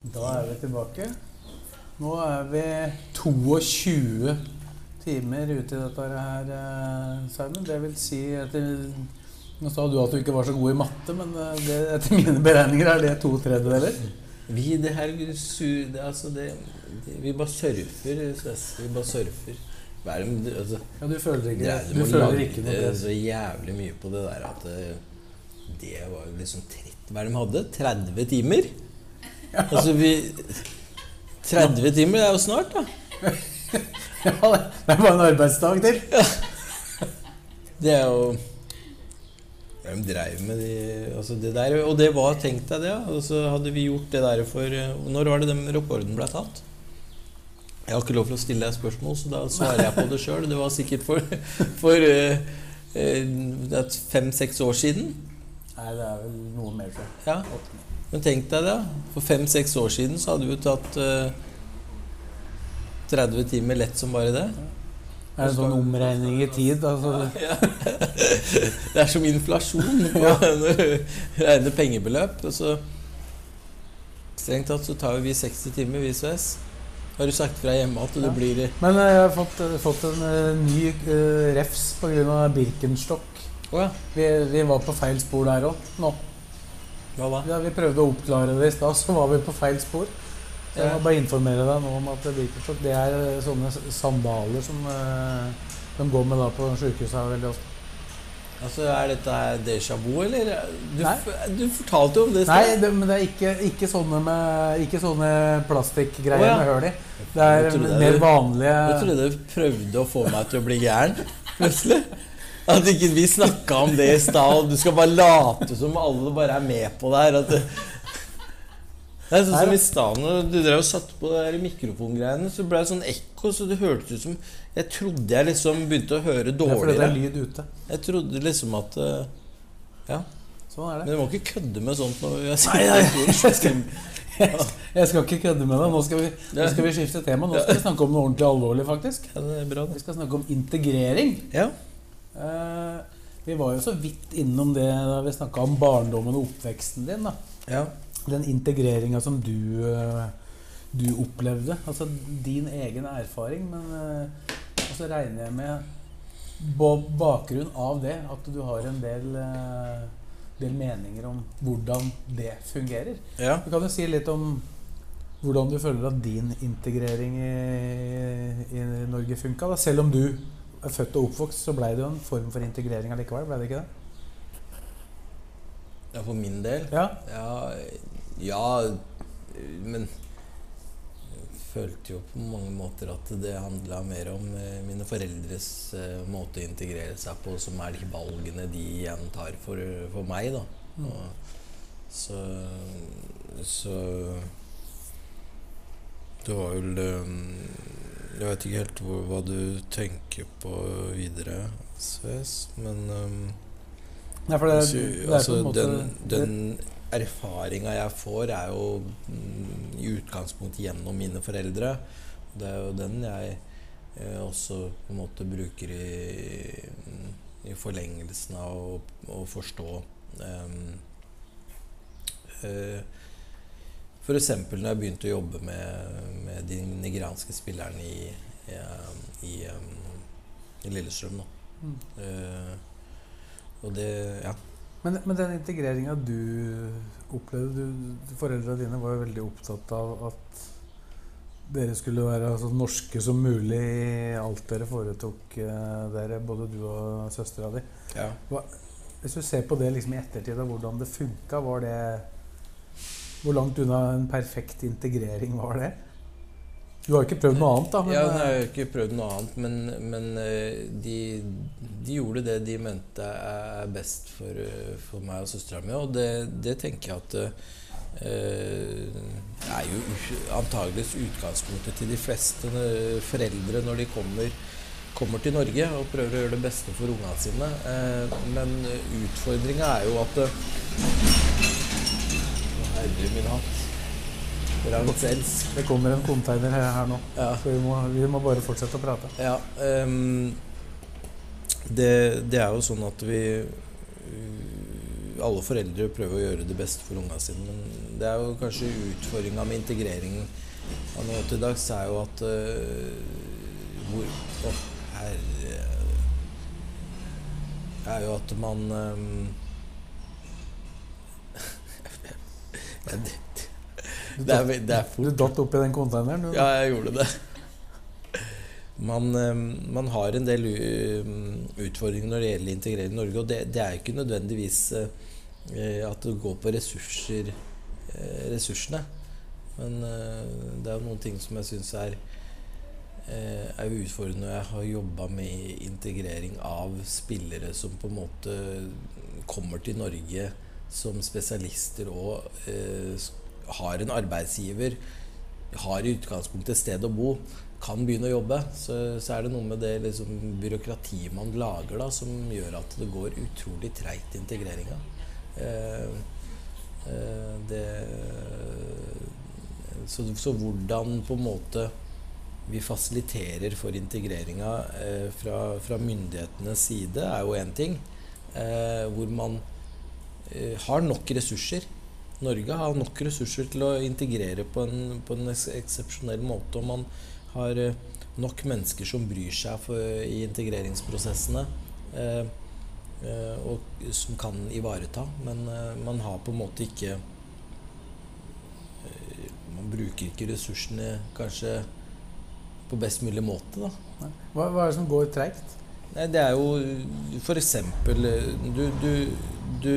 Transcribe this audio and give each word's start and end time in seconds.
Da 0.00 0.20
er 0.32 0.46
vi 0.48 0.54
tilbake. 0.62 1.06
Nå 2.00 2.14
er 2.24 2.46
vi 2.48 2.60
22 3.18 4.32
timer 5.02 5.50
ute 5.52 5.76
i 5.76 5.80
dette 5.82 6.06
her, 6.14 6.48
eh, 6.56 7.26
Simon. 7.28 7.66
Det 7.66 7.76
vil 7.82 7.92
si 8.00 8.20
etter 8.32 8.70
Nå 9.60 9.68
sa 9.68 9.84
du 9.92 9.98
at 10.00 10.08
du 10.14 10.16
ikke 10.22 10.32
var 10.32 10.48
så 10.48 10.56
god 10.56 10.72
i 10.72 10.78
matte, 10.80 11.18
men 11.20 11.36
eh, 11.36 11.60
det, 11.66 11.78
etter 11.98 12.16
mine 12.16 12.40
beregninger 12.48 12.94
er 12.94 13.04
det 13.04 13.12
to 13.20 13.34
tredjedeler. 13.44 14.00
Vi, 14.48 14.66
det 14.80 14.96
her 14.96 15.12
det, 15.20 16.00
altså 16.00 16.32
det, 16.32 16.48
det, 17.04 17.20
Vi 17.20 17.36
bare 17.36 17.52
surfer. 17.58 18.26
Vi 18.80 18.90
bare 18.96 19.04
surfer. 19.04 19.62
Hva 20.00 20.16
er 20.16 20.24
det, 20.24 20.58
altså, 20.64 20.80
Ja, 20.96 21.12
du 21.12 21.18
føler 21.20 21.50
ikke, 21.52 21.64
det, 21.68 21.80
du 21.92 21.98
må 22.00 22.08
føler 22.08 22.24
lage 22.24 22.46
ikke 22.48 22.64
noe 22.64 22.82
press. 22.86 23.04
så 23.04 23.12
jævlig 23.20 23.80
mye 23.84 24.00
på 24.00 24.16
det 24.16 24.28
der 24.32 24.48
at 24.48 24.64
det, 24.64 24.92
det 25.84 25.96
var 26.08 26.30
liksom. 26.40 26.64
Hva 27.10 27.18
er 27.20 27.26
det 27.28 27.34
de 27.34 27.42
hadde? 27.44 27.68
30 27.82 28.32
timer? 28.38 28.76
Altså 29.54 29.92
vi 29.96 30.12
30 31.50 31.90
timer, 31.96 32.20
det 32.20 32.26
er 32.28 32.32
jo 32.36 32.42
snart, 32.42 32.74
da. 32.74 32.84
Ja, 34.20 34.36
det 34.36 34.92
er 34.92 34.98
bare 35.00 35.14
en 35.14 35.22
arbeidsdag 35.24 35.78
til. 35.80 36.00
Det 37.80 37.92
er 37.94 38.02
jo 38.04 38.34
Hvem 39.80 40.02
de 40.04 40.12
dreiv 40.12 40.42
med 40.44 40.58
de 40.60 40.74
altså 41.16 41.38
det 41.40 41.54
der, 41.56 41.78
Og 41.88 41.94
det 41.96 42.10
var, 42.14 42.34
tenkt 42.36 42.68
deg 42.68 42.82
det, 42.84 42.90
ja. 42.90 42.98
Og 43.08 43.22
så 43.24 43.46
hadde 43.48 43.72
vi 43.72 43.86
gjort 43.86 44.10
det 44.12 44.20
der 44.20 44.42
for 44.48 44.76
eh, 44.76 44.92
Når 45.08 45.30
var 45.32 45.40
det 45.40 45.48
den 45.48 45.62
rekorden 45.72 46.12
ble 46.18 46.28
tatt? 46.28 46.60
Jeg 47.86 47.96
har 47.96 48.04
ikke 48.04 48.18
lov 48.18 48.28
til 48.28 48.36
å 48.36 48.42
stille 48.42 48.66
deg 48.66 48.76
spørsmål, 48.76 49.16
så 49.18 49.32
da 49.32 49.40
svarer 49.50 49.80
jeg 49.82 49.94
på 49.96 50.04
det 50.12 50.18
sjøl. 50.22 50.44
Det 50.46 50.58
var 50.60 50.68
sikkert 50.70 51.06
for, 51.08 51.24
for 51.80 52.04
eh, 52.06 52.44
eh, 52.94 53.96
fem-seks 54.12 54.60
år 54.62 54.76
siden. 54.78 55.08
Nei, 55.74 55.88
det 55.96 56.04
er 56.06 56.20
vel 56.20 56.36
noe 56.54 56.76
mer 56.76 56.92
til. 56.94 57.08
Ja. 57.26 57.40
Men 58.10 58.24
tenk 58.24 58.50
deg 58.50 58.66
det. 58.66 58.78
For 59.14 59.24
fem-seks 59.24 59.76
år 59.78 59.92
siden 59.94 60.18
så 60.18 60.34
hadde 60.34 60.48
vi 60.48 60.56
jo 60.56 60.62
tatt 60.64 60.98
uh, 60.98 61.30
30 63.10 63.48
timer 63.50 63.78
lett 63.78 63.98
som 63.98 64.12
bare 64.14 64.34
det. 64.34 64.46
Er 65.40 65.48
det 65.48 65.56
sånn 65.56 65.72
omregning 65.72 66.40
i 66.44 66.48
tid? 66.52 66.82
Altså, 66.84 67.30
Det 68.94 69.00
er 69.00 69.10
som 69.10 69.24
inflasjon 69.24 70.08
på 70.14 70.22
når 70.22 70.80
du 70.80 70.88
regner 71.40 71.76
pengebeløp. 71.76 72.42
Og 72.44 72.56
så 72.56 72.78
Strengt 74.40 74.70
tatt 74.70 74.86
så 74.86 74.94
tar 74.96 75.18
vi 75.20 75.34
60 75.36 75.74
timer, 75.76 76.00
vi 76.00 76.14
Sves. 76.16 76.54
Har 77.18 77.28
du 77.28 77.34
sagt 77.36 77.58
fra 77.60 77.74
hjemme 77.76 78.00
at 78.00 78.14
det 78.16 78.30
blir 78.32 78.62
Men 78.80 78.96
eh, 78.96 79.10
jeg 79.12 79.18
har 79.20 79.34
fått, 79.34 79.58
eh, 79.60 79.74
fått 79.82 80.06
en 80.08 80.22
uh, 80.24 80.62
ny 80.64 80.86
uh, 81.04 81.50
refs 81.58 81.82
pga. 82.00 82.46
Birkenstock. 82.54 83.42
Oh, 83.70 83.82
ja. 83.82 83.90
Vi, 84.14 84.24
vi 84.48 84.62
var 84.64 84.80
på 84.80 84.94
feil 84.96 85.20
spor 85.20 85.44
der 85.50 85.68
òg 85.68 85.90
nå. 86.00 86.14
Hva 87.20 87.30
da? 87.36 87.40
Ja, 87.52 87.60
vi 87.60 87.72
prøvde 87.76 88.02
å 88.02 88.10
oppklare 88.14 88.56
det 88.56 88.70
i 88.70 88.74
stad, 88.74 88.96
så 88.96 89.16
var 89.16 89.30
vi 89.34 89.40
på 89.44 89.54
feil 89.54 89.80
spor. 89.82 90.08
Så 90.70 90.84
jeg 90.84 90.92
må 90.94 91.02
bare 91.02 91.18
informere 91.18 91.66
deg 91.66 91.82
nå 91.82 91.96
om 91.98 92.12
at 92.12 92.28
det 92.30 92.94
er 92.94 93.16
eh, 93.16 93.40
sånne 93.42 93.72
sandaler 93.90 94.62
som 94.62 94.86
eh, 94.86 95.74
de 95.98 96.06
går 96.12 96.30
med 96.30 96.38
da 96.40 96.46
på 96.54 96.70
sykehuset 96.78 97.34
veldig 97.34 97.50
ofte. 97.50 97.66
Altså, 98.60 98.84
Er 98.92 99.08
dette 99.08 99.34
déjà 99.64 99.96
vu, 99.96 100.18
eller? 100.20 100.50
Du, 100.92 101.04
du 101.56 101.62
fortalte 101.72 102.20
jo 102.20 102.24
om 102.26 102.34
det 102.34 102.42
i 102.44 102.48
Nei, 102.50 102.74
det, 102.82 102.90
men 102.92 103.08
det 103.08 103.14
er 103.16 103.22
ikke, 103.24 103.52
ikke 103.70 103.88
sånne 103.88 104.20
med 104.26 104.82
Ikke 104.84 105.00
sånne 105.00 105.30
plastikkgreier 105.68 106.44
oh, 106.44 106.48
ja. 106.50 106.58
med 106.60 106.68
hull 106.68 106.88
i. 106.90 106.92
Det 107.32 107.46
er 107.46 107.78
mer 108.02 108.18
vanlige 108.20 108.74
Jeg 108.74 108.98
trodde 109.04 109.30
du 109.30 109.38
prøvde 109.54 110.02
å 110.02 110.08
få 110.12 110.26
meg 110.28 110.50
til 110.52 110.60
å 110.60 110.66
bli 110.66 110.76
gæren. 110.82 111.16
Plutselig. 111.56 112.02
At 112.78 112.90
ikke 112.92 113.08
vi 113.14 113.24
snakka 113.30 113.78
om 113.86 113.94
det 113.98 114.08
i 114.14 114.18
stad, 114.22 114.58
og 114.58 114.70
du 114.70 114.76
skal 114.80 114.94
bare 114.96 115.12
late 115.12 115.76
som 115.78 115.96
alle 116.00 116.32
bare 116.36 116.58
er 116.58 116.64
med 116.66 116.98
på 117.00 117.12
det 117.12 117.24
her. 117.24 117.38
At 117.40 117.52
det, 117.52 117.60
det 119.30 119.38
er 119.38 119.44
sånn 119.46 119.56
som 119.60 119.74
i 119.74 119.80
stad 119.82 120.20
når 120.22 120.40
du 120.50 120.58
drev 120.58 120.80
og 120.80 120.86
satte 120.88 121.16
på 121.20 121.30
det 121.32 121.44
der 121.46 121.58
mikrofongreiene, 121.62 122.50
så 122.50 122.66
ble 122.66 122.82
det 122.82 122.90
sånn 122.90 123.04
ekko, 123.12 123.52
så 123.54 123.68
det 123.70 123.78
hørtes 123.82 124.16
ut 124.18 124.24
som 124.26 124.36
Jeg 124.76 124.86
trodde 124.94 125.34
jeg 125.34 125.48
liksom 125.50 125.84
begynte 125.90 126.18
å 126.18 126.24
høre 126.24 126.54
dårligere. 126.54 126.60
Det 126.60 126.70
er 126.74 126.80
fordi 126.80 126.98
det 126.98 127.08
er 127.08 127.16
lyd 127.18 127.40
ute. 127.48 127.66
Jeg 127.90 128.04
trodde 128.06 128.44
liksom 128.46 128.78
at 128.78 129.00
eh, 129.02 129.20
Ja. 130.10 130.22
Sånn 130.70 130.86
er 130.86 131.00
det. 131.00 131.06
Men 131.06 131.14
du 131.14 131.20
må 131.20 131.28
ikke 131.30 131.56
kødde 131.56 131.82
med 131.82 131.98
sånt 131.98 132.20
når 132.22 132.36
jeg 132.46 132.58
Nei, 132.70 132.82
nei, 132.86 133.00
sitter 133.10 133.50
jeg 133.50 133.58
skal, 133.58 133.80
jeg 134.94 135.08
skal 135.10 135.24
ikke 135.26 135.38
kødde 135.42 135.66
med 135.66 135.76
deg. 135.82 135.92
Nå 135.92 136.00
skal, 136.06 136.22
vi, 136.22 136.28
nå 136.56 136.66
skal 136.72 136.86
vi 136.86 136.92
skifte 136.96 137.22
tema. 137.26 137.48
Nå 137.50 137.60
skal 137.60 137.76
vi 137.76 137.82
snakke 137.82 138.06
om 138.06 138.14
noe 138.14 138.26
ordentlig 138.28 138.46
alvorlig, 138.46 138.86
faktisk. 138.88 139.26
Det 139.34 139.58
er 139.60 139.82
Vi 139.92 140.02
skal 140.02 140.16
snakke 140.16 140.38
om 140.38 140.44
integrering. 140.54 141.34
Ja. 141.52 141.68
Eh, 142.34 143.00
vi 143.44 143.54
var 143.54 143.74
jo 143.74 143.80
så 143.80 143.92
vidt 143.92 144.32
innom 144.32 144.74
det 144.74 144.86
da 144.86 145.20
vi 145.24 145.32
snakka 145.32 145.64
om 145.64 145.76
barndommen 145.80 146.36
og 146.36 146.48
oppveksten 146.48 147.06
din. 147.06 147.28
ja. 147.66 147.86
Den 148.26 148.44
integreringa 148.44 149.20
som 149.20 149.40
du, 149.40 149.84
eh, 149.88 150.26
du 150.90 151.06
opplevde. 151.22 151.76
Altså 151.86 152.06
din 152.44 152.68
egen 152.68 153.06
erfaring. 153.06 153.70
Men 153.70 153.94
eh, 153.96 154.54
og 154.90 154.96
så 154.96 155.08
regner 155.08 155.44
jeg 155.44 155.52
med 155.52 155.82
på 156.76 156.90
bakgrunn 157.18 157.70
av 157.74 158.02
det 158.02 158.18
at 158.30 158.50
du 158.52 158.60
har 158.62 158.84
en 158.84 159.00
del, 159.00 159.36
del 160.60 160.72
meninger 160.76 161.24
om 161.24 161.38
hvordan 161.60 162.10
det 162.36 162.52
fungerer. 162.68 163.16
ja. 163.38 163.56
Du 163.64 163.70
kan 163.70 163.82
jo 163.82 163.88
si 163.88 164.06
litt 164.06 164.28
om 164.28 164.60
hvordan 165.40 165.70
du 165.70 165.78
føler 165.80 166.10
at 166.10 166.20
din 166.20 166.52
integrering 166.60 167.38
i, 167.40 168.76
i 168.76 168.84
Norge 169.08 169.36
funka. 169.40 169.76
Selv 169.80 170.04
om 170.04 170.10
du 170.12 170.36
født 170.88 171.16
og 171.20 171.28
oppvokst, 171.28 171.64
så 171.66 171.74
ble 171.76 171.90
det 171.92 172.04
jo 172.04 172.08
en 172.08 172.22
form 172.24 172.48
for 172.52 172.64
integrering 172.64 173.12
allikevel. 173.12 173.48
Ble 173.48 173.58
det 173.60 173.68
ikke 173.68 173.82
det? 173.82 174.00
ja, 176.14 176.22
for 176.22 176.34
min 176.34 176.62
del 176.64 176.88
Ja. 176.92 177.06
Ja, 177.30 177.70
ja 178.40 178.64
Men 179.84 180.08
jeg 181.30 181.60
følte 181.70 182.16
jo 182.16 182.20
på 182.32 182.42
mange 182.42 182.72
måter 182.74 183.12
at 183.12 183.28
det 183.42 183.52
handla 183.54 184.00
mer 184.02 184.32
om 184.32 184.46
eh, 184.58 184.80
mine 184.82 185.04
foreldres 185.06 185.68
eh, 185.94 186.24
måte 186.26 186.58
å 186.58 186.66
integrere 186.66 187.14
seg 187.20 187.38
på, 187.44 187.54
som 187.62 187.78
er 187.84 187.94
de 187.94 188.08
valgene 188.10 188.64
de 188.72 188.82
igjen 188.96 189.22
tar 189.30 189.54
for, 189.62 189.78
for 190.10 190.26
meg, 190.26 190.50
da. 190.56 190.64
Og, 191.06 191.54
så 192.10 192.40
Så 193.62 193.94
Det 196.42 196.56
var 196.56 196.74
vel 196.74 196.98
eh, 197.04 197.30
Jeg 198.38 198.46
vet 198.46 198.66
ikke 198.66 198.82
helt 198.82 199.02
hvor, 199.04 199.24
hva 199.28 199.40
du 199.44 199.80
tenker 199.92 200.48
på 200.62 200.72
videre, 201.16 201.64
Sves, 202.00 202.70
men 202.80 203.02
um, 203.10 203.40
Nei, 204.46 204.56
for 204.56 204.70
det, 204.70 204.76
altså, 204.80 204.96
det 204.96 205.10
er 205.10 205.26
på 205.26 205.34
altså, 205.36 205.56
en 205.56 205.66
måte 205.66 205.82
den, 205.84 206.14
den 206.32 206.54
erfaringa 207.14 207.94
jeg 207.96 208.14
får, 208.16 208.52
er 208.54 208.70
jo 208.72 208.86
mm, 209.02 209.98
i 209.98 210.12
utgangspunktet 210.14 210.84
gjennom 210.86 211.18
mine 211.18 211.42
foreldre. 211.44 211.92
Det 212.54 212.66
er 212.66 212.78
jo 212.80 212.94
den 212.98 213.20
jeg 213.26 213.52
eh, 214.16 214.38
også 214.42 214.80
på 215.04 215.14
en 215.14 215.20
måte 215.20 215.46
bruker 215.46 215.92
i, 215.94 216.08
i 217.70 217.76
forlengelsen 217.78 218.58
av 218.58 218.78
å, 218.78 218.98
å 219.36 219.44
forstå 219.50 219.88
um, 220.40 220.76
eh, 222.66 223.19
F.eks. 224.20 224.50
når 224.70 224.88
jeg 224.90 225.00
begynte 225.00 225.28
å 225.30 225.36
jobbe 225.36 225.60
med, 225.64 226.16
med 226.44 226.66
de 226.68 226.80
nigerianske 226.84 227.54
spillerne 227.56 228.04
i, 228.04 228.28
i, 228.68 228.80
i, 229.48 229.54
um, 229.72 230.24
i 230.84 230.92
Lillestrøm. 230.92 231.40
Mm. 231.80 231.94
Uh, 232.18 232.74
og 233.84 233.94
det 233.96 234.10
Ja. 234.44 234.56
Men, 235.00 235.16
men 235.24 235.36
den 235.36 235.54
integreringa 235.54 236.12
du 236.12 236.90
opplevde 237.32 237.86
du, 237.88 238.34
Foreldra 238.36 238.74
dine 238.76 238.98
var 239.00 239.14
jo 239.14 239.22
veldig 239.22 239.44
opptatt 239.46 239.94
av 239.96 240.26
at 240.28 240.64
dere 241.72 241.94
skulle 241.96 242.26
være 242.26 242.50
så 242.60 242.68
norske 242.74 243.22
som 243.24 243.40
mulig 243.40 243.78
i 243.80 244.34
alt 244.36 244.60
dere 244.68 244.88
foretok 244.90 245.56
uh, 245.62 246.10
dere, 246.12 246.42
både 246.44 246.68
du 246.74 246.82
og 246.84 247.32
søstera 247.32 247.72
di. 247.78 247.84
ja. 248.18 248.28
Hvis 249.20 249.36
du 249.36 249.42
ser 249.44 249.66
på 249.68 249.76
det 249.76 249.90
liksom 249.92 250.14
i 250.14 250.18
ettertid, 250.20 250.56
av 250.56 250.68
hvordan 250.68 251.00
det 251.00 251.08
funka, 251.08 251.58
var 251.60 251.82
det 251.84 251.96
Hvor 253.40 253.56
langt 253.56 253.78
unna 253.80 254.00
en 254.14 254.28
perfekt 254.28 254.84
integrering 254.84 255.56
var 255.56 255.80
det? 255.80 255.90
Du 257.06 257.14
har 257.14 257.22
jo 257.22 257.30
ikke 257.30 257.40
prøvd 257.42 257.56
noe 257.58 257.70
annet, 257.74 257.94
da. 257.94 258.00
Ja, 258.00 258.04
nei, 258.04 258.16
jeg 258.20 258.32
har 258.32 258.42
har 258.44 258.66
ikke 258.66 258.84
prøvd 258.92 259.14
noe 259.16 259.28
annet, 259.34 259.54
men, 259.64 259.76
men 260.12 260.26
eh, 260.38 260.82
de, 261.02 261.16
de 262.04 262.18
gjorde 262.18 262.44
det 262.46 262.58
de 262.66 262.76
mente 262.82 263.24
er 263.24 263.88
best 263.94 264.28
for, 264.36 264.60
eh, 264.66 264.92
for 265.08 265.24
meg 265.24 265.46
og 265.46 265.48
søstera 265.50 265.80
mi, 265.86 265.94
og 265.96 266.12
det, 266.14 266.28
det 266.60 266.76
tenker 266.82 267.14
jeg 267.14 267.22
at 267.24 267.38
uh, 267.40 269.20
er 269.70 269.88
jo 269.88 270.00
antageligvis 270.58 271.16
utgangspunktet 271.24 271.98
til 271.98 272.12
de 272.12 272.18
fleste 272.20 272.68
eh, 272.68 273.18
foreldre 273.24 273.82
når 273.86 274.02
de 274.02 274.06
kommer, 274.12 274.54
kommer 275.16 275.42
til 275.42 275.54
Norge 275.56 275.90
og 275.96 276.08
prøver 276.12 276.36
å 276.36 276.42
gjøre 276.44 276.54
det 276.56 276.64
beste 276.64 276.94
for 276.98 277.12
ungene 277.12 277.36
sine. 277.40 277.68
Uh, 277.86 278.38
men 278.54 278.76
utfordringa 279.24 279.94
er 279.98 280.08
jo 280.10 280.18
at 280.22 280.42
eh, 280.44 280.58
Å, 281.00 281.89
Herre 283.00 283.30
min 283.34 283.48
hatt. 283.50 283.76
Det 285.76 285.82
kommer 285.88 286.10
en 286.10 286.22
container 286.22 286.70
her, 286.70 286.92
her 286.92 287.06
nå. 287.06 287.18
Ja. 287.36 287.56
Så 287.62 287.70
vi 287.70 287.78
må, 287.84 287.96
vi 288.14 288.26
må 288.28 288.40
bare 288.40 288.62
fortsette 288.64 288.96
å 288.96 289.02
prate. 289.02 289.28
Ja, 289.40 289.58
um, 290.04 290.52
det, 291.88 292.12
det 292.48 292.60
er 292.62 292.72
jo 292.72 292.82
sånn 292.84 293.02
at 293.06 293.22
vi 293.26 293.40
Alle 295.40 295.62
foreldre 295.64 296.10
prøver 296.12 296.36
å 296.36 296.42
gjøre 296.42 296.66
det 296.68 296.76
beste 296.76 297.04
for 297.06 297.16
ungene 297.16 297.40
sine, 297.40 297.64
men 297.64 298.18
det 298.20 298.28
er 298.28 298.42
jo 298.42 298.58
kanskje 298.60 298.90
utfordringa 299.14 299.64
med 299.64 299.80
integreringen 299.80 300.44
av 301.16 301.24
nå 301.24 301.38
til 301.48 301.62
dags, 301.62 301.86
er 301.94 302.10
jo 302.10 302.18
at 302.20 302.42
uh, 302.44 303.14
hvor, 304.10 304.36
oh, 304.68 304.82
herre 305.16 305.78
Er 308.10 308.24
jo 308.26 308.36
at 308.36 308.54
man 308.60 308.84
um, 308.90 309.48
det 313.08 314.56
er 314.96 315.06
Du 315.16 315.30
datt 315.30 315.58
oppi 315.60 315.80
den 315.82 315.94
containeren, 315.94 316.42
du. 316.48 316.52
ja, 316.56 316.66
jeg 316.80 316.94
gjorde 316.94 317.14
det. 317.20 317.28
Man, 319.00 319.30
eh, 319.34 319.54
man 319.96 320.10
har 320.12 320.36
en 320.36 320.46
del 320.46 320.66
eh, 320.68 321.30
utfordringer 321.86 322.28
når 322.28 322.44
det 322.44 322.50
gjelder 322.52 322.72
integrering 322.74 323.14
i 323.14 323.20
Norge, 323.22 323.38
og 323.40 323.48
det, 323.48 323.62
det 323.72 323.80
er 323.84 323.96
ikke 323.96 324.16
nødvendigvis 324.18 324.80
eh, 325.00 326.02
at 326.06 326.26
det 326.26 326.36
går 326.42 326.58
på 326.60 326.72
ressurser, 326.76 327.48
eh, 328.12 328.44
ressursene. 328.52 329.00
Men 329.78 330.02
eh, 330.04 330.50
det 330.84 330.92
er 330.92 331.04
noen 331.04 331.22
ting 331.22 331.40
som 331.40 331.56
jeg 331.60 331.70
syns 331.70 331.94
er 331.96 332.16
eh, 333.30 333.68
er 333.80 333.94
utfordrende 334.02 334.44
når 334.44 334.56
jeg 334.58 334.68
har 334.74 334.88
jobba 334.90 335.28
med 335.32 335.84
integrering 335.86 336.58
av 336.66 336.98
spillere 337.08 337.72
som 337.76 337.96
på 338.00 338.10
en 338.10 338.18
måte 338.20 338.56
kommer 339.48 339.80
til 339.84 339.96
Norge 340.00 340.50
som 340.90 341.20
spesialister 341.22 342.10
og 342.10 342.46
eh, 342.68 343.28
har 343.80 344.02
en 344.02 344.14
arbeidsgiver, 344.14 344.96
har 345.84 346.02
i 346.02 346.14
utgangspunktet 346.16 346.74
et 346.74 346.80
sted 346.80 347.04
å 347.06 347.12
bo, 347.14 347.36
kan 347.80 348.02
begynne 348.04 348.28
å 348.28 348.34
jobbe, 348.34 348.58
så, 348.76 348.96
så 349.22 349.36
er 349.36 349.46
det 349.46 349.52
noe 349.54 349.64
med 349.64 349.80
det 349.80 349.94
liksom, 350.04 350.28
byråkratiet 350.60 351.32
man 351.36 351.54
lager 351.56 352.02
da, 352.02 352.10
som 352.12 352.28
gjør 352.52 352.76
at 352.82 352.98
det 353.00 353.08
går 353.14 353.38
utrolig 353.40 353.92
treigt 353.96 354.36
integreringa. 354.36 354.98
Eh, 355.62 356.10
eh, 357.14 357.56
så, 360.10 360.26
så 360.36 360.52
hvordan 360.58 361.20
på 361.24 361.38
en 361.38 361.44
måte 361.46 361.88
vi 362.70 362.80
fasiliterer 362.80 363.74
for 363.78 363.96
integreringa 363.96 364.72
eh, 365.00 365.28
fra, 365.34 365.78
fra 365.82 365.98
myndighetenes 365.98 366.86
side, 366.90 367.24
er 367.24 367.42
jo 367.46 367.56
én 367.58 367.72
ting. 367.74 367.96
Eh, 368.54 369.06
hvor 369.14 369.30
man 369.32 369.58
har 370.86 371.02
nok 371.04 371.30
ressurser. 371.36 371.84
Norge 372.40 372.72
har 372.72 372.94
nok 372.96 373.20
ressurser 373.26 373.66
til 373.68 373.84
å 373.84 373.90
integrere 374.00 374.64
på 374.64 374.86
en, 374.88 375.20
på 375.26 375.36
en 375.36 375.50
eksepsjonell 375.52 376.40
måte. 376.40 376.80
Og 376.80 376.86
man 376.88 377.04
har 377.52 377.76
eh, 377.80 377.98
nok 378.40 378.64
mennesker 378.70 379.08
som 379.08 379.26
bryr 379.28 379.52
seg 379.52 379.80
for, 379.84 380.00
i 380.24 380.40
integreringsprosessene. 380.46 381.66
Eh, 382.16 382.44
eh, 383.28 383.56
og 383.68 384.06
som 384.16 384.38
kan 384.40 384.56
ivareta. 384.72 385.26
Men 385.44 385.66
eh, 385.68 385.92
man 386.06 386.22
har 386.24 386.40
på 386.44 386.54
en 386.54 386.62
måte 386.62 386.86
ikke 386.88 387.18
eh, 389.04 389.44
Man 389.76 389.92
bruker 389.92 390.26
ikke 390.26 390.48
ressursene 390.50 391.18
kanskje 391.36 391.80
på 392.90 392.96
best 393.00 393.22
mulig 393.22 393.42
måte, 393.44 393.84
da. 393.84 393.90
Hva, 394.52 394.64
hva 394.66 394.82
er 394.82 394.90
det 394.90 394.96
som 394.96 395.06
går 395.08 395.28
treigt? 395.32 395.76
Nei, 396.10 396.26
det 396.26 396.40
er 396.42 396.56
jo 396.58 397.54
eksempel 397.54 398.26
eh, 398.26 398.46
du, 398.74 398.82
du, 399.02 399.12
du, 399.82 399.94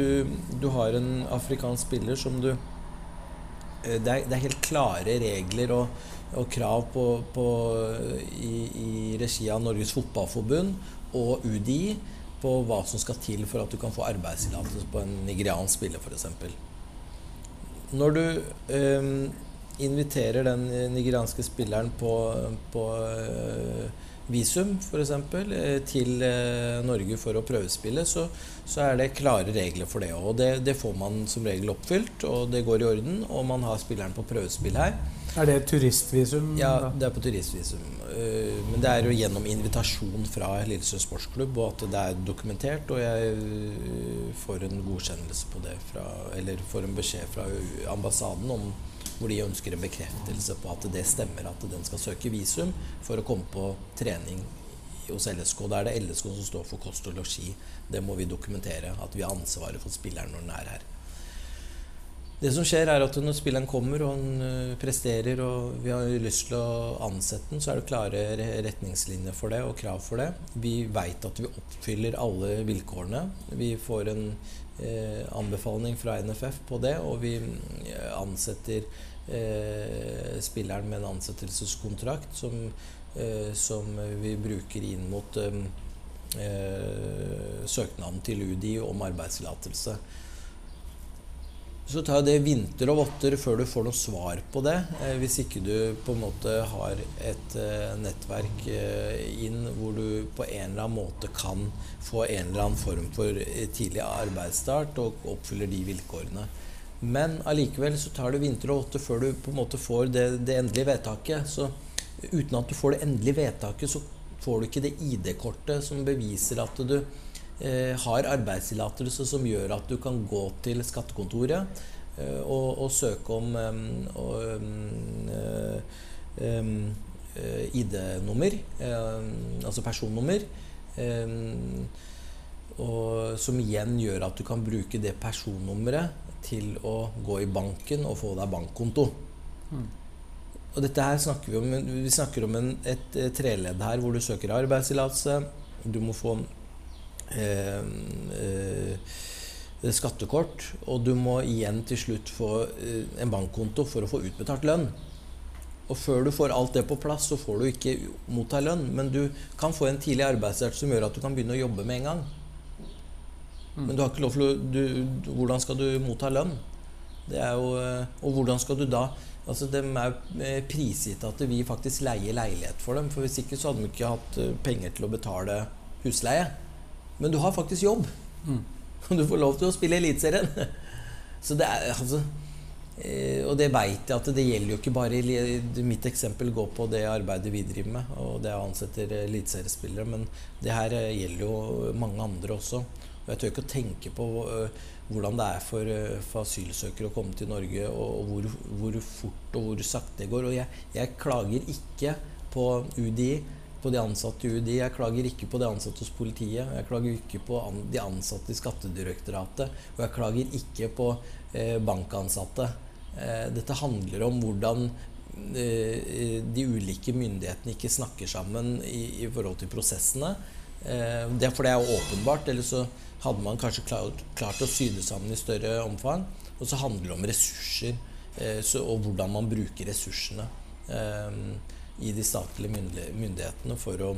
du 0.61 0.67
har 0.75 0.93
en 0.93 1.23
afrikansk 1.33 1.87
spiller 1.87 2.19
som 2.19 2.37
du 2.41 2.51
eh, 2.51 3.97
det 3.97 4.11
er, 4.11 4.27
det 4.27 4.37
er 4.37 4.43
helt 4.43 4.59
klare 4.65 5.15
regler 5.23 5.73
og, 5.73 6.03
og 6.37 6.49
krav 6.53 6.85
på, 6.93 7.07
på, 7.33 7.47
i, 8.37 8.53
i 8.83 8.91
regi 9.21 9.49
av 9.53 9.63
Norges 9.65 9.93
Fotballforbund 9.95 10.75
og 11.17 11.47
UDI 11.49 11.95
på 12.43 12.53
hva 12.67 12.83
som 12.85 13.01
skal 13.01 13.17
til 13.23 13.47
for 13.49 13.63
at 13.63 13.73
du 13.73 13.79
kan 13.81 13.93
få 13.93 14.05
arbeidstillatelse 14.05 14.89
på 14.93 15.01
en 15.01 15.13
nigeriansk 15.25 15.79
spiller, 15.79 16.01
f.eks. 16.03 16.25
Når 17.93 18.15
du 18.17 18.23
øh, 18.75 19.05
inviterer 19.79 20.45
den 20.45 20.65
nigerianske 20.93 21.45
spilleren 21.45 21.93
på, 21.99 22.11
på 22.73 22.87
eh, 23.01 24.09
visum, 24.33 24.75
f.eks., 24.81 25.13
eksempel 25.13 25.53
til 25.89 26.21
eh, 26.25 26.81
Norge 26.85 27.17
for 27.21 27.37
å 27.37 27.45
prøvespille, 27.45 28.05
så, 28.05 28.27
så 28.65 28.87
er 28.89 28.99
det 28.99 29.13
klare 29.17 29.53
regler 29.53 29.89
for 29.89 30.03
det. 30.03 30.13
Og 30.13 30.37
det, 30.39 30.63
det 30.65 30.77
får 30.79 30.95
man 30.97 31.23
som 31.27 31.45
regel 31.47 31.73
oppfylt, 31.73 32.25
og 32.29 32.51
det 32.53 32.63
går 32.67 32.83
i 32.83 32.89
orden, 32.93 33.19
og 33.29 33.45
man 33.49 33.65
har 33.67 33.81
spilleren 33.81 34.15
på 34.15 34.25
prøvespill 34.29 34.79
her. 34.79 34.97
Er 35.33 35.47
det 35.49 35.63
turistvisum? 35.65 36.51
Ja, 36.59 36.75
da? 36.83 36.91
det 36.93 37.07
er 37.07 37.13
på 37.15 37.23
turistvisum. 37.25 37.81
Eh, 38.13 38.59
Men 38.69 38.83
det 38.83 38.89
er 38.89 39.07
jo 39.07 39.15
gjennom 39.17 39.47
invitasjon 39.49 40.27
fra 40.29 40.51
Lillesund 40.69 41.01
sportsklubb, 41.01 41.57
og 41.57 41.71
at 41.71 41.85
det 41.89 42.03
er 42.03 42.23
dokumentert. 42.27 42.93
Og 42.93 43.01
jeg 43.01 43.33
eh, 43.33 44.33
får 44.43 44.67
en 44.69 44.83
godkjennelse 44.85 45.49
på 45.53 45.63
det 45.65 45.77
fra 45.89 46.05
Eller 46.37 46.61
får 46.69 46.85
en 46.85 46.97
beskjed 46.97 47.29
fra 47.33 47.47
ambassaden 47.93 48.53
om 48.53 48.69
hvor 49.19 49.31
de 49.31 49.43
ønsker 49.43 49.75
en 49.75 49.83
bekreftelse 49.83 50.57
på 50.61 50.73
at 50.73 50.89
det 50.93 51.05
stemmer 51.07 51.49
at 51.49 51.65
den 51.71 51.85
skal 51.87 52.01
søke 52.01 52.31
visum 52.33 52.73
for 53.05 53.19
å 53.19 53.25
komme 53.27 53.47
på 53.53 53.69
trening 53.99 54.41
hos 55.09 55.27
LSK. 55.27 55.67
Da 55.69 55.81
er 55.81 55.89
det 55.89 55.99
LSK 56.05 56.29
som 56.29 56.47
står 56.47 56.65
for 56.67 56.83
kost 56.83 57.07
og 57.11 57.19
losji. 57.19 57.53
Det 57.91 58.01
må 58.03 58.17
vi 58.19 58.29
dokumentere. 58.29 58.95
At 59.03 59.15
vi 59.15 59.23
har 59.25 59.35
ansvaret 59.35 59.81
for 59.83 59.93
spilleren 59.93 60.33
når 60.33 60.45
den 60.45 60.57
er 60.57 60.73
her. 60.75 60.89
Det 62.43 62.49
som 62.51 62.65
skjer 62.67 62.89
er 62.91 62.99
at 62.99 63.15
Når 63.23 63.35
spilleren 63.37 63.67
kommer 63.69 64.01
og 64.03 64.17
han 64.17 64.41
øh, 64.43 64.71
presterer 64.75 65.39
og 65.39 65.77
vi 65.83 65.93
har 65.93 66.09
lyst 66.19 66.49
til 66.49 66.57
å 66.57 66.97
ansette 67.05 67.53
den, 67.53 67.61
så 67.63 67.71
er 67.71 67.79
det 67.79 67.87
klare 67.87 68.23
retningslinjer 68.65 69.37
for 69.37 69.53
det 69.53 69.61
og 69.63 69.77
krav 69.79 70.01
for 70.03 70.19
det. 70.19 70.33
Vi 70.59 70.73
veit 70.91 71.23
at 71.23 71.39
vi 71.39 71.47
oppfyller 71.47 72.19
alle 72.19 72.57
vilkårene. 72.67 73.21
Vi 73.55 73.69
får 73.79 74.11
en 74.11 74.25
eh, 74.33 74.51
anbefaling 75.31 75.97
fra 75.97 76.17
NFF 76.21 76.59
på 76.67 76.79
det, 76.81 76.95
og 76.99 77.21
vi 77.21 77.35
eh, 77.37 78.09
ansetter 78.17 78.85
eh, 79.27 80.39
spilleren 80.41 80.89
med 80.89 81.01
en 81.01 81.11
ansettelseskontrakt 81.13 82.35
som, 82.35 82.57
eh, 83.15 83.53
som 83.53 83.93
vi 84.21 84.35
bruker 84.37 84.85
inn 84.87 85.05
mot 85.11 85.37
eh, 85.37 85.59
eh, 86.41 87.65
søknaden 87.65 88.21
til 88.25 88.43
UDI 88.51 88.79
om 88.83 89.05
arbeidstillatelse. 89.05 89.97
Så 91.85 92.01
tar 92.01 92.21
det 92.23 92.37
vinter 92.39 92.87
og 92.93 93.01
votter 93.01 93.35
før 93.37 93.59
du 93.59 93.65
får 93.67 93.83
noe 93.83 93.97
svar 93.97 94.39
på 94.53 94.61
det. 94.63 94.77
Eh, 95.03 95.17
hvis 95.19 95.41
ikke 95.43 95.59
du 95.63 95.75
på 96.05 96.15
en 96.15 96.21
måte 96.23 96.53
har 96.71 96.99
et 97.19 97.55
eh, 97.59 97.91
nettverk 97.99 98.63
eh, 98.71 99.19
inn 99.43 99.65
hvor 99.75 99.91
du 99.97 100.23
på 100.35 100.47
en 100.47 100.71
eller 100.71 100.85
annen 100.85 100.95
måte 100.95 101.27
kan 101.35 101.67
få 102.07 102.23
en 102.23 102.53
eller 102.53 102.69
annen 102.69 102.79
form 102.79 103.09
for 103.15 103.35
tidlig 103.75 104.03
arbeidsstart 104.05 105.01
og 105.03 105.27
oppfyller 105.35 105.67
de 105.69 105.83
vilkårene. 105.91 106.47
Men 107.03 107.41
allikevel 107.51 107.99
så 107.99 108.13
tar 108.15 108.31
det 108.31 108.39
vinter 108.45 108.71
og 108.71 108.85
votter 108.85 109.03
før 109.03 109.25
du 109.25 109.29
på 109.35 109.51
en 109.51 109.59
måte 109.59 109.81
får 109.81 110.07
det, 110.15 110.27
det 110.47 110.61
endelige 110.61 110.87
vedtaket. 110.87 111.51
Så 111.51 111.67
uten 112.31 112.61
at 112.61 112.71
du 112.71 112.77
får 112.79 112.95
det 112.95 113.03
endelige 113.03 113.41
vedtaket, 113.41 113.91
så 113.91 113.99
får 114.43 114.59
du 114.59 114.69
ikke 114.69 114.85
det 114.87 114.95
ID-kortet 115.03 115.83
som 115.83 116.05
beviser 116.07 116.63
at 116.63 116.79
du 116.87 117.01
har 117.61 118.27
arbeidstillatelse 118.27 119.25
som 119.29 119.45
gjør 119.45 119.75
at 119.75 119.89
du 119.89 119.97
kan 120.01 120.17
gå 120.27 120.41
til 120.65 120.81
skattekontoret 120.83 121.83
eh, 122.17 122.41
og, 122.41 122.81
og 122.83 122.91
søke 122.91 123.37
om 123.37 123.55
eh, 123.55 123.75
eh, 126.41 127.65
ID-nummer, 127.73 128.57
eh, 128.79 129.19
altså 129.65 129.81
personnummer. 129.85 130.47
og 132.77 133.37
som 133.39 133.59
igjen 133.59 133.99
gjør 133.99 134.27
at 134.27 134.37
du 134.37 134.43
kan 134.45 134.61
bruke 134.65 134.99
det 135.01 135.15
personnummeret 135.21 136.09
til 136.45 136.75
å 136.85 137.09
gå 137.25 137.39
i 137.41 137.49
banken 137.49 138.05
og 138.05 138.17
få 138.19 138.35
deg 138.37 138.51
bankkonto. 138.51 139.05
Og 140.73 140.81
dette 140.81 141.05
her 141.05 141.19
snakker 141.21 141.53
vi 141.53 141.59
om 141.59 141.89
Vi 142.03 142.11
snakker 142.11 142.47
om 142.47 142.55
en, 142.57 142.71
et, 142.85 143.15
et 143.15 143.35
treledd 143.37 143.81
her 143.81 144.01
hvor 144.01 144.13
du 144.13 144.21
søker 144.23 144.55
arbeidstillatelse. 144.55 145.41
Du 145.85 145.99
må 146.01 146.15
få 146.17 146.37
eh, 146.39 146.41
eh, 146.41 146.62
skattekort, 149.91 150.63
og 150.87 151.01
du 151.03 151.11
må 151.17 151.39
igjen 151.43 151.81
til 151.87 151.99
slutt 151.99 152.29
få 152.31 152.51
eh, 152.79 153.03
en 153.21 153.31
bankkonto 153.33 153.83
for 153.89 154.05
å 154.05 154.11
få 154.11 154.21
utbetalt 154.29 154.63
lønn. 154.67 154.87
Og 155.91 155.97
før 155.99 156.23
du 156.23 156.31
får 156.31 156.53
alt 156.55 156.77
det 156.77 156.85
på 156.87 156.95
plass, 157.01 157.27
så 157.27 157.37
får 157.39 157.59
du 157.59 157.65
ikke 157.67 157.97
motta 158.31 158.61
lønn. 158.63 158.85
Men 158.95 159.11
du 159.11 159.25
kan 159.59 159.75
få 159.75 159.89
en 159.89 159.99
tidlig 159.99 160.23
arbeidsstart 160.29 160.77
som 160.77 160.93
gjør 160.93 161.09
at 161.09 161.17
du 161.17 161.19
kan 161.23 161.35
begynne 161.35 161.57
å 161.57 161.59
jobbe 161.65 161.83
med 161.83 161.99
en 161.99 162.09
gang. 162.09 162.23
Men 163.75 163.95
du 163.95 164.03
har 164.03 164.13
ikke 164.13 164.23
lov 164.23 164.35
til 164.35 164.45
å 164.45 164.53
du, 164.69 164.83
Hvordan 165.33 165.61
skal 165.63 165.79
du 165.79 165.87
motta 166.03 166.29
lønn? 166.31 166.53
Det 167.27 167.39
er 167.41 167.55
jo, 167.57 167.73
eh, 167.81 168.17
og 168.23 168.37
hvordan 168.37 168.59
skal 168.61 168.77
du 168.79 168.87
da 168.89 169.07
Altså, 169.43 169.67
De 169.67 169.79
er 169.81 170.13
eh, 170.39 170.59
prisgitt 170.63 171.23
at 171.27 171.41
vi 171.49 171.63
faktisk 171.67 172.05
leier 172.07 172.35
leilighet 172.37 172.79
for 172.79 172.95
dem. 172.95 173.09
For 173.11 173.25
Hvis 173.25 173.41
ikke 173.41 173.59
så 173.59 173.71
hadde 173.71 173.83
de 173.83 173.89
ikke 173.91 174.11
hatt 174.13 174.37
eh, 174.39 174.53
penger 174.63 174.93
til 174.95 175.09
å 175.09 175.11
betale 175.11 175.57
husleie. 176.05 176.45
Men 177.17 177.31
du 177.31 177.37
har 177.41 177.53
faktisk 177.55 177.83
jobb. 177.83 178.07
Og 179.09 179.17
du 179.17 179.25
får 179.27 179.41
lov 179.41 179.59
til 179.59 179.69
å 179.69 179.75
spille 179.75 179.99
Eliteserien. 179.99 180.47
Så 181.43 181.57
det 181.59 181.67
er 181.67 181.89
altså 181.91 182.21
eh, 183.03 183.43
Og 183.43 183.57
det 183.59 183.67
veit 183.73 184.07
jeg 184.07 184.15
at 184.15 184.29
det 184.31 184.45
gjelder 184.45 184.71
jo 184.71 184.77
ikke 184.79 184.93
bare 184.95 185.19
Mitt 185.83 186.05
eksempel 186.07 186.53
går 186.55 186.69
på 186.77 186.87
det 186.91 187.01
arbeidet 187.09 187.51
vi 187.51 187.65
driver 187.67 187.97
med, 187.97 188.13
og 188.15 188.37
det 188.43 188.53
jeg 188.53 188.69
ansetter 188.69 189.15
eliteseriespillere. 189.25 190.07
Men 190.07 190.27
det 190.63 190.75
her 190.75 190.95
eh, 190.99 191.11
gjelder 191.19 191.45
jo 191.45 191.93
mange 191.99 192.23
andre 192.23 192.57
også. 192.57 192.83
Og 193.23 193.31
jeg 193.31 193.39
tør 193.39 193.53
ikke 193.53 193.63
å 193.63 193.71
tenke 193.71 194.11
på 194.15 194.27
hvordan 195.13 195.37
det 195.39 195.45
er 195.55 195.63
for, 195.63 195.89
for 196.27 196.43
asylsøkere 196.43 197.09
å 197.09 197.13
komme 197.15 197.35
til 197.37 197.49
Norge, 197.51 197.87
og 197.91 198.29
hvor, 198.29 198.47
hvor, 198.79 198.97
fort 199.03 199.57
og 199.59 199.67
hvor 199.67 199.83
sakte 199.87 200.23
det 200.23 200.29
går. 200.31 200.47
Og 200.49 200.55
jeg, 200.55 200.81
jeg 200.95 201.13
klager 201.19 201.69
ikke 201.71 202.15
på 202.53 202.65
UDI, 202.97 203.33
på 203.83 203.91
de 203.91 203.99
ansatte 203.99 204.47
i 204.47 204.57
UDI. 204.57 204.77
Jeg 204.79 204.95
klager 204.95 205.27
ikke 205.27 205.49
på 205.51 205.59
de 205.61 205.67
ansatte 205.67 206.03
hos 206.05 206.11
politiet. 206.15 206.69
Jeg 206.77 206.87
klager 206.87 207.17
ikke 207.17 207.41
på 207.43 207.59
de 207.91 207.99
ansatte 208.01 208.53
i 208.53 208.57
Skattedirektoratet. 208.57 209.73
Og 209.95 210.03
jeg 210.05 210.13
klager 210.15 210.55
ikke 210.59 210.89
på 210.97 211.09
eh, 211.51 211.75
bankansatte. 211.83 212.69
Eh, 213.19 213.47
dette 213.53 213.77
handler 213.81 214.23
om 214.29 214.39
hvordan 214.43 214.87
eh, 214.87 216.39
de 216.55 216.67
ulike 216.69 217.15
myndighetene 217.17 217.75
ikke 217.75 217.91
snakker 217.91 218.31
sammen 218.31 218.77
i, 218.87 219.27
forhold 219.27 219.59
til 219.61 219.71
prosessene. 219.73 220.35
Det 220.83 221.45
er 221.47 221.53
fordi 221.55 221.69
det 221.69 221.75
er 221.75 221.93
åpenbart. 221.97 222.49
Eller 222.51 222.65
så 222.67 222.85
hadde 223.23 223.43
man 223.43 223.59
kanskje 223.59 223.85
klart, 223.87 224.63
å 224.63 224.67
sy 224.69 224.89
det 224.95 225.05
sammen 225.05 225.31
i 225.31 225.39
større 225.39 225.77
omfang. 225.83 226.25
Og 226.59 226.67
så 226.69 226.79
handler 226.79 227.11
det 227.11 227.15
om 227.17 227.29
ressurser 227.29 228.01
og 228.81 229.03
hvordan 229.05 229.29
man 229.29 229.45
bruker 229.45 229.85
ressursene 229.85 230.47
eh, 230.89 231.35
i 232.01 232.13
de 232.15 232.23
statlige 232.25 232.73
myndighetene 233.13 233.77
for 233.79 234.01
å 234.01 234.11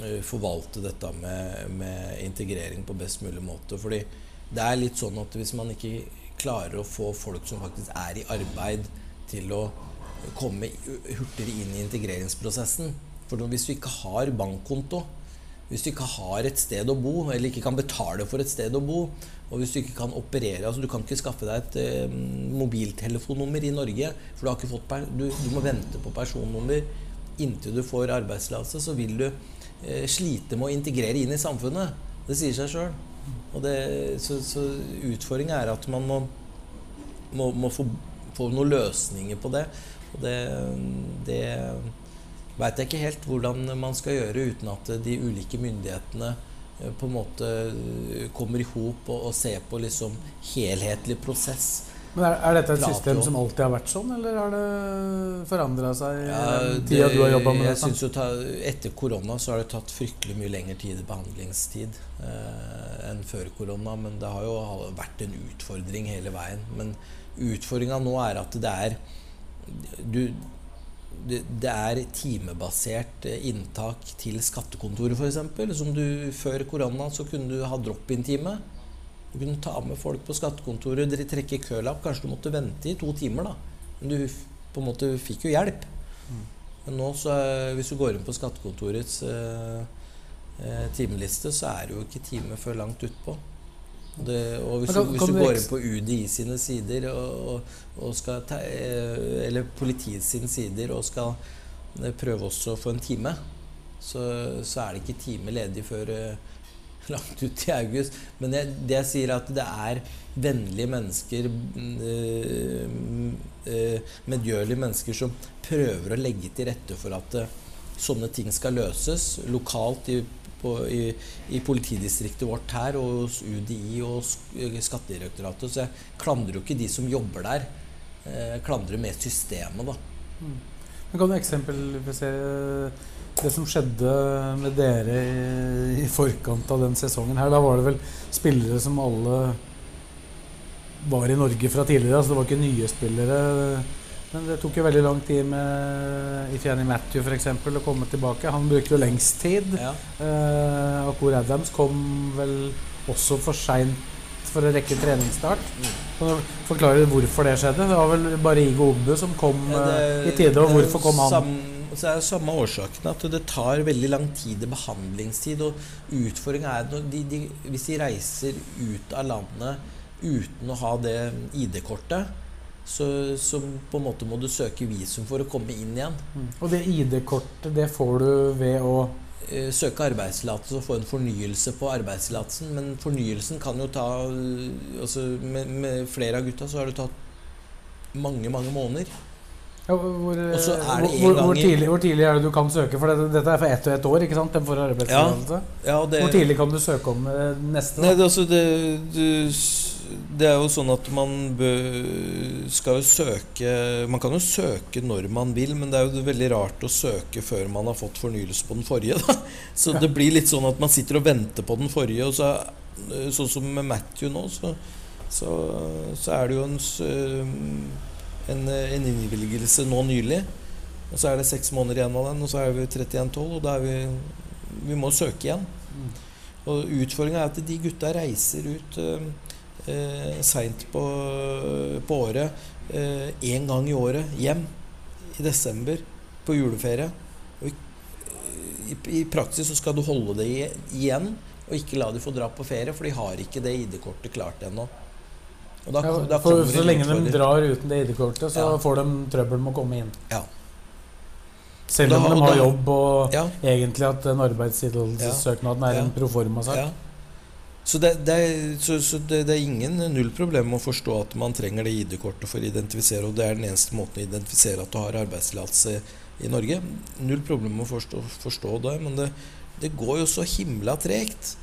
eh, 0.00 0.20
forvalte 0.24 0.82
dette 0.84 1.10
med, 1.20 1.72
med, 1.78 2.20
integrering 2.24 2.84
på 2.86 2.96
best 2.98 3.24
mulig 3.24 3.42
måte. 3.44 3.78
Fordi 3.80 4.00
det 4.54 4.62
er 4.64 4.78
litt 4.80 5.00
sånn 5.00 5.18
at 5.20 5.36
hvis 5.36 5.54
man 5.58 5.72
ikke 5.74 6.06
klarer 6.40 6.80
å 6.80 6.86
få 6.86 7.12
folk 7.16 7.44
som 7.48 7.62
faktisk 7.62 7.92
er 7.96 8.20
i 8.20 8.28
arbeid, 8.34 8.86
til 9.24 9.52
å 9.56 9.62
komme 10.36 10.68
hurtigere 10.84 11.52
inn 11.62 11.70
i 11.74 11.80
integreringsprosessen 11.82 12.90
For 13.28 13.40
hvis 13.48 13.64
du 13.64 13.70
ikke 13.72 13.92
har 14.02 14.28
bankkonto 14.36 15.00
hvis 15.70 15.84
du 15.84 15.90
ikke 15.90 16.06
har 16.18 16.46
et 16.46 16.60
sted 16.60 16.90
å 16.92 16.96
bo, 16.98 17.30
eller 17.32 17.48
ikke 17.48 17.62
kan 17.64 17.76
betale 17.78 18.26
for 18.28 18.42
et 18.42 18.50
sted 18.50 18.74
å 18.76 18.82
bo, 18.84 19.06
og 19.50 19.60
hvis 19.60 19.74
du 19.74 19.80
ikke 19.82 19.96
kan 19.98 20.14
operere 20.16 20.64
altså 20.66 20.82
Du 20.82 20.88
kan 20.90 21.02
ikke 21.04 21.18
skaffe 21.20 21.46
deg 21.46 21.60
et 21.60 21.76
eh, 21.82 22.14
mobiltelefonnummer 22.58 23.66
i 23.66 23.72
Norge, 23.74 24.12
for 24.34 24.46
du, 24.46 24.50
har 24.50 24.56
ikke 24.58 24.70
fått 24.72 24.94
du, 25.18 25.26
du 25.28 25.50
må 25.52 25.62
vente 25.64 26.00
på 26.02 26.12
personnummer 26.16 26.86
inntil 27.42 27.74
du 27.74 27.82
får 27.82 28.12
arbeidstillatelse, 28.14 28.80
så 28.80 28.94
vil 28.94 29.16
du 29.18 29.26
eh, 29.26 30.06
slite 30.10 30.58
med 30.58 30.68
å 30.68 30.74
integrere 30.74 31.18
inn 31.24 31.34
i 31.34 31.40
samfunnet. 31.40 31.94
Det 32.28 32.38
sier 32.38 32.54
seg 32.56 32.70
sjøl. 32.72 32.94
Så, 34.20 34.38
så 34.44 34.62
utfordringa 35.08 35.56
er 35.62 35.72
at 35.72 35.86
man 35.92 36.06
må, 36.08 36.18
må, 37.38 37.50
må 37.56 37.70
få, 37.72 37.86
få, 38.36 38.48
noen 38.52 38.72
løsninger 38.72 39.38
på 39.40 39.50
det. 39.54 39.64
Og 40.14 40.22
det, 40.22 40.34
det 41.26 41.42
veit 42.58 42.78
jeg 42.78 42.88
ikke 42.88 43.02
helt 43.02 43.28
hvordan 43.28 43.70
man 43.80 43.96
skal 43.98 44.18
gjøre 44.18 44.48
uten 44.52 44.72
at 44.74 44.92
de 45.04 45.16
ulike 45.22 45.58
myndighetene 45.62 46.34
på 46.98 47.06
en 47.06 47.12
måte 47.14 47.50
eh, 47.70 48.30
kommer 48.36 48.62
i 48.62 48.68
hop 48.74 49.10
og, 49.10 49.28
og 49.30 49.34
ser 49.36 49.62
på 49.70 49.80
liksom 49.82 50.16
helhetlig 50.54 51.18
prosess. 51.22 51.68
Men 52.14 52.28
er, 52.28 52.36
er 52.46 52.56
dette 52.60 52.76
et 52.76 52.84
system 52.84 53.20
som 53.26 53.36
alltid 53.38 53.64
har 53.64 53.72
vært 53.72 53.90
sånn, 53.90 54.12
eller 54.14 54.36
har 54.38 54.52
det 54.54 54.66
forandra 55.50 55.90
seg 55.98 56.20
i 56.20 56.28
ja, 56.28 56.44
tida 56.86 57.08
du 57.10 57.16
har 57.24 57.32
jobba 57.32 57.54
med 57.56 57.66
jeg 57.66 57.74
det? 57.74 57.80
Synes 57.82 58.14
ta, 58.14 58.26
etter 58.70 58.94
korona 58.94 59.38
så 59.42 59.54
har 59.54 59.64
det 59.64 59.66
tatt 59.72 59.90
fryktelig 59.90 60.36
mye 60.38 60.52
lengre 60.52 60.76
tid 60.78 61.02
behandlingstid 61.08 61.98
eh, 62.22 63.10
enn 63.10 63.24
før 63.26 63.50
korona. 63.58 63.96
Men 63.98 64.20
det 64.22 64.30
har 64.30 64.46
jo 64.46 64.54
vært 64.94 65.26
en 65.26 65.34
utfordring 65.40 66.06
hele 66.12 66.30
veien. 66.34 66.62
Men 66.78 66.94
utfordringa 67.34 67.98
nå 68.04 68.14
er 68.28 68.38
at 68.44 68.62
det 68.62 68.78
er 68.86 68.98
du, 69.98 70.28
det 71.26 71.70
er 71.70 72.00
timebasert 72.14 73.26
eh, 73.30 73.46
inntak 73.50 74.04
til 74.20 74.40
skattekontoret 74.44 75.18
f.eks. 75.18 75.40
Som 75.78 75.92
du 75.96 76.30
før 76.36 76.66
korona 76.70 77.08
så 77.14 77.26
kunne 77.28 77.50
du 77.50 77.64
ha 77.64 77.78
drop-in-time. 77.80 78.56
Du 79.32 79.38
kunne 79.40 79.60
ta 79.62 79.74
med 79.82 79.98
folk 79.98 80.22
på 80.26 80.36
skattekontoret, 80.36 81.10
dere 81.10 81.26
trekke 81.28 81.62
kølapp. 81.64 82.02
Kanskje 82.04 82.26
du 82.26 82.34
måtte 82.34 82.54
vente 82.54 82.92
i 82.92 82.98
to 83.00 83.10
timer, 83.18 83.50
da. 83.50 83.54
Men 84.00 84.12
du 84.12 84.18
på 84.74 84.82
en 84.82 84.88
måte 84.90 85.10
fikk 85.22 85.48
jo 85.48 85.54
hjelp. 85.54 85.86
Men 86.84 86.98
nå, 87.00 87.10
så, 87.16 87.34
hvis 87.76 87.90
du 87.92 87.98
går 88.00 88.18
inn 88.18 88.26
på 88.26 88.34
skattekontorets 88.36 89.22
eh, 89.28 89.80
eh, 90.60 90.86
timeliste, 90.96 91.52
så 91.54 91.72
er 91.72 91.88
det 91.88 91.96
jo 91.96 92.04
ikke 92.04 92.24
time 92.28 92.58
før 92.60 92.82
langt 92.82 93.04
utpå. 93.06 93.36
Det, 94.14 94.60
og 94.62 94.84
hvis, 94.84 94.94
du, 94.94 95.00
hvis 95.10 95.26
du 95.26 95.34
går 95.34 95.56
inn 95.56 95.66
på 95.66 95.78
UDI 95.82 96.20
sine 96.30 96.54
sider 96.62 97.08
og, 97.10 97.64
og 97.98 98.12
skal 98.14 98.44
ta, 98.46 98.60
eh, 98.62 99.40
Eller 99.48 99.66
politiets 99.74 100.28
sine 100.36 100.46
sider 100.50 100.92
og 100.94 101.02
skal 101.06 101.32
eh, 101.98 102.12
prøve 102.14 102.46
også 102.46 102.76
å 102.76 102.78
få 102.78 102.92
en 102.94 103.02
time, 103.02 103.32
så, 103.98 104.22
så 104.62 104.84
er 104.84 104.94
det 104.94 105.02
ikke 105.02 105.22
time 105.24 105.54
ledig 105.56 105.82
før 105.88 106.12
uh, 106.14 106.52
langt 107.14 107.42
ut 107.42 107.64
i 107.66 107.72
august. 107.74 108.20
Men 108.38 108.54
det, 108.54 108.62
det, 108.84 109.00
jeg 109.00 109.10
sier, 109.10 109.32
er 109.32 109.42
at 109.42 109.50
det 109.56 109.66
er 109.88 110.02
vennlige 110.34 110.90
mennesker, 110.90 111.46
medgjørlige 114.30 114.80
mennesker, 114.82 115.16
som 115.16 115.34
prøver 115.64 116.14
å 116.14 116.18
legge 116.18 116.50
til 116.54 116.68
rette 116.70 116.98
for 116.98 117.14
at 117.14 117.36
sånne 118.00 118.28
ting 118.34 118.50
skal 118.52 118.74
løses 118.76 119.44
lokalt 119.46 120.10
i 120.10 120.18
på, 120.64 120.74
i, 120.88 121.02
i, 121.52 121.62
politidistriktet 121.64 122.48
vårt 122.48 122.74
her 122.74 122.98
og 123.00 123.24
hos 123.24 123.40
UDI 123.44 124.02
og 124.04 124.24
Skattedirektoratet. 124.24 125.70
Så 125.70 125.84
jeg 125.84 126.20
klandrer 126.20 126.58
jo 126.58 126.64
ikke 126.64 126.78
de 126.78 126.88
som 126.90 127.08
jobber 127.10 127.44
der. 127.46 127.66
Jeg 128.24 128.62
klandrer 128.64 129.00
mer 129.00 129.16
systemet, 129.20 129.84
da. 129.84 129.98
Mm. 130.40 130.54
Men 131.10 131.20
kan 131.20 131.30
du 131.30 131.36
eksempelvisere 131.36 132.88
det 133.38 133.50
som 133.52 133.66
skjedde 133.68 134.14
med 134.58 134.74
dere 134.78 135.18
i, 135.20 136.00
i, 136.02 136.08
forkant 136.10 136.70
av 136.74 136.80
den 136.86 136.96
sesongen 136.98 137.38
her? 137.38 137.52
Da 137.52 137.60
var 137.62 137.78
det 137.78 137.84
vel 137.92 138.00
spillere 138.34 138.80
som 138.82 138.98
alle 139.02 139.36
var 141.12 141.30
i 141.30 141.36
Norge 141.38 141.70
fra 141.70 141.84
tidligere. 141.86 142.16
altså 142.18 142.32
Det 142.32 142.38
var 142.40 142.48
ikke 142.48 142.64
nye 142.64 142.88
spillere. 142.90 143.38
Men 144.34 144.48
det 144.50 144.56
tok 144.58 144.80
jo 144.80 144.82
veldig 144.82 145.02
lang 145.04 145.20
tid 145.22 145.46
med 145.46 146.54
Ifjani 146.56 146.82
Matthew 146.88 147.22
for 147.22 147.36
eksempel, 147.36 147.76
å 147.78 147.82
komme 147.84 148.08
tilbake. 148.10 148.50
Han 148.50 148.66
brukte 148.66 148.96
jo 148.96 148.98
lengst 148.98 149.38
tid. 149.44 149.68
Ja. 149.78 149.92
Uh, 150.18 151.12
Cor 151.20 151.36
Adams 151.38 151.70
kom 151.74 152.00
vel 152.34 152.56
også 153.12 153.38
for 153.38 153.54
seint 153.54 154.10
for 154.48 154.66
å 154.66 154.74
rekke 154.74 154.98
treningsstart. 154.98 155.62
Mm. 155.78 156.42
Forklarer 156.66 157.04
du 157.04 157.14
hvorfor 157.14 157.46
det 157.46 157.54
skjedde? 157.62 157.86
Det 157.86 158.00
var 158.00 158.10
vel 158.10 158.26
bare 158.42 158.66
Igo 158.66 158.90
Ogbu 158.90 159.14
som 159.18 159.38
kom 159.38 159.62
ja, 159.70 159.86
det, 159.86 160.02
uh, 160.02 160.28
i 160.32 160.36
tide. 160.42 160.66
Og 160.66 160.76
hvorfor 160.80 161.06
kom 161.06 161.22
han? 161.22 161.30
Sam, 161.30 161.54
så 161.94 162.10
er 162.10 162.18
det 162.18 162.26
samme 162.26 162.58
årsaken 162.66 163.10
at 163.14 163.26
det 163.30 163.44
tar 163.54 163.86
veldig 163.86 164.14
lang 164.16 164.28
tid 164.34 164.66
i 164.66 164.70
behandlingstid. 164.74 165.62
Og 165.62 166.14
utfordringa 166.24 166.74
er 166.80 166.88
at 166.90 167.18
hvis 167.70 167.90
de 167.92 168.00
reiser 168.02 168.58
ut 168.82 169.14
av 169.14 169.30
landet 169.30 169.92
uten 170.24 170.70
å 170.72 170.80
ha 170.80 170.96
det 170.98 171.18
ID-kortet 171.54 172.40
så, 172.84 173.36
så, 173.40 173.60
på 173.90 173.98
en 173.98 174.04
måte 174.04 174.26
må 174.28 174.36
du 174.40 174.48
søke 174.50 174.86
visum 174.88 175.24
for 175.28 175.40
å 175.40 175.48
komme 175.48 175.72
inn 175.72 175.94
igjen. 175.96 176.16
Mm. 176.34 176.48
Og 176.60 176.72
det 176.72 176.82
ID-kortet, 176.84 177.70
det 177.76 177.88
får 177.92 178.18
du 178.20 178.32
ved 178.60 178.84
å 178.84 178.96
eh, 179.48 179.70
Søke 179.72 180.04
arbeidstillatelse 180.10 180.80
og 180.80 180.84
få 180.84 180.98
en 180.98 181.08
fornyelse 181.08 181.74
på 181.80 181.88
arbeidstillatelsen. 181.94 182.74
Men 182.76 182.94
fornyelsen 183.00 183.62
kan 183.62 183.80
jo 183.80 183.88
ta 183.92 184.06
altså 184.28 185.26
med, 185.40 185.72
med, 185.72 186.08
flere 186.12 186.40
av 186.40 186.48
gutta 186.48 186.68
så 186.68 186.82
har 186.82 186.92
det 186.92 186.98
tatt 187.00 188.12
mange, 188.14 188.52
mange 188.52 188.72
måneder. 188.74 189.08
Ja, 189.84 189.94
hvor, 190.00 190.12
hvor, 190.16 190.38
hvor, 190.38 191.40
hvor, 191.42 191.58
tidlig, 191.58 191.88
hvor, 191.90 191.98
tidlig, 192.00 192.24
er 192.24 192.38
det 192.38 192.46
du 192.46 192.52
kan 192.54 192.70
søke? 192.72 192.96
For 192.96 193.10
dette, 193.10 193.26
dette 193.34 193.50
er 193.52 193.58
for 193.60 193.68
ett 193.68 193.88
og 193.88 193.96
ett 193.98 194.06
år? 194.08 194.22
ikke 194.24 194.38
sant? 194.38 194.54
Den 194.56 194.64
får 194.64 194.80
arbeidstillatelse. 194.86 195.58
Ja, 195.84 195.96
ja, 195.98 195.98
hvor 196.14 196.30
tidlig 196.32 196.56
kan 196.56 196.72
du 196.72 196.78
søke 196.80 197.12
om 197.12 197.26
eh, 197.28 197.58
neste? 197.74 198.00
Nei, 198.00 198.14
det, 198.16 198.24
altså, 198.30 198.46
det, 198.48 198.62
du 199.12 199.26
det 200.38 200.48
er 200.48 200.58
jo 200.58 200.68
sånn 200.72 200.90
at 200.92 201.06
man 201.14 201.30
skal 202.72 202.98
jo 202.98 203.04
søke 203.06 203.70
Man 204.10 204.20
kan 204.22 204.34
jo 204.34 204.40
søke 204.42 205.00
når 205.04 205.28
man 205.32 205.54
vil, 205.56 205.74
men 205.78 205.92
det 205.92 206.00
er 206.00 206.08
jo 206.08 206.24
veldig 206.26 206.50
rart 206.52 206.84
å 206.84 206.90
søke 206.92 207.42
før 207.44 207.70
man 207.72 207.88
har 207.90 207.96
fått 207.98 208.20
fornyelse 208.22 208.68
på 208.68 208.76
den 208.78 208.86
forrige. 208.86 209.20
Da. 209.24 209.36
Så 209.84 209.94
det 209.96 210.10
blir 210.14 210.34
litt 210.34 210.50
sånn 210.50 210.66
at 210.68 210.80
man 210.82 210.92
sitter 210.92 211.20
og 211.20 211.26
venter 211.28 211.66
på 211.66 211.78
den 211.80 211.92
forrige. 211.92 212.28
Og 212.28 212.36
så, 212.36 212.52
sånn 213.36 213.52
som 213.56 213.68
med 213.78 213.88
Matthew 213.88 214.32
nå, 214.34 214.44
så, 214.52 214.74
så, 215.32 215.54
så 216.20 216.36
er 216.36 216.50
det 216.50 216.58
jo 216.58 216.66
en, 216.68 216.78
en, 218.52 218.66
en 218.68 219.08
innvilgelse 219.10 219.86
nå 219.88 220.02
nylig. 220.08 220.42
Og 221.12 221.20
så 221.20 221.30
er 221.30 221.38
det 221.38 221.46
seks 221.48 221.70
måneder 221.76 222.02
igjen 222.02 222.18
av 222.18 222.30
den, 222.30 222.42
og 222.44 222.50
så 222.50 222.62
er 222.62 222.74
vi 222.74 222.86
31-12, 222.86 223.40
og 223.58 223.64
da 223.64 223.76
er 223.78 223.84
vi 223.84 223.96
Vi 224.84 224.96
må 224.98 225.10
søke 225.14 225.46
igjen. 225.46 225.62
Mm. 225.94 226.08
Og 226.72 226.94
utfordringa 227.04 227.44
er 227.44 227.50
at 227.52 227.60
de 227.68 227.76
gutta 227.78 228.10
reiser 228.16 228.66
ut 228.66 228.96
eh, 228.98 230.40
seint 230.42 230.86
på, 230.90 231.02
på, 232.08 232.16
året 232.26 232.70
én 233.44 233.68
gang 233.68 233.86
i 233.88 233.94
året 233.96 234.34
hjem 234.36 234.64
i 235.38 235.44
desember 235.44 236.02
på 236.44 236.56
juleferie. 236.56 237.06
Og 237.60 237.68
i, 237.70 237.74
i, 238.90 238.98
I 239.20 239.24
praksis 239.30 239.70
så 239.70 239.78
skal 239.78 239.94
du 239.96 240.02
holde 240.04 240.36
det 240.42 240.48
igjen 240.96 241.30
og 241.64 241.76
ikke 241.78 241.98
la 242.00 242.10
de 242.12 242.20
få 242.20 242.32
dra 242.34 242.50
på 242.52 242.64
ferie, 242.66 242.92
for 242.92 243.06
de 243.06 243.14
har 243.16 243.40
ikke 243.40 243.62
det 243.64 243.72
ID-kortet 243.86 244.32
klart 244.34 244.62
ennå. 244.66 244.84
Da, 245.84 246.00
Ja, 246.00 246.12
da 246.30 246.38
for, 246.40 246.64
så 246.64 246.82
lenge 246.84 247.04
de 247.04 247.30
drar 247.34 247.60
uten 247.62 247.88
det 247.90 247.98
ID-kortet, 248.08 248.50
så 248.52 248.58
Ja. 248.62 248.78
får 248.80 248.96
de 249.02 249.26
trøbbel 249.30 249.58
med 249.60 249.72
å 249.74 249.76
komme 249.76 249.98
inn. 249.98 250.10
Ja. 250.30 250.42
Selv 251.86 252.10
Da- 252.10 252.16
om 252.16 252.30
de 252.30 252.40
har 252.40 252.54
da- 252.54 252.56
jobb 252.56 252.88
og 252.88 253.32
egentlig 253.62 254.08
at 254.08 254.22
den 254.22 254.38
arbeidstillatelsessøknaden 254.40 255.82
er 255.90 255.98
en 256.00 256.10
proforma-sak. 256.10 256.92
Så, 257.84 257.98
det, 258.00 258.24
det, 258.24 258.34
er, 258.34 258.76
så, 258.80 258.96
så 258.98 259.18
det, 259.28 259.42
det 259.46 259.58
er 259.58 259.60
ingen 259.62 259.98
null 260.14 260.30
problem 260.30 260.70
med 260.70 260.80
å 260.80 260.84
forstå 260.86 261.20
at 261.20 261.34
man 261.36 261.52
trenger 261.52 261.84
det 261.84 261.92
ID-kortet 261.92 262.48
for 262.48 262.58
å 262.58 262.64
identifisere, 262.64 263.26
og 263.28 263.34
det 263.36 263.44
er 263.44 263.54
den 263.58 263.64
eneste 263.68 263.92
måten 263.92 264.22
å 264.22 264.24
identifisere 264.24 264.80
at 264.86 264.90
du 264.90 264.96
har 264.98 265.12
arbeidstillatelse 265.12 266.00
i 266.40 266.48
Norge. 266.48 266.80
Null 267.20 267.40
problem 267.44 267.76
med 267.76 267.84
å 267.84 267.90
forstå, 268.00 268.22
forstå 268.40 268.80
det, 268.86 268.94
men 269.02 269.16
det, 269.16 269.30
det 269.82 269.92
går 270.00 270.22
jo 270.22 270.24
så 270.24 270.46
himla 270.48 270.96
tregt. 270.96 271.56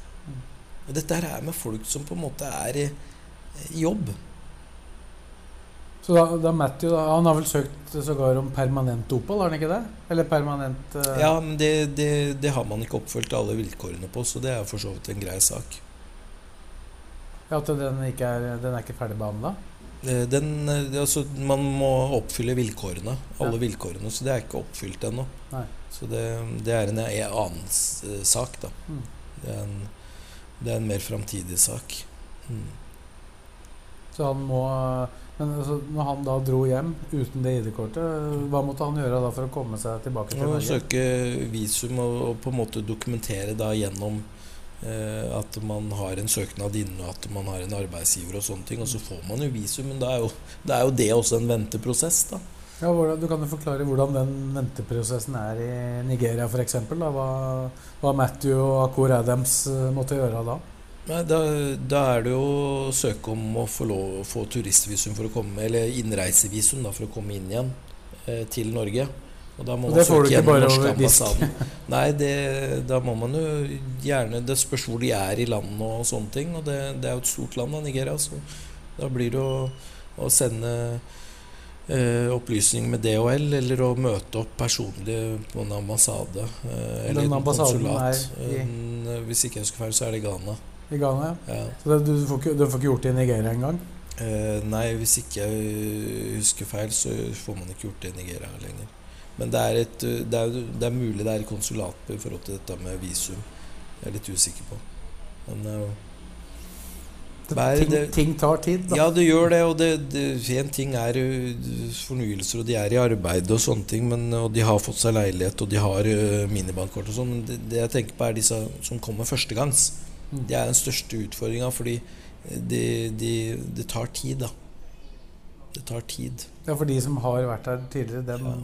Og 0.88 0.94
dette 0.94 1.10
her 1.18 1.40
er 1.40 1.42
med 1.42 1.56
folk 1.58 1.82
som 1.90 2.04
på 2.06 2.14
en 2.14 2.22
måte 2.30 2.46
er 2.46 2.78
i 2.78 2.90
jobb. 3.78 4.12
Så 6.02 6.16
da, 6.18 6.24
da 6.42 6.52
Matthew 6.52 6.90
da, 6.96 7.02
Han 7.14 7.26
har 7.30 7.36
vel 7.38 7.46
søkt 7.46 7.92
sågar 7.94 8.36
om 8.40 8.50
permanent 8.56 9.12
opphold, 9.14 9.42
har 9.44 9.52
han 9.52 9.60
ikke 9.60 9.70
det? 9.70 9.82
Eller 10.10 10.24
permanent 10.30 10.96
uh... 10.98 11.10
Ja, 11.22 11.34
men 11.40 11.58
det, 11.62 11.72
det, 11.98 12.08
det 12.42 12.54
har 12.56 12.66
man 12.66 12.82
ikke 12.82 12.98
oppfylt 12.98 13.34
alle 13.38 13.54
vilkårene 13.60 14.10
på, 14.12 14.24
så 14.26 14.42
det 14.42 14.56
er 14.56 14.66
for 14.70 14.82
så 14.82 14.96
vidt 14.96 15.12
en 15.14 15.22
grei 15.22 15.38
sak. 15.44 15.78
ja, 17.52 17.60
At 17.60 17.70
den 17.70 18.02
ikke 18.08 18.26
er, 18.26 18.48
den 18.64 18.74
er 18.74 18.82
ikke 18.82 18.98
ferdigbehandla? 18.98 19.54
Eh, 20.02 20.24
Den, 20.32 20.48
eh, 20.70 21.00
altså, 21.04 21.22
man 21.38 21.62
må 21.78 21.92
oppfylle 22.18 22.56
vilkårene. 22.58 23.14
Alle 23.38 23.60
Ja. 23.60 23.64
vilkårene. 23.68 24.10
Så 24.10 24.26
det 24.26 24.34
er 24.34 24.42
ikke 24.46 24.64
oppfylt 24.64 25.04
ennå. 25.12 25.28
Så 25.92 26.08
det, 26.10 26.24
det 26.66 26.74
er 26.74 26.90
en, 26.90 26.98
en 27.04 27.34
annen 27.46 28.24
sak, 28.26 28.56
da. 28.64 28.72
Mm. 28.88 29.02
Det, 29.44 29.50
er 29.54 29.64
en, 29.68 29.76
det 30.64 30.72
er 30.74 30.78
en 30.82 30.88
mer 30.88 31.04
framtidig 31.04 31.60
sak. 31.60 32.00
Mm. 32.50 32.64
Så 34.16 34.28
han 34.28 34.42
må 34.44 34.64
Men 35.40 35.56
altså, 35.58 35.80
når 35.90 36.08
han 36.10 36.26
da 36.28 36.34
dro 36.46 36.60
hjem 36.70 36.92
uten 37.12 37.46
det 37.46 37.54
ID-kortet, 37.62 38.36
hva 38.52 38.60
måtte 38.62 38.86
han 38.86 39.00
gjøre 39.00 39.22
da 39.24 39.32
for 39.34 39.48
å 39.48 39.54
komme 39.56 39.80
seg 39.82 40.04
tilbake 40.06 40.36
til 40.36 40.44
Norge? 40.44 40.68
søke 40.68 41.06
visum 41.50 41.98
og, 42.04 42.18
og 42.28 42.36
på 42.44 42.52
en 42.52 42.60
måte 42.60 42.84
dokumentere 42.86 43.56
da 43.58 43.72
gjennom 43.74 44.20
eh, 44.86 45.26
at 45.40 45.58
man 45.66 45.90
har 45.98 46.22
en 46.22 46.30
søknad 46.30 46.78
inne, 46.78 47.00
og 47.02 47.16
at 47.16 47.26
man 47.34 47.50
har 47.50 47.64
en 47.66 47.74
arbeidsgiver 47.80 48.38
og 48.38 48.46
sånne 48.46 48.70
ting. 48.70 48.84
Og 48.86 48.92
så 48.92 49.02
får 49.02 49.24
man 49.32 49.42
jo 49.42 49.50
visum, 49.56 49.90
men 49.90 50.04
da 50.04 50.14
er 50.14 50.26
jo, 50.28 50.30
da 50.62 50.78
er 50.78 50.86
jo 50.86 50.98
det 51.02 51.10
også 51.16 51.42
en 51.42 51.50
venteprosess, 51.56 52.26
da. 52.36 52.42
Ja, 52.82 52.90
hvordan, 52.90 53.20
du 53.22 53.28
kan 53.30 53.44
jo 53.44 53.50
forklare 53.52 53.86
hvordan 53.86 54.16
den 54.16 54.30
venteprosessen 54.56 55.36
er 55.38 55.60
i 55.62 55.74
Nigeria 56.08 56.48
f.eks. 56.50 56.80
Hva, 56.90 57.26
hva 58.02 58.14
Matthew 58.18 58.58
og 58.58 58.78
Akur 58.88 59.14
Adams 59.14 59.68
eh, 59.70 59.90
måtte 59.94 60.18
gjøre 60.18 60.42
da? 60.48 60.56
Nei, 61.10 61.24
da, 61.26 61.38
da 61.90 62.02
er 62.16 62.24
det 62.28 62.32
jo 62.36 62.42
å 62.44 62.92
søke 62.94 63.32
om 63.34 63.56
å 63.58 63.66
få, 63.70 63.88
lov, 63.90 64.20
få 64.30 64.44
turistvisum 64.54 65.16
for 65.18 65.28
å 65.28 65.34
komme, 65.34 65.64
eller 65.66 65.90
innreisevisum 65.98 66.84
da, 66.86 66.92
for 66.94 67.08
å 67.08 67.12
komme 67.16 67.34
inn 67.40 67.50
igjen 67.50 67.72
eh, 68.30 68.44
til 68.54 68.70
Norge. 68.76 69.08
Og 69.58 69.66
da 69.68 69.76
må 69.78 69.90
Og 69.90 69.98
man 69.98 70.06
får 70.08 70.22
du 70.24 70.30
søke 70.30 70.36
gjennom 70.36 70.52
bare 70.52 70.68
norske 70.68 70.92
ambassaden. 70.94 71.56
Nei, 71.94 72.06
det, 72.18 72.30
da 72.90 73.00
må 73.04 73.16
man 73.20 73.34
jo 73.36 73.42
gjerne 74.06 74.40
Det 74.48 74.56
spørs 74.62 74.86
hvor 74.88 75.02
de 75.04 75.10
er 75.18 75.42
i 75.44 75.48
landet 75.50 75.82
og 75.86 76.06
sånne 76.08 76.32
ting. 76.38 76.54
Og 76.58 76.64
det, 76.70 76.78
det 77.02 77.10
er 77.12 77.18
jo 77.18 77.24
et 77.26 77.34
stort 77.34 77.58
land, 77.60 77.76
da, 77.76 77.82
Nigeria, 77.86 78.16
så 78.22 78.38
da 79.02 79.10
blir 79.12 79.34
det 79.34 79.42
å, 79.42 79.68
å 80.22 80.30
sende 80.32 80.72
eh, 81.90 82.30
opplysninger 82.32 82.94
med 82.94 83.04
DHL, 83.06 83.50
eller 83.60 83.84
å 83.90 83.92
møte 83.98 84.42
opp 84.46 84.54
personlig 84.62 85.20
på 85.52 85.66
en 85.66 85.76
ambassade. 85.82 86.46
Eh, 86.70 87.10
eller 87.10 87.26
Den 87.26 87.38
et 87.42 87.52
konsulat. 87.52 88.28
i- 88.48 88.66
Eh, 89.12 89.18
hvis 89.28 89.48
ikke 89.50 89.60
jeg 89.60 89.66
husker 89.66 89.82
feil, 89.88 89.94
så 89.98 90.06
er 90.08 90.14
det 90.16 90.24
Ghana. 90.24 90.54
I 90.92 91.00
Ghana? 91.00 91.36
ja. 91.48 91.64
Så 91.84 91.90
det, 91.90 92.00
du, 92.06 92.26
får 92.28 92.42
ikke, 92.42 92.54
du 92.60 92.66
får 92.68 92.80
ikke 92.80 92.90
gjort 92.90 93.06
det 93.08 93.14
i 93.14 93.20
Nigeria 93.22 93.54
engang? 93.56 93.80
Eh, 94.22 94.60
nei, 94.68 94.86
hvis 95.00 95.18
ikke 95.22 95.46
jeg 95.46 96.36
husker 96.38 96.68
feil, 96.70 96.92
så 96.94 97.14
får 97.46 97.58
man 97.62 97.72
ikke 97.72 97.88
gjort 97.88 98.04
det 98.04 98.12
i 98.14 98.18
Nigeria 98.20 98.52
lenger. 98.62 98.92
Men 99.40 99.52
det 99.54 99.64
er, 99.64 99.82
et, 99.86 100.04
eh, 100.06 100.22
det 100.28 100.38
er, 100.44 100.62
det 100.82 100.88
er 100.90 100.94
mulig 100.94 101.26
det 101.26 101.34
er 101.34 101.48
konsulat 101.48 101.50
konsulat 101.50 102.14
i 102.14 102.20
forhold 102.22 102.46
til 102.46 102.60
dette 102.60 102.78
med 102.84 103.00
visum. 103.02 103.40
Jeg 104.02 104.10
er 104.10 104.18
litt 104.18 104.30
usikker 104.30 104.68
på. 104.70 104.80
Men 105.48 105.70
eh, 105.72 105.92
Nei, 107.52 107.72
ting, 107.82 107.90
det- 107.92 108.12
ting 108.16 108.30
tar 108.40 108.62
tid, 108.64 108.86
da. 108.90 108.96
ja, 108.96 109.08
det 109.12 109.26
gjør 109.26 109.50
det. 109.52 109.62
Og 109.68 109.78
en 110.62 110.70
ting 110.72 110.94
er 110.96 111.18
eh, 111.20 111.56
fornyelser, 112.06 112.62
og 112.62 112.68
de 112.70 112.78
er 112.80 112.94
i 112.94 113.00
arbeid 113.02 113.52
og 113.52 113.60
sånne 113.60 113.88
ting, 113.88 114.08
men, 114.12 114.30
og 114.38 114.52
de 114.56 114.64
har 114.68 114.80
fått 114.80 115.02
seg 115.02 115.16
leilighet, 115.18 115.64
og 115.66 115.72
de 115.72 115.82
har 115.82 116.08
uh, 116.08 116.46
minibankkort 116.52 117.10
og 117.10 117.18
sånn. 117.18 117.34
Men 117.34 117.44
det, 117.48 117.60
det 117.72 117.82
jeg 117.82 117.94
tenker 117.98 118.18
på, 118.20 118.28
er 118.28 118.38
disse 118.38 118.62
som 118.88 119.02
kommer 119.04 119.28
førstegangs. 119.28 119.90
Det 120.32 120.56
er 120.56 120.66
den 120.70 120.78
største 120.78 121.18
utfordringa, 121.26 121.70
fordi 121.76 121.98
det 122.48 123.18
de, 123.20 123.32
de 123.76 123.84
tar 123.84 124.08
tid, 124.16 124.40
da. 124.46 124.50
Det 125.76 125.84
tar 125.88 126.02
tid. 126.08 126.46
Ja, 126.68 126.76
for 126.76 126.86
de 126.88 126.98
som 127.04 127.18
har 127.24 127.44
vært 127.48 127.68
her 127.72 127.84
tidligere, 127.92 128.26
dem 128.28 128.46
Ja. 128.48 128.56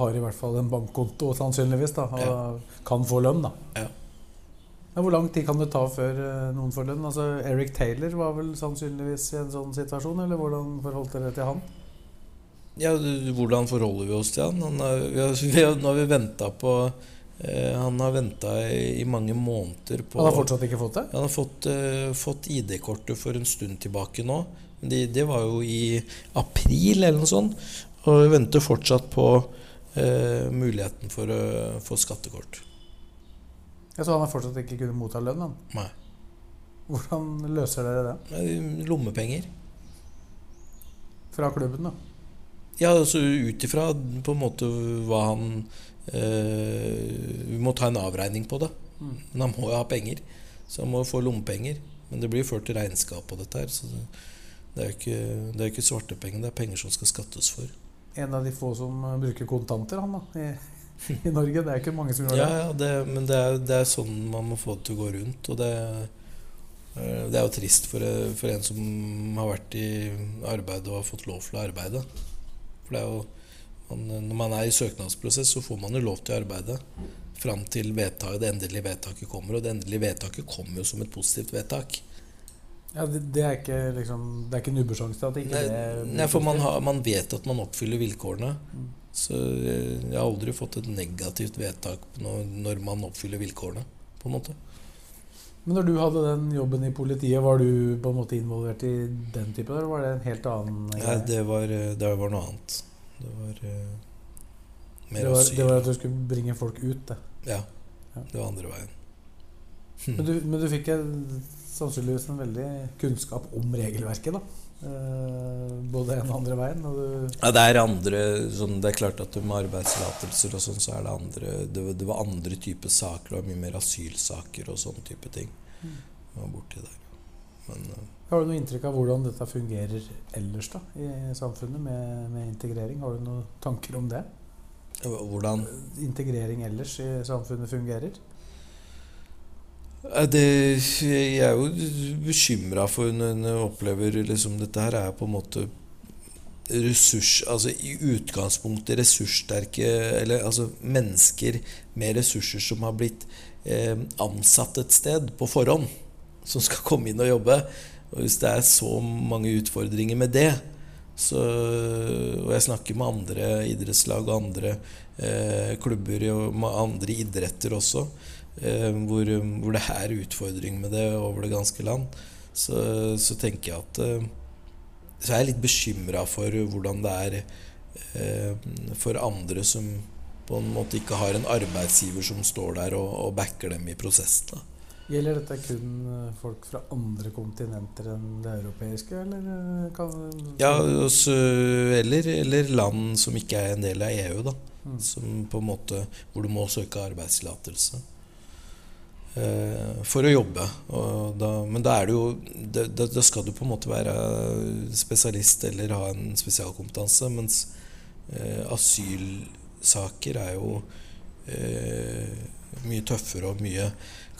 har 0.00 0.14
i 0.16 0.20
hvert 0.22 0.34
fall 0.36 0.56
en 0.60 0.70
bankkonto 0.70 1.32
sannsynligvis, 1.36 1.92
da, 1.96 2.02
og 2.04 2.20
Ja. 2.20 2.58
kan 2.86 3.04
få 3.04 3.20
lønn, 3.20 3.42
da. 3.42 3.50
Ja. 3.76 3.88
Men 4.94 5.04
hvor 5.04 5.12
lang 5.12 5.28
tid 5.32 5.46
kan 5.46 5.58
det 5.58 5.70
ta 5.70 5.84
før 5.86 6.10
eh, 6.18 6.54
noen 6.54 6.72
får 6.72 6.86
lønn? 6.88 7.04
Altså, 7.04 7.26
Eric 7.46 7.72
Taylor 7.76 8.10
var 8.18 8.32
vel 8.34 8.54
sannsynligvis 8.58 9.32
i 9.34 9.36
en 9.36 9.50
sånn 9.52 9.74
situasjon, 9.74 10.24
eller 10.24 10.36
hvordan 10.36 10.80
forholdt 10.82 11.12
dere 11.12 11.30
til 11.32 11.44
han? 11.44 11.60
Ja, 12.80 12.94
hvordan 12.96 13.68
forholder 13.68 14.06
vi 14.08 14.12
oss 14.16 14.30
til 14.32 14.44
han? 14.48 14.60
han 14.62 14.80
er, 14.80 15.04
vi 15.10 15.62
har, 15.62 15.74
nå 15.80 15.88
har 15.92 15.94
vi 16.00 16.06
venta 16.10 16.50
på 16.50 16.74
Han 17.40 18.00
har 18.00 18.12
venta 18.12 18.50
i, 18.68 19.04
mange 19.08 19.32
måneder 19.32 20.02
på 20.04 20.18
Han 20.20 20.28
har 20.28 20.34
fortsatt 20.36 20.64
ikke 20.66 20.80
fått 20.80 20.98
det? 20.98 21.04
Han 21.14 21.24
har 21.24 21.32
fått, 21.32 21.66
eh, 21.72 22.10
fått 22.12 22.50
ID-kortet 22.52 23.16
for 23.18 23.36
en 23.38 23.48
stund 23.48 23.80
tilbake 23.80 24.24
nå. 24.28 24.42
Det, 24.80 25.06
det 25.14 25.24
var 25.28 25.46
jo 25.46 25.62
i 25.64 26.00
april 26.36 27.00
eller 27.04 27.20
noe 27.20 27.30
sånt. 27.30 27.56
Og 28.08 28.22
vi 28.22 28.32
venter 28.32 28.64
fortsatt 28.64 29.08
på 29.12 29.26
eh, 29.94 30.50
muligheten 30.52 31.12
for 31.12 31.32
å 31.32 31.40
få 31.84 31.96
skattekort. 32.00 32.60
Ja, 33.96 34.04
Så 34.04 34.12
han 34.12 34.20
har 34.24 34.32
fortsatt 34.32 34.60
ikke 34.60 34.78
kunnet 34.80 34.96
motta 34.96 35.20
lønn? 35.24 35.40
Han. 35.44 35.56
Nei. 35.76 35.88
Hvordan 36.90 37.54
løser 37.56 37.86
dere 37.86 38.14
det? 38.30 38.86
Lommepenger. 38.88 39.48
Fra 41.32 41.50
klubben, 41.54 41.88
da? 41.88 41.92
Ja, 42.80 42.94
altså 42.96 43.20
ut 43.20 43.64
ifra 43.64 43.90
på 44.24 44.32
en 44.32 44.40
måte 44.40 44.66
hva 45.06 45.20
han 45.28 45.42
eh, 45.58 45.80
Vi 46.10 47.58
må 47.62 47.72
ta 47.76 47.86
en 47.90 48.00
avregning 48.00 48.44
på 48.50 48.58
det. 48.62 48.70
Mm. 49.00 49.16
Men 49.32 49.44
han 49.46 49.54
må 49.54 49.68
jo 49.68 49.76
ha 49.76 49.84
penger. 49.88 50.22
Så 50.66 50.82
han 50.82 50.90
må 50.90 51.04
jo 51.04 51.10
få 51.10 51.22
lommepenger. 51.24 51.78
Men 52.10 52.22
det 52.22 52.30
blir 52.32 52.46
ført 52.46 52.66
til 52.66 52.78
regnskap 52.78 53.26
på 53.30 53.38
dette 53.38 53.62
her. 53.62 53.70
Så 53.70 53.88
det, 53.90 54.02
det 54.74 54.82
er 54.82 54.90
jo 54.90 54.96
ikke, 54.96 55.20
det 55.54 55.64
er 55.64 55.72
ikke 55.72 55.86
svartepenger, 55.86 56.42
det 56.44 56.50
er 56.50 56.58
penger 56.60 56.78
som 56.82 56.92
skal 56.94 57.10
skattes 57.10 57.50
for. 57.54 57.70
En 58.18 58.34
av 58.34 58.46
de 58.46 58.52
få 58.54 58.72
som 58.78 59.02
eh, 59.06 59.18
bruker 59.22 59.48
kontanter, 59.50 60.02
han 60.02 60.14
da, 60.14 60.22
i, 60.38 61.16
i 61.28 61.34
Norge. 61.34 61.64
Det 61.66 61.74
er 61.74 61.82
ikke 61.82 61.94
mange 61.96 62.14
som 62.16 62.28
gjør 62.28 62.38
det. 62.38 62.46
ja 62.46 62.70
det, 62.82 62.92
men 63.10 63.26
det 63.30 63.38
er, 63.38 63.58
det 63.62 63.80
er 63.80 63.90
sånn 63.90 64.14
man 64.32 64.50
må 64.52 64.58
få 64.60 64.78
det 64.78 64.88
til 64.88 64.98
å 64.98 65.02
gå 65.02 65.10
rundt. 65.18 65.50
Og 65.52 65.58
det, 65.58 65.72
eh, 66.96 67.26
det 67.30 67.40
er 67.40 67.46
jo 67.46 67.54
trist 67.58 67.90
for, 67.90 68.06
eh, 68.06 68.30
for 68.38 68.54
en 68.54 68.66
som 68.66 68.80
har 69.40 69.52
vært 69.56 69.78
i 69.78 69.90
arbeid 70.54 70.90
og 70.90 71.00
har 71.00 71.10
fått 71.10 71.26
lov 71.30 71.42
til 71.46 71.58
å 71.58 71.64
arbeide. 71.66 72.04
For 72.86 72.96
det 72.96 73.02
er 73.02 73.10
jo 73.10 73.22
man, 73.90 74.06
Når 74.28 74.36
man 74.36 74.54
er 74.58 74.68
i 74.68 74.74
søknadsprosess, 74.74 75.54
så 75.56 75.62
får 75.64 75.80
man 75.82 75.96
jo 75.96 76.04
lov 76.04 76.22
til 76.24 76.36
å 76.36 76.40
arbeide 76.42 76.78
fram 77.40 77.64
til 77.72 77.92
vedtak, 77.96 78.36
det 78.40 78.50
endelige 78.52 78.84
vedtaket 78.84 79.28
kommer. 79.28 79.56
Og 79.56 79.64
det 79.64 79.72
endelige 79.74 80.04
vedtaket 80.04 80.48
kommer 80.48 80.82
jo 80.82 80.86
som 80.86 81.02
et 81.02 81.12
positivt 81.12 81.54
vedtak. 81.54 82.00
Ja, 82.92 83.06
det, 83.06 83.20
det 83.30 83.42
er 83.46 83.52
ikke 83.54 83.76
liksom 83.94 84.22
Det 84.50 84.56
er 84.56 84.62
ikke 84.64 84.72
en 84.72 84.80
ubersjanse 84.82 85.28
at 85.28 85.36
ikke 85.38 85.52
Nei, 85.54 85.60
det 85.62 85.82
blir 86.00 86.16
nei, 86.18 86.24
for 86.26 86.42
man, 86.42 86.58
har, 86.58 86.80
man 86.82 86.98
vet 87.06 87.36
at 87.36 87.44
man 87.46 87.62
oppfyller 87.62 88.00
vilkårene. 88.02 88.50
Mm. 88.74 88.88
Så 89.20 89.36
eh, 89.36 89.94
jeg 90.10 90.16
har 90.16 90.26
aldri 90.26 90.54
fått 90.54 90.80
et 90.80 90.90
negativt 90.90 91.58
vedtak 91.60 92.02
når, 92.22 92.42
når 92.66 92.82
man 92.84 93.06
oppfyller 93.08 93.40
vilkårene, 93.42 93.86
på 94.20 94.28
en 94.28 94.36
måte. 94.36 94.56
Men 95.64 95.76
når 95.76 95.86
du 95.86 95.94
hadde 96.00 96.20
den 96.24 96.46
jobben 96.56 96.84
i 96.88 96.92
politiet, 96.96 97.42
var 97.44 97.60
du 97.60 97.98
på 98.02 98.10
en 98.10 98.16
måte 98.16 98.38
involvert 98.38 98.82
i 98.88 98.94
den 99.34 99.50
type? 99.54 99.74
Eller 99.74 99.90
var 99.90 100.04
det 100.04 100.12
en 100.14 100.22
helt 100.24 100.46
annen 100.48 100.86
Nei, 100.94 101.18
det 101.28 101.42
var, 101.46 101.74
eh, 101.74 101.92
det 102.00 102.14
var 102.22 102.32
noe 102.32 102.46
annet. 102.48 102.78
Det 103.20 103.34
var 103.36 103.60
uh, 103.64 103.92
mer 105.10 105.20
det, 105.20 105.28
var, 105.28 105.40
asyl. 105.40 105.56
det 105.56 105.68
var 105.68 105.82
at 105.82 105.90
du 105.90 105.94
skulle 105.96 106.28
bringe 106.30 106.56
folk 106.58 106.80
ut, 106.82 107.04
det. 107.10 107.18
Ja. 107.50 107.60
Det 108.14 108.38
var 108.38 108.48
andre 108.48 108.72
veien. 108.72 108.96
Men 110.16 110.24
du, 110.24 110.32
men 110.48 110.62
du 110.62 110.64
fikk 110.72 110.86
en, 110.94 111.08
sannsynligvis 111.68 112.30
en 112.32 112.38
veldig 112.40 112.68
kunnskap 113.02 113.50
om 113.56 113.74
regelverket, 113.76 114.32
da. 114.32 114.40
Uh, 114.80 115.74
både 115.92 116.16
en 116.16 116.30
og 116.30 116.38
andre 116.38 116.56
veien. 116.56 116.86
Og 116.88 116.96
du, 116.96 117.34
Ja, 117.34 117.50
det 117.52 117.64
er 117.68 117.82
andre 117.82 118.22
sånn, 118.56 118.78
Det 118.80 118.94
er 118.94 118.96
klart 118.96 119.20
at 119.20 119.36
med 119.42 119.58
arbeidstillatelser 119.66 120.56
og 120.56 120.64
sånn, 120.64 120.80
så 120.80 120.94
er 120.96 121.04
det 121.04 121.12
andre 121.12 121.52
det, 121.68 121.84
det 122.00 122.08
var 122.08 122.22
andre 122.24 122.56
typer 122.56 122.92
saker. 122.92 123.28
Det 123.28 123.36
var 123.36 123.50
mye 123.50 123.60
mer 123.66 123.76
asylsaker 123.76 124.72
og 124.72 124.80
sånne 124.80 125.04
type 125.10 125.32
ting. 125.36 125.52
Mm. 125.84 125.98
Borti 126.54 126.80
der. 126.80 126.96
Men 127.68 127.92
eh, 127.92 128.08
Har 128.30 128.40
du 128.40 128.46
noe 128.46 128.58
inntrykk 128.60 128.84
av 128.86 128.94
hvordan 128.94 129.24
dette 129.26 129.46
fungerer 129.50 130.04
ellers 130.38 130.68
da, 130.70 130.80
i 130.94 131.08
samfunnet 131.34 131.82
med, 131.82 132.28
med 132.30 132.46
integrering? 132.46 133.00
Har 133.02 133.16
du 133.16 133.24
noen 133.26 133.48
tanker 133.62 133.96
om 133.98 134.06
det? 134.10 134.22
Hvordan 135.00 135.64
Integrering 136.04 136.62
ellers 136.66 136.98
i 137.00 137.08
samfunnet 137.24 137.70
fungerer? 137.70 138.12
Det, 140.32 140.44
jeg 141.04 141.40
er 141.44 141.56
jo 141.56 141.68
bekymra 142.24 142.86
for 142.88 143.12
når 143.12 143.48
jeg 143.48 143.64
opplever 143.66 144.14
liksom 144.24 144.56
Dette 144.60 144.80
her 144.80 144.96
er 144.96 145.16
på 145.16 145.26
en 145.28 145.34
måte 145.34 145.66
ressurs... 146.70 147.42
Altså 147.48 147.72
i 147.72 147.96
utgangspunktet 148.14 148.96
ressurssterke 149.00 149.88
Eller 150.22 150.46
altså 150.46 150.70
mennesker 150.80 151.58
med 152.00 152.16
ressurser 152.16 152.64
som 152.64 152.84
har 152.86 152.96
blitt 152.96 153.26
eh, 153.64 153.96
ansatt 154.20 154.80
et 154.80 154.92
sted 154.96 155.32
på 155.36 155.48
forhånd. 155.48 155.88
Som 156.44 156.64
skal 156.64 156.84
komme 156.84 157.12
inn 157.12 157.20
og 157.20 157.28
jobbe. 157.34 157.60
Og 158.10 158.24
hvis 158.24 158.38
det 158.42 158.50
er 158.50 158.66
så 158.66 158.98
mange 159.02 159.52
utfordringer 159.60 160.18
med 160.18 160.32
det 160.34 160.50
så, 161.20 161.40
Og 162.40 162.50
jeg 162.54 162.64
snakker 162.64 162.96
med 162.96 163.10
andre 163.10 163.48
idrettslag 163.68 164.24
og 164.24 164.36
andre 164.38 164.74
eh, 165.20 165.74
klubber 165.82 166.24
og 166.32 166.56
med 166.56 166.78
andre 166.84 167.16
idretter 167.24 167.74
også. 167.76 168.06
Eh, 168.60 168.90
hvor, 169.06 169.28
hvor, 169.60 169.76
det 169.76 169.82
er 169.94 170.16
utfordring 170.16 170.80
med 170.80 170.94
det 170.96 171.06
over 171.16 171.44
det 171.44 171.52
ganske 171.52 171.84
land. 171.84 172.08
Så, 172.52 172.76
så 173.20 173.36
tenker 173.38 173.72
jeg 173.72 173.84
at 173.84 174.00
eh, 174.04 174.24
Så 175.20 175.34
er 175.34 175.42
jeg 175.42 175.50
litt 175.50 175.60
bekymra 175.62 176.24
for 176.28 176.48
hvordan 176.72 177.04
det 177.04 177.12
er 177.26 177.36
eh, 178.16 178.70
for 178.96 179.20
andre 179.20 179.64
som 179.64 179.86
på 180.48 180.58
en 180.58 180.72
måte 180.74 180.98
ikke 180.98 181.18
har 181.20 181.36
en 181.36 181.46
arbeidsgiver 181.46 182.24
som 182.26 182.40
står 182.42 182.80
der 182.80 182.96
og, 182.98 183.12
og 183.26 183.36
backer 183.36 183.76
dem 183.76 183.84
i 183.92 183.94
prosessen. 183.94 184.64
Gjelder 185.10 185.40
dette 185.40 185.56
kun 185.64 185.94
eh, 186.06 186.34
folk 186.38 186.66
fra 186.70 186.84
andre 186.94 187.32
kontinenter 187.34 188.12
enn 188.12 188.38
det 188.44 188.52
europeiske, 188.60 189.24
eller 189.24 189.48
eh, 189.56 189.88
kan 189.96 190.14
Ja, 190.60 190.76
også, 190.78 191.34
eller, 191.98 192.30
eller 192.44 192.70
land 192.70 193.18
som 193.18 193.36
ikke 193.36 193.58
er 193.58 193.74
en 193.74 193.86
del 193.88 194.06
av 194.06 194.14
EU, 194.14 194.44
da. 194.46 194.54
Mm. 194.84 195.00
Som 195.04 195.42
på 195.50 195.58
en 195.60 195.66
måte 195.68 195.98
Hvor 196.32 196.46
du 196.46 196.48
må 196.48 196.62
søke 196.72 197.02
arbeidstillatelse. 197.04 198.00
Eh, 199.38 199.98
for 200.02 200.26
å 200.26 200.32
jobbe. 200.32 200.64
Og 200.96 201.36
da, 201.38 201.50
men 201.66 201.84
da 201.86 201.98
er 202.00 202.08
det 202.08 202.14
jo 202.16 202.24
da, 202.74 202.86
da 203.06 203.22
skal 203.22 203.44
du 203.46 203.52
på 203.54 203.62
en 203.66 203.70
måte 203.70 203.90
være 203.90 204.14
spesialist 204.96 205.68
eller 205.70 205.94
ha 205.94 206.08
en 206.10 206.32
spesialkompetanse. 206.38 207.30
Mens 207.34 207.60
eh, 208.34 208.64
asylsaker 208.74 210.40
er 210.42 210.56
jo 210.56 210.80
eh, 211.46 212.40
mye 212.86 213.04
tøffere 213.06 213.50
og 213.50 213.62
mye 213.64 213.90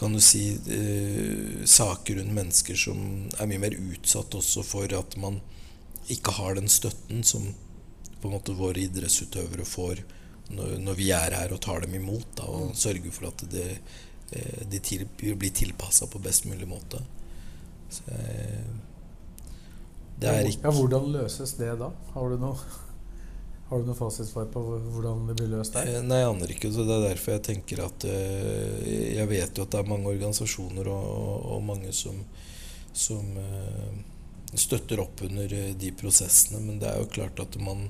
kan 0.00 0.14
du 0.16 0.20
si 0.24 0.44
eh, 0.72 1.64
saker 1.68 2.20
rundt 2.20 2.36
mennesker 2.36 2.78
som 2.78 3.00
er 3.36 3.50
mye 3.50 3.62
mer 3.66 3.76
utsatt 3.76 4.36
også 4.38 4.64
for 4.64 4.94
at 4.96 5.16
man 5.20 5.40
ikke 6.10 6.32
har 6.38 6.56
den 6.56 6.70
støtten 6.72 7.22
som 7.26 7.50
på 8.20 8.28
en 8.28 8.34
måte 8.34 8.56
våre 8.56 8.80
idrettsutøvere 8.86 9.66
får 9.68 10.02
når, 10.50 10.76
når 10.82 10.98
vi 10.98 11.10
er 11.14 11.36
her 11.36 11.52
og 11.54 11.60
tar 11.62 11.84
dem 11.84 11.94
imot 12.00 12.36
da, 12.38 12.48
og 12.48 12.74
sørger 12.78 13.14
for 13.14 13.30
at 13.30 13.44
det, 13.52 13.66
eh, 14.34 14.62
de 14.70 14.80
til, 14.82 15.06
blir 15.20 15.52
tilpassa 15.54 16.08
på 16.10 16.22
best 16.22 16.48
mulig 16.50 16.68
måte. 16.68 17.02
Så, 17.90 18.02
eh, 18.10 18.64
det 20.20 20.28
er 20.30 20.48
ikke 20.50 20.66
Ja, 20.66 20.74
hvordan 20.74 21.12
løses 21.14 21.54
det 21.58 21.70
da? 21.80 21.90
Har 22.14 22.32
du 22.32 22.40
noe, 22.40 22.80
har 23.70 23.78
du 23.78 23.86
noe 23.86 23.94
fasitsvar 23.94 24.48
på 24.50 24.60
hvordan 24.66 25.28
det 25.28 25.36
blir 25.38 25.52
løst 25.52 25.76
der? 25.76 25.86
Eh, 25.86 26.02
Nei, 26.02 26.16
jeg 26.18 26.30
aner 26.32 26.52
ikke. 26.54 26.72
så 26.74 26.82
Det 26.88 26.94
er 26.96 27.04
derfor 27.04 27.36
jeg 27.36 27.42
tenker 27.46 27.82
at 27.84 28.06
eh, 28.10 28.88
Jeg 29.14 29.28
vet 29.30 29.58
jo 29.58 29.66
at 29.66 29.70
det 29.70 29.78
er 29.78 29.90
mange 29.92 30.10
organisasjoner 30.10 30.90
og, 30.90 31.44
og 31.54 31.62
mange 31.68 31.92
som, 31.94 32.16
som 32.90 33.28
eh, 33.38 34.00
støtter 34.58 35.04
opp 35.04 35.22
under 35.22 35.54
de 35.78 35.92
prosessene. 35.94 36.58
Men 36.66 36.82
det 36.82 36.90
er 36.90 36.98
jo 36.98 37.12
klart 37.14 37.38
at 37.38 37.60
man 37.62 37.86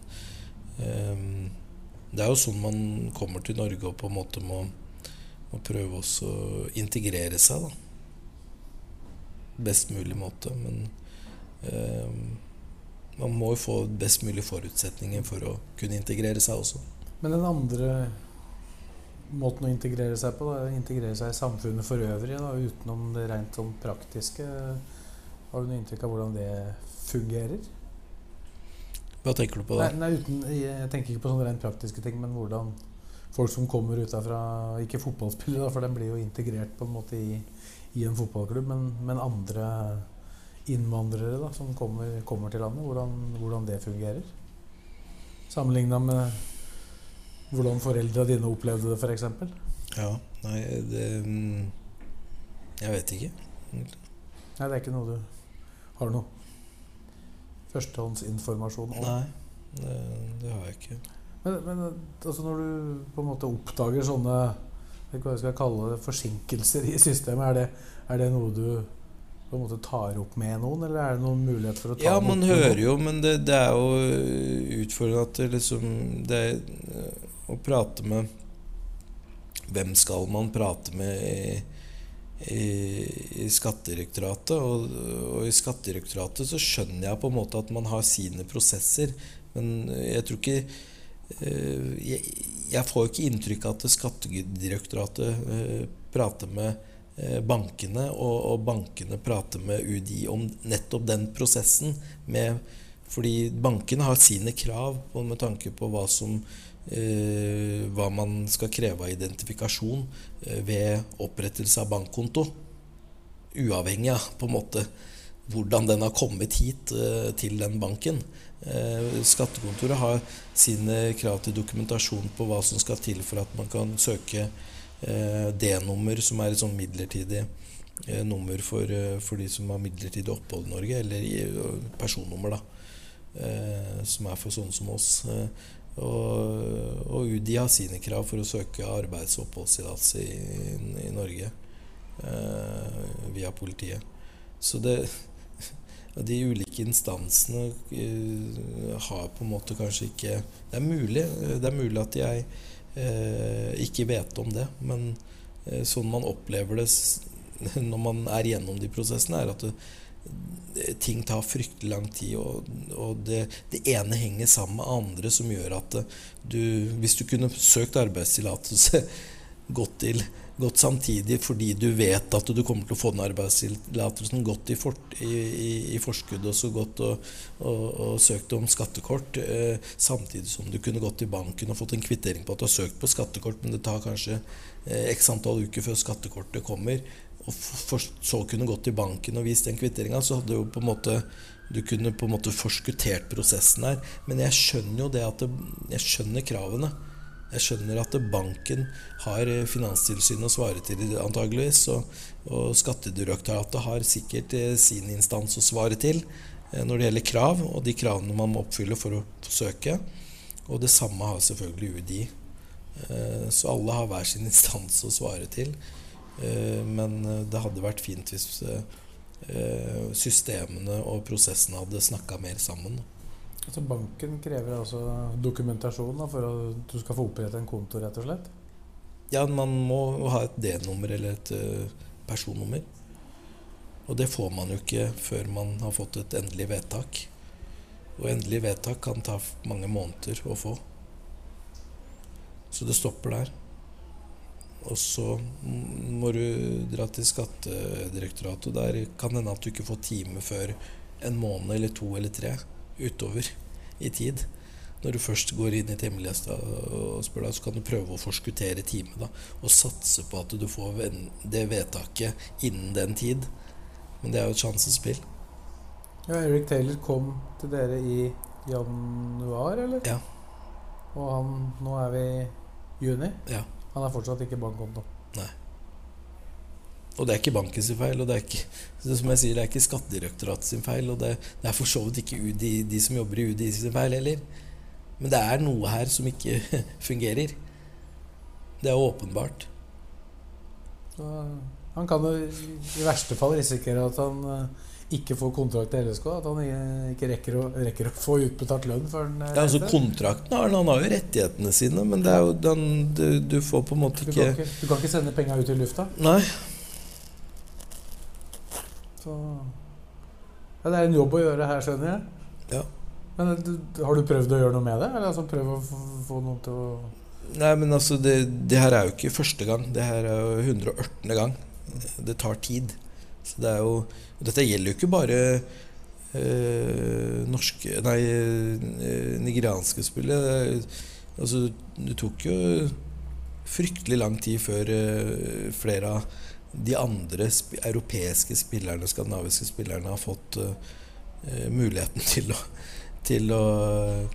Det 0.81 2.21
er 2.25 2.29
jo 2.29 2.37
sånn 2.41 2.61
man 2.61 2.79
kommer 3.17 3.41
til 3.45 3.57
Norge 3.57 3.85
og 3.89 3.97
på 4.01 4.09
en 4.09 4.17
måte 4.17 4.41
må, 4.45 4.63
må 5.51 5.59
prøve 5.65 6.01
å 6.01 6.31
integrere 6.81 7.41
seg, 7.41 7.65
da. 7.65 9.11
Best 9.65 9.93
mulig 9.93 10.17
måte. 10.17 10.53
Men 10.57 10.89
man 13.21 13.37
må 13.37 13.53
jo 13.55 13.61
få 13.61 13.77
best 14.01 14.25
mulig 14.27 14.45
forutsetninger 14.47 15.25
for 15.27 15.47
å 15.47 15.55
kunne 15.81 15.99
integrere 16.01 16.41
seg 16.43 16.63
også. 16.63 16.81
Men 17.21 17.37
den 17.37 17.45
andre 17.45 17.91
måten 19.31 19.67
å 19.67 19.71
integrere 19.71 20.17
seg 20.19 20.39
på, 20.39 20.49
da, 20.51 20.65
er 20.65 20.77
integrere 20.77 21.17
seg 21.19 21.33
i 21.33 21.37
samfunnet 21.37 21.87
for 21.87 22.03
øvrig, 22.03 22.39
da, 22.41 22.55
utenom 22.57 23.11
det 23.15 23.27
rent 23.31 23.57
sånn 23.57 23.75
praktiske. 23.83 24.47
Har 25.51 25.63
du 25.63 25.71
noe 25.71 25.79
inntrykk 25.79 26.07
av 26.07 26.15
hvordan 26.15 26.39
det 26.39 26.51
fungerer? 27.07 27.69
Hva 29.21 29.35
tenker 29.37 29.61
du 29.61 29.69
på 29.69 29.77
da? 29.77 29.91
Nei, 29.93 30.01
nei 30.01 30.17
uten, 30.17 30.41
jeg 30.55 30.89
tenker 30.93 31.15
ikke 31.15 31.27
på 31.27 31.35
sånne 31.35 31.47
rent 31.51 31.63
praktiske 31.63 32.03
ting, 32.05 32.17
men 32.23 32.33
hvordan 32.35 32.73
folk 33.31 33.53
som 33.53 33.69
kommer 33.71 34.01
utafra 34.03 34.41
Ikke 34.83 34.99
fotballspillere, 34.99 35.69
for 35.71 35.85
de 35.85 35.93
blir 35.95 36.15
jo 36.15 36.19
integrert 36.19 36.73
på 36.79 36.89
en 36.89 36.95
måte 36.97 37.19
i, 37.19 37.37
i 38.01 38.07
en 38.09 38.17
fotballklubb, 38.17 38.67
men, 38.71 38.89
men 39.07 39.23
andre 39.23 39.67
innvandrere 40.75 41.39
da, 41.41 41.51
som 41.57 41.73
kommer, 41.77 42.21
kommer 42.29 42.53
til 42.53 42.63
landet, 42.65 42.85
hvordan, 42.85 43.17
hvordan 43.39 43.67
det 43.69 43.81
fungerer. 43.83 44.23
Sammenligna 45.51 45.99
med 45.99 46.23
hvordan 47.51 47.83
foreldra 47.83 48.25
dine 48.29 48.47
opplevde 48.47 48.93
det, 48.93 48.99
f.eks. 48.99 49.25
Ja, 49.99 50.11
nei, 50.45 50.59
det 50.87 51.07
mm, 51.27 51.71
Jeg 52.81 52.93
vet 52.95 53.15
ikke. 53.17 53.31
Nei, 53.75 53.89
det 54.61 54.71
er 54.71 54.79
ikke 54.79 54.95
noe 54.95 55.17
du 55.17 55.17
har 56.01 56.13
noe 56.15 56.25
førstehåndsinformasjon 57.71 58.95
om. 58.95 59.05
Nei, 59.05 59.25
det, 59.79 59.97
det 60.43 60.53
har 60.55 60.65
jeg 60.69 60.79
ikke. 60.79 60.99
Men, 61.45 61.59
men 61.67 61.83
altså 61.89 62.45
når 62.45 62.63
du 62.63 63.05
på 63.15 63.23
en 63.23 63.31
måte 63.31 63.49
oppdager 63.49 64.05
sånne 64.07 64.41
jeg 65.11 65.19
vet 65.19 65.25
hva 65.27 65.33
jeg 65.35 65.43
skal 65.43 65.55
kalle 65.59 65.91
det, 65.91 66.03
forsinkelser 66.05 66.85
i 66.87 66.99
systemet, 67.03 67.49
er 67.49 67.57
det, 67.57 67.87
er 68.15 68.21
det 68.21 68.29
noe 68.31 68.53
du 68.55 68.67
på 69.51 69.57
en 69.57 69.63
måte 69.65 69.81
tar 69.83 70.19
opp 70.23 70.37
med 70.39 70.61
noen, 70.63 70.85
eller 70.87 71.01
er 71.03 71.17
det 71.17 71.25
noen 71.25 71.41
mulighet 71.43 71.81
for 71.83 71.93
å 71.93 71.97
ta 71.99 72.07
Ja, 72.07 72.21
man 72.23 72.45
hører 72.47 72.77
noen? 72.77 72.85
jo, 72.85 72.93
men 73.03 73.19
det, 73.25 73.33
det 73.49 73.57
er 73.57 73.75
jo 73.75 74.85
utfordrende 74.85 75.25
at 75.27 75.41
det 75.41 75.49
liksom 75.57 75.89
Det 76.31 76.43
eh, 76.55 77.25
å 77.51 77.57
prate 77.59 78.07
med 78.07 78.31
Hvem 79.75 79.97
skal 79.99 80.29
man 80.31 80.53
prate 80.55 80.95
med 80.99 81.25
i, 81.27 81.59
i, 82.55 82.69
i 83.45 83.49
Skattedirektoratet? 83.51 84.55
Og, 84.55 84.87
og 85.41 85.47
i 85.47 85.55
Skattedirektoratet 85.55 86.47
så 86.51 86.59
skjønner 86.59 87.09
jeg 87.09 87.21
på 87.23 87.31
en 87.31 87.37
måte 87.37 87.59
at 87.59 87.71
man 87.75 87.87
har 87.91 88.03
sine 88.07 88.47
prosesser, 88.51 89.13
men 89.55 89.91
jeg 89.95 90.25
tror 90.27 90.41
ikke 90.41 90.57
eh, 90.63 91.91
jeg, 92.03 92.35
jeg 92.71 92.87
får 92.91 93.11
ikke 93.11 93.27
inntrykk 93.31 93.67
av 93.67 93.79
at 93.79 93.95
Skattedirektoratet 93.95 95.51
eh, 95.55 95.85
prater 96.15 96.51
med 96.51 96.73
eh, 96.73 96.90
bankene, 97.45 98.07
og, 98.11 98.37
og 98.53 98.63
bankene 98.65 99.19
prater 99.21 99.63
med 99.65 99.85
UDI 99.85 100.23
om 100.33 100.47
nettopp 100.71 101.07
den 101.09 101.27
prosessen. 101.37 101.95
Med, 102.31 102.61
fordi 103.11 103.51
bankene 103.51 104.07
har 104.07 104.21
sine 104.21 104.55
krav 104.57 105.01
med 105.17 105.39
tanke 105.41 105.73
på 105.77 105.91
hva 105.93 106.07
som 106.09 106.39
eh, 106.89 107.87
hva 107.93 108.09
man 108.15 108.45
skal 108.51 108.73
kreve 108.73 109.05
av 109.05 109.13
identifikasjon 109.13 110.05
eh, 110.47 110.61
ved 110.67 111.21
opprettelse 111.21 111.83
av 111.83 111.91
bankkonto. 111.93 112.47
Uavhengig 113.61 114.13
av 114.15 114.31
på 114.39 114.47
en 114.47 114.55
måte 114.55 114.85
hvordan 115.51 115.89
den 115.89 116.05
har 116.07 116.15
kommet 116.15 116.61
hit 116.63 116.93
eh, 116.95 117.31
til 117.39 117.59
den 117.61 117.81
banken. 117.83 118.21
Eh, 118.61 119.23
skattekontoret 119.27 119.99
har 119.99 120.21
sine 120.55 121.03
krav 121.19 121.41
til 121.45 121.57
dokumentasjon 121.57 122.31
på 122.37 122.47
hva 122.49 122.61
som 122.65 122.81
skal 122.83 123.01
til 123.03 123.23
for 123.27 123.43
at 123.43 123.57
man 123.59 123.71
kan 123.73 123.97
søke 123.99 124.47
eh, 124.47 124.70
D-nummer, 125.01 126.21
som 126.21 126.41
er 126.45 126.53
et 126.53 126.61
sånn 126.61 126.77
midlertidig 126.77 127.45
eh, 128.07 128.25
nummer 128.25 128.59
for, 128.59 128.91
eh, 128.91 129.19
for 129.21 129.41
de 129.41 129.49
som 129.49 129.71
har 129.71 129.79
midlertidig 129.83 130.33
opphold 130.33 130.67
i 130.67 130.75
Norge, 130.75 131.01
eller 131.01 131.25
eh, 131.25 131.91
personnummer, 131.99 132.57
da. 132.57 132.61
Eh, 133.41 134.03
som 134.05 134.27
er 134.27 134.39
for 134.41 134.55
sånne 134.55 134.75
som 134.75 134.91
oss. 134.95 135.11
Eh, 135.31 135.49
og, 136.01 137.11
og 137.11 137.33
UDI 137.35 137.59
har 137.59 137.69
sine 137.73 137.99
krav 138.03 138.25
for 138.29 138.41
å 138.41 138.47
søke 138.47 138.87
arbeids- 138.87 139.39
og 139.39 139.49
oppholdstillatelse 139.49 140.23
i, 140.23 141.09
i 141.09 141.11
Norge 141.15 141.51
eh, 142.25 143.03
via 143.35 143.51
politiet. 143.53 144.05
Så 144.61 144.81
det 144.83 144.97
de 146.31 146.39
ulike 146.47 146.85
instansene 146.85 147.71
eh, 147.93 148.97
har 149.09 149.31
på 149.37 149.45
en 149.45 149.53
måte 149.53 149.77
kanskje 149.79 150.11
ikke 150.11 150.41
Det 150.43 150.79
er 150.79 150.85
mulig, 150.85 151.23
det 151.63 151.67
er 151.67 151.77
mulig 151.77 152.01
at 152.03 152.19
jeg 152.19 152.45
eh, 152.45 152.69
ikke 153.81 154.09
vet 154.11 154.39
om 154.43 154.51
det, 154.55 154.67
men 154.85 155.11
eh, 155.67 155.83
sånn 155.89 156.11
man 156.11 156.27
opplever 156.29 156.83
det 156.83 156.89
når 157.91 158.01
man 158.01 158.23
er 158.33 158.55
gjennom 158.55 158.79
de 158.81 158.91
prosessene, 158.93 159.43
er 159.43 159.53
at 159.53 159.65
det, 159.65 159.75
ting 161.03 161.23
tar 161.27 161.43
fryktelig 161.43 161.91
lang 161.91 162.07
tid, 162.13 162.37
og, 162.39 162.69
og 162.95 163.23
det, 163.27 163.45
det 163.73 163.83
ene 163.91 164.19
henger 164.19 164.51
sammen 164.51 164.81
med 164.81 164.93
andre 164.93 165.33
som 165.33 165.51
gjør 165.51 165.79
at 165.81 165.97
eh, 166.03 166.19
du 166.43 166.61
Hvis 167.03 167.17
du 167.19 167.25
kunne 167.29 167.51
søkt 167.53 167.99
arbeidstillatelse 168.01 169.05
gått, 169.79 169.99
til, 170.05 170.23
gått 170.61 170.81
samtidig 170.83 171.39
fordi 171.43 171.73
du 171.79 171.89
vet 171.97 172.35
at 172.37 172.51
du 172.55 172.63
kommer 172.67 172.87
til 172.87 172.97
å 172.97 173.01
få 173.01 173.13
den 173.15 173.25
arbeidstillatelsen, 173.25 174.45
gått 174.47 174.73
i, 174.75 174.77
for, 174.79 174.97
i, 175.21 175.31
i, 175.31 175.71
i, 175.97 176.01
forskudd 176.03 176.47
og 176.47 176.57
så 176.57 176.71
godt 176.75 177.03
og, 177.07 177.31
og, 177.59 177.85
og, 177.91 178.15
søkt 178.23 178.53
om 178.57 178.69
skattekort, 178.71 179.41
eh, 179.43 179.93
samtidig 179.97 180.51
som 180.51 180.69
du 180.71 180.79
kunne 180.83 181.03
gått 181.03 181.21
til 181.23 181.33
banken 181.33 181.73
og 181.73 181.81
fått 181.81 181.97
en 181.97 182.05
kvittering 182.05 182.45
på 182.47 182.57
at 182.57 182.63
du 182.63 182.69
har 182.69 182.75
søkt 182.75 183.01
på 183.01 183.11
skattekort, 183.11 183.63
men 183.65 183.77
det 183.77 183.83
tar 183.87 184.03
kanskje 184.05 184.39
eh, 184.39 185.09
x 185.15 185.33
antall 185.33 185.65
uker 185.67 185.85
før 185.89 185.99
skattekortet 185.99 186.67
kommer, 186.67 187.01
og 187.47 187.55
for, 187.57 188.01
så 188.01 188.45
kunne 188.49 188.69
gått 188.69 188.85
til 188.89 188.97
banken 188.97 189.41
og 189.41 189.49
vist 189.49 189.69
den 189.69 189.81
kvitteringa, 189.81 190.21
så 190.23 190.41
hadde 190.41 190.59
jo 190.59 190.69
på 190.69 190.83
en 190.83 190.91
måte 190.93 191.23
du 191.71 191.83
kunne 191.87 192.11
på 192.13 192.27
en 192.27 192.35
måte 192.35 192.51
forskuttert 192.51 193.29
prosessen 193.31 193.87
her. 193.87 194.01
Men 194.27 194.43
jeg 194.43 194.57
skjønner 194.57 195.05
jo 195.05 195.13
det 195.15 195.23
at 195.23 195.45
det, 195.45 195.49
jeg 195.95 196.03
skjønner 196.03 196.47
kravene. 196.47 196.91
Jeg 197.51 197.65
skjønner 197.65 197.99
at 197.99 198.15
banken 198.31 198.85
har 199.25 199.49
eh, 199.51 199.67
Finanstilsynet 199.69 200.47
å 200.47 200.53
svare 200.53 200.83
til, 200.87 201.03
antageligvis. 201.19 201.83
Og, 201.95 202.21
og 202.47 202.77
Skattedirektoratet 202.79 203.83
har 203.87 204.07
sikkert 204.07 204.55
eh, 204.55 204.75
sin 204.79 205.11
instans 205.11 205.59
å 205.59 205.65
svare 205.65 205.99
til 206.01 206.23
eh, 206.23 206.85
når 206.87 206.95
det 206.95 207.09
gjelder 207.09 207.27
krav, 207.33 207.65
og 207.67 207.83
de 207.87 207.97
kravene 207.99 208.37
man 208.39 208.55
må 208.55 208.63
oppfylle 208.63 208.99
for 208.99 209.19
å 209.19 209.25
søke. 209.47 209.99
Og 210.71 210.79
det 210.85 210.93
samme 210.95 211.33
har 211.33 211.43
selvfølgelig 211.43 211.97
UDI. 211.99 212.23
Så 213.51 213.71
alle 213.71 213.95
har 213.97 214.09
hver 214.11 214.27
sin 214.29 214.47
instans 214.51 215.01
å 215.07 215.11
svare 215.15 215.47
til. 215.51 215.73
Men 216.87 217.17
det 217.51 217.63
hadde 217.65 217.83
vært 217.83 218.03
fint 218.05 218.31
hvis 218.31 218.61
systemene 220.17 220.99
og 221.09 221.25
prosessene 221.27 221.81
hadde 221.81 222.03
snakka 222.05 222.39
mer 222.43 222.61
sammen. 222.63 223.01
Altså 223.67 223.83
Banken 223.85 224.39
krever 224.43 224.79
altså 224.79 225.01
dokumentasjon 225.43 226.23
for 226.33 226.47
at 226.49 226.79
du 226.91 226.97
skal 227.01 227.17
få 227.17 227.27
opprettet 227.29 227.61
en 227.61 227.69
konto, 227.69 228.01
rett 228.01 228.17
og 228.19 228.27
slett? 228.27 228.49
Ja, 229.31 229.45
man 229.47 229.71
må 229.87 230.01
ha 230.33 230.43
et 230.47 230.57
D-nummer 230.59 231.13
eller 231.15 231.37
et 231.37 231.53
uh, 231.55 232.09
personnummer. 232.27 232.83
Og 234.11 234.17
det 234.19 234.27
får 234.27 234.51
man 234.51 234.73
jo 234.73 234.81
ikke 234.81 235.11
før 235.15 235.51
man 235.55 235.77
har 235.85 235.95
fått 235.95 236.19
et 236.19 236.35
endelig 236.41 236.67
vedtak. 236.73 237.21
Og 238.19 238.27
endelig 238.33 238.65
vedtak 238.65 238.99
kan 239.05 239.23
ta 239.23 239.37
mange 239.71 239.87
måneder 239.93 240.41
å 240.51 240.57
få. 240.59 240.75
Så 242.75 242.89
det 242.89 242.97
stopper 242.99 243.37
der. 243.37 243.53
Og 244.91 244.99
så 244.99 245.37
må 245.63 246.33
du 246.33 246.43
dra 246.91 247.07
til 247.13 247.27
Skattedirektoratet, 247.29 248.75
der 248.75 249.01
kan 249.21 249.35
det 249.35 249.43
hende 249.43 249.55
at 249.55 249.63
du 249.63 249.71
ikke 249.71 249.87
får 249.87 250.03
time 250.09 250.43
før 250.43 250.73
en 251.29 251.37
måned 251.37 251.75
eller 251.77 251.93
to 251.95 252.15
eller 252.17 252.33
tre 252.33 252.55
utover 253.01 253.49
i 254.01 254.11
tid. 254.11 254.45
Når 255.01 255.17
du 255.17 255.19
først 255.23 255.55
går 255.57 255.79
inn 255.79 255.91
i 255.93 255.97
timelista 255.97 256.53
og 256.53 257.23
spør 257.25 257.47
deg, 257.47 257.55
så 257.57 257.65
kan 257.65 257.77
du 257.77 257.81
prøve 257.85 258.13
å 258.15 258.21
forskuttere 258.21 258.85
time. 258.85 259.15
da, 259.17 259.31
Og 259.63 259.73
satse 259.73 260.27
på 260.29 260.43
at 260.43 260.53
du 260.61 260.67
får 260.69 260.99
det 261.45 261.63
vedtaket 261.71 262.35
innen 262.69 262.93
den 262.97 263.15
tid. 263.17 263.47
Men 264.21 264.33
det 264.33 264.41
er 264.43 264.51
jo 264.51 264.57
et 264.57 264.61
sjansespill. 264.61 265.21
Ja, 266.29 266.43
Eric 266.43 266.69
Taylor 266.69 266.99
kom 267.01 267.33
til 267.61 267.73
dere 267.73 267.97
i 267.97 268.27
januar, 268.69 269.81
eller? 269.81 270.05
Ja. 270.05 270.19
Og 271.17 271.31
han, 271.33 271.55
nå 271.81 271.97
er 272.05 272.13
vi 272.13 272.25
i 272.37 273.09
juni? 273.09 273.31
Ja. 273.49 273.65
Han 273.95 274.05
er 274.05 274.13
fortsatt 274.13 274.45
ikke 274.45 274.61
bankkonto? 274.61 275.03
Nei. 275.39 275.49
Og 277.19 277.27
det 277.27 277.35
er 277.35 277.41
ikke 277.41 277.53
bankens 277.53 277.91
feil, 277.99 278.21
og 278.23 278.29
det 278.29 278.37
er 278.37 278.45
ikke, 278.45 278.61
som 279.03 279.33
jeg 279.33 279.41
sier, 279.43 279.57
det 279.57 279.65
er 279.65 279.69
ikke 279.69 279.83
Skattedirektoratet 279.85 280.69
sin 280.69 280.85
feil. 280.85 281.11
Og 281.13 281.19
det, 281.21 281.35
det, 281.61 281.69
er 281.69 281.77
for 281.77 281.91
så 281.91 282.05
vidt 282.07 282.23
ikke 282.23 282.41
UDI, 282.41 282.75
de 282.89 283.01
som 283.03 283.19
jobber 283.19 283.43
i 283.43 283.49
UDI 283.51 283.71
sin 283.77 283.95
feil 283.95 284.17
heller. 284.17 284.45
Men 285.21 285.35
det 285.35 285.41
er 285.41 285.65
noe 285.65 285.91
her 285.91 286.09
som 286.13 286.29
ikke 286.31 286.61
fungerer. 287.09 287.57
Det 288.81 288.93
er 288.93 288.97
åpenbart. 288.97 289.67
Han 291.95 292.07
kan 292.09 292.25
jo 292.25 292.31
i 292.41 293.05
verste 293.05 293.37
fall 293.37 293.59
risikere 293.59 294.07
at 294.07 294.17
han 294.23 294.39
eh, 294.55 294.89
ikke 295.19 295.35
får 295.37 295.51
kontrakt 295.53 295.91
til 295.93 296.07
LSK. 296.09 296.27
At 296.39 296.47
han 296.49 297.13
ikke 297.13 297.31
rekker 297.35 297.59
å, 297.61 297.67
rekker 297.75 298.09
å 298.09 298.15
få 298.15 298.39
utbetalt 298.47 298.89
lønn 298.89 299.07
før 299.11 299.29
den 299.29 299.45
ja, 299.45 299.53
altså 299.67 299.83
Kontrakten 299.85 300.57
har 300.57 300.69
han, 300.69 300.79
han 300.79 300.93
har 300.95 301.05
jo 301.05 301.13
rettighetene 301.13 301.75
sine, 301.77 302.07
men 302.09 302.25
det 302.25 302.33
er 302.33 302.45
jo 302.47 302.55
den, 302.69 302.85
du, 303.19 303.27
du, 303.43 303.59
får 303.65 303.85
på 303.91 303.99
en 303.99 304.05
måte 304.07 304.25
ikke 304.25 304.33
Du 304.33 304.41
kan 304.41 304.55
ikke, 304.55 304.69
du 304.73 304.87
kan 304.87 305.03
ikke 305.03 305.15
sende 305.19 305.35
penga 305.37 305.59
ut 305.61 305.73
i 305.75 305.77
lufta? 305.83 306.07
Nei. 306.23 306.39
Så 309.21 309.37
ja, 310.83 310.91
Det 310.91 310.97
er 310.97 311.09
en 311.09 311.17
jobb 311.19 311.37
å 311.37 311.43
gjøre 311.43 311.69
her, 311.69 311.83
skjønner 311.85 312.13
jeg. 312.15 312.21
Ja. 312.77 312.85
Men 313.39 313.55
du, 313.65 313.73
Har 314.05 314.17
du 314.17 314.27
prøvd 314.29 314.55
å 314.55 314.61
gjøre 314.63 314.77
noe 314.77 314.87
med 314.87 315.03
det? 315.03 315.11
Eller 315.15 315.31
altså 315.31 315.47
prøvd 315.49 315.75
å 315.75 315.81
få 316.29 316.43
noen 316.45 316.63
til 316.65 316.77
å 316.77 316.87
Nei, 317.51 317.73
men 317.81 317.91
altså, 317.97 318.15
det, 318.21 318.45
det, 318.71 318.79
her 318.79 318.95
er 318.95 319.09
jo 319.09 319.15
ikke 319.17 319.33
første 319.35 319.67
gang. 319.67 319.89
Det 319.91 320.05
her 320.07 320.29
er 320.29 320.37
jo 320.39 320.51
118. 320.71 321.33
gang. 321.35 321.55
Det 322.23 322.37
tar 322.39 322.61
tid. 322.63 322.93
Så 323.43 323.63
det 323.65 323.73
er 323.73 323.81
jo 323.83 323.95
Dette 324.41 324.63
gjelder 324.63 324.93
jo 324.93 324.97
ikke 324.97 325.11
bare 325.11 325.39
øh, 326.39 327.41
norske 327.51 327.99
Nei, 328.07 328.19
øh, 328.31 329.35
nigerianske 329.43 330.05
spillere. 330.07 330.79
Altså, 331.41 331.67
det 331.99 332.17
tok 332.21 332.47
jo 332.47 332.57
fryktelig 333.71 334.19
lang 334.21 334.39
tid 334.43 334.63
før 334.63 334.95
øh, 334.95 335.69
flere 335.75 336.15
av 336.15 336.39
de 336.73 336.97
andre 336.97 337.51
sp 337.51 337.77
europeiske 337.83 338.57
spillerne, 338.57 339.09
skandinaviske 339.11 339.69
spillerne, 339.69 340.13
har 340.13 340.21
fått 340.21 340.61
uh, 340.63 340.73
muligheten 341.71 342.23
til 342.35 342.53
å, 342.55 342.59
til 343.27 343.53
å 343.55 343.63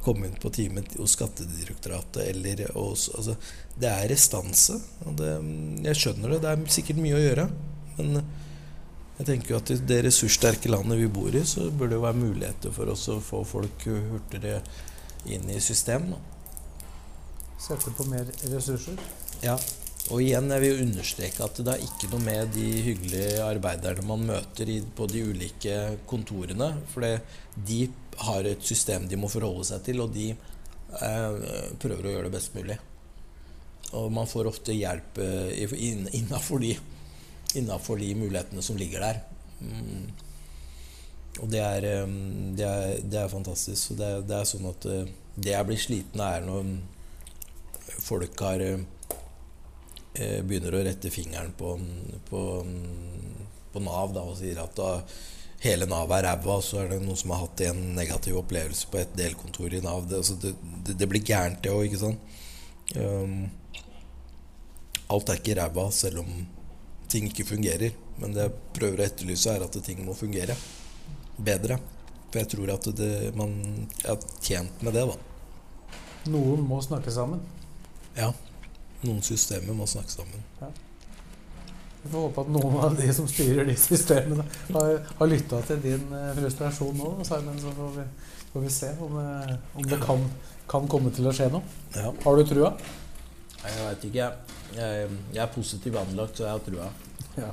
komme 0.05 0.29
inn 0.29 0.39
på 0.41 0.51
teamet 0.53 0.97
hos 0.99 1.15
Skattedirektoratet 1.17 2.23
eller 2.27 2.65
hos 2.75 3.09
altså, 3.15 3.37
Det 3.75 3.91
er 3.91 4.09
restanse. 4.11 4.79
Og 5.05 5.15
det, 5.19 5.31
jeg 5.87 6.01
skjønner 6.01 6.35
det. 6.35 6.41
Det 6.43 6.51
er 6.51 6.75
sikkert 6.77 7.01
mye 7.03 7.17
å 7.17 7.23
gjøre. 7.23 7.47
Men 7.97 8.19
jeg 9.15 9.27
tenker 9.29 9.53
jo 9.53 9.61
at 9.61 9.71
i 9.71 9.79
det 9.79 10.01
ressurssterke 10.09 10.71
landet 10.71 10.99
vi 10.99 11.07
bor 11.11 11.35
i, 11.35 11.43
så 11.47 11.69
burde 11.69 11.93
det 11.93 11.99
jo 11.99 12.03
være 12.03 12.19
muligheter 12.19 12.73
for 12.75 12.91
oss 12.91 13.07
å 13.11 13.21
få 13.23 13.45
folk 13.47 13.87
hurtigere 13.87 14.59
inn 15.31 15.47
i 15.49 15.61
system. 15.63 16.11
Sette 17.61 17.93
på 17.95 18.05
mer 18.11 18.27
ressurser? 18.51 18.99
Ja. 19.43 19.55
Og 20.13 20.21
igjen, 20.21 20.51
jeg 20.53 20.61
vil 20.61 20.81
understreke 20.83 21.41
at 21.41 21.59
det 21.65 21.71
er 21.73 21.85
ikke 21.85 22.07
noe 22.11 22.21
med 22.21 22.51
de 22.53 22.65
hyggelige 22.85 23.39
arbeiderne 23.41 24.03
man 24.05 24.27
møter 24.27 24.69
på 24.93 25.07
de 25.09 25.23
ulike 25.31 25.77
kontorene. 26.05 26.67
For 26.91 27.05
de 27.69 27.79
har 28.27 28.45
et 28.45 28.61
system 28.65 29.07
de 29.09 29.17
må 29.17 29.31
forholde 29.33 29.65
seg 29.71 29.81
til, 29.87 30.03
og 30.03 30.13
de 30.13 30.27
eh, 30.35 31.39
prøver 31.81 32.05
å 32.05 32.13
gjøre 32.13 32.29
det 32.29 32.35
best 32.37 32.53
mulig. 32.53 32.77
Og 33.97 34.11
man 34.13 34.29
får 34.29 34.51
ofte 34.51 34.77
hjelp 34.77 35.17
eh, 35.25 35.73
innafor 36.19 36.61
de, 36.61 36.75
de 37.55 38.13
mulighetene 38.21 38.61
som 38.61 38.77
ligger 38.77 39.07
der. 39.07 39.23
Mm. 39.65 40.05
Og 41.41 41.49
det 41.49 41.65
er, 41.65 41.89
eh, 41.95 42.17
det 42.61 42.67
er, 42.69 42.99
det 43.01 43.23
er 43.23 43.33
fantastisk. 43.33 43.97
Det, 43.97 44.19
det, 44.29 44.37
er 44.37 44.51
sånn 44.53 44.69
at 44.69 44.85
eh, 44.85 45.15
det 45.33 45.57
jeg 45.57 45.67
blir 45.71 45.81
sliten 45.81 46.21
av, 46.21 46.37
er 46.37 46.45
når 46.45 46.75
folk 48.05 48.45
har 48.45 48.61
Eh, 48.69 48.79
begynner 50.15 50.75
å 50.75 50.83
rette 50.85 51.11
fingeren 51.11 51.51
på, 51.59 51.73
på, 52.29 52.41
på 53.73 53.81
Nav 53.83 54.13
da, 54.15 54.23
og 54.23 54.37
sier 54.39 54.61
at 54.63 54.77
da, 54.77 54.91
hele 55.65 55.87
Nav 55.89 56.11
er 56.15 56.25
ræva, 56.27 56.59
så 56.63 56.83
er 56.83 56.93
det 56.93 57.01
noen 57.03 57.19
som 57.19 57.33
har 57.33 57.43
hatt 57.45 57.65
en 57.67 57.81
negativ 57.97 58.37
opplevelse 58.39 58.89
på 58.91 59.01
et 59.01 59.15
delkontor 59.17 59.75
i 59.75 59.83
Nav. 59.83 60.05
Det, 60.09 60.21
altså 60.21 60.37
det, 60.41 60.53
det, 60.85 60.97
det 61.01 61.09
blir 61.11 61.25
gærent, 61.25 61.61
det 61.63 61.73
òg, 61.73 61.87
ikke 61.89 62.01
sant? 62.05 62.35
Um, 62.95 63.47
alt 65.11 65.29
er 65.29 65.41
ikke 65.41 65.57
ræva 65.59 65.89
selv 65.93 66.21
om 66.23 66.31
ting 67.11 67.27
ikke 67.29 67.47
fungerer. 67.49 67.95
Men 68.21 68.35
det 68.35 68.47
jeg 68.47 68.55
prøver 68.77 69.01
å 69.01 69.05
etterlyse, 69.09 69.51
er 69.51 69.65
at 69.65 69.77
ting 69.85 70.01
må 70.05 70.15
fungere 70.17 70.55
bedre. 71.35 71.79
For 72.29 72.41
jeg 72.41 72.51
tror 72.51 72.73
at 72.75 72.89
det, 72.97 73.13
man 73.37 73.53
er 74.03 74.19
tjent 74.43 74.83
med 74.85 74.95
det, 74.95 75.05
da. 75.11 75.17
Noen 76.31 76.63
må 76.65 76.79
snakke 76.81 77.13
sammen. 77.13 77.43
Ja. 78.17 78.31
Noen 79.03 79.21
systemer 79.25 79.75
må 79.75 79.87
snakke 79.89 80.13
sammen. 80.13 80.43
Ja. 80.61 80.71
Vi 82.05 82.11
får 82.11 82.21
håpe 82.27 82.41
at 82.43 82.49
noen 82.53 82.75
av 82.85 82.95
de 82.99 83.07
som 83.17 83.25
styrer 83.29 83.65
de 83.65 83.73
systemene, 83.81 84.43
har, 84.75 84.91
har 85.17 85.29
lytta 85.29 85.61
til 85.65 85.79
din 85.81 86.03
eh, 86.13 86.33
frustrasjon 86.37 86.99
nå. 86.99 87.07
Simon, 87.25 87.57
så 87.63 87.73
får 87.73 87.95
vi, 87.95 88.05
får 88.51 88.65
vi 88.65 88.73
se 88.75 88.91
om, 89.01 89.15
eh, 89.23 89.55
om 89.73 89.87
det 89.89 89.97
kan, 90.03 90.21
kan, 90.69 90.85
komme 90.91 91.09
til 91.15 91.25
å 91.25 91.33
skje 91.33 91.49
noe. 91.55 91.65
Ja. 91.97 92.11
Har 92.27 92.37
du 92.37 92.45
trua? 92.45 92.75
Jeg 93.63 93.87
veit 93.87 94.05
ikke. 94.11 94.29
Jeg, 94.75 95.09
jeg, 95.33 95.41
er 95.41 95.53
positivt 95.55 95.97
anlagt, 96.03 96.37
så 96.37 96.45
jeg 96.45 96.53
har 96.53 96.65
trua. 96.67 96.91
Ja. 97.39 97.49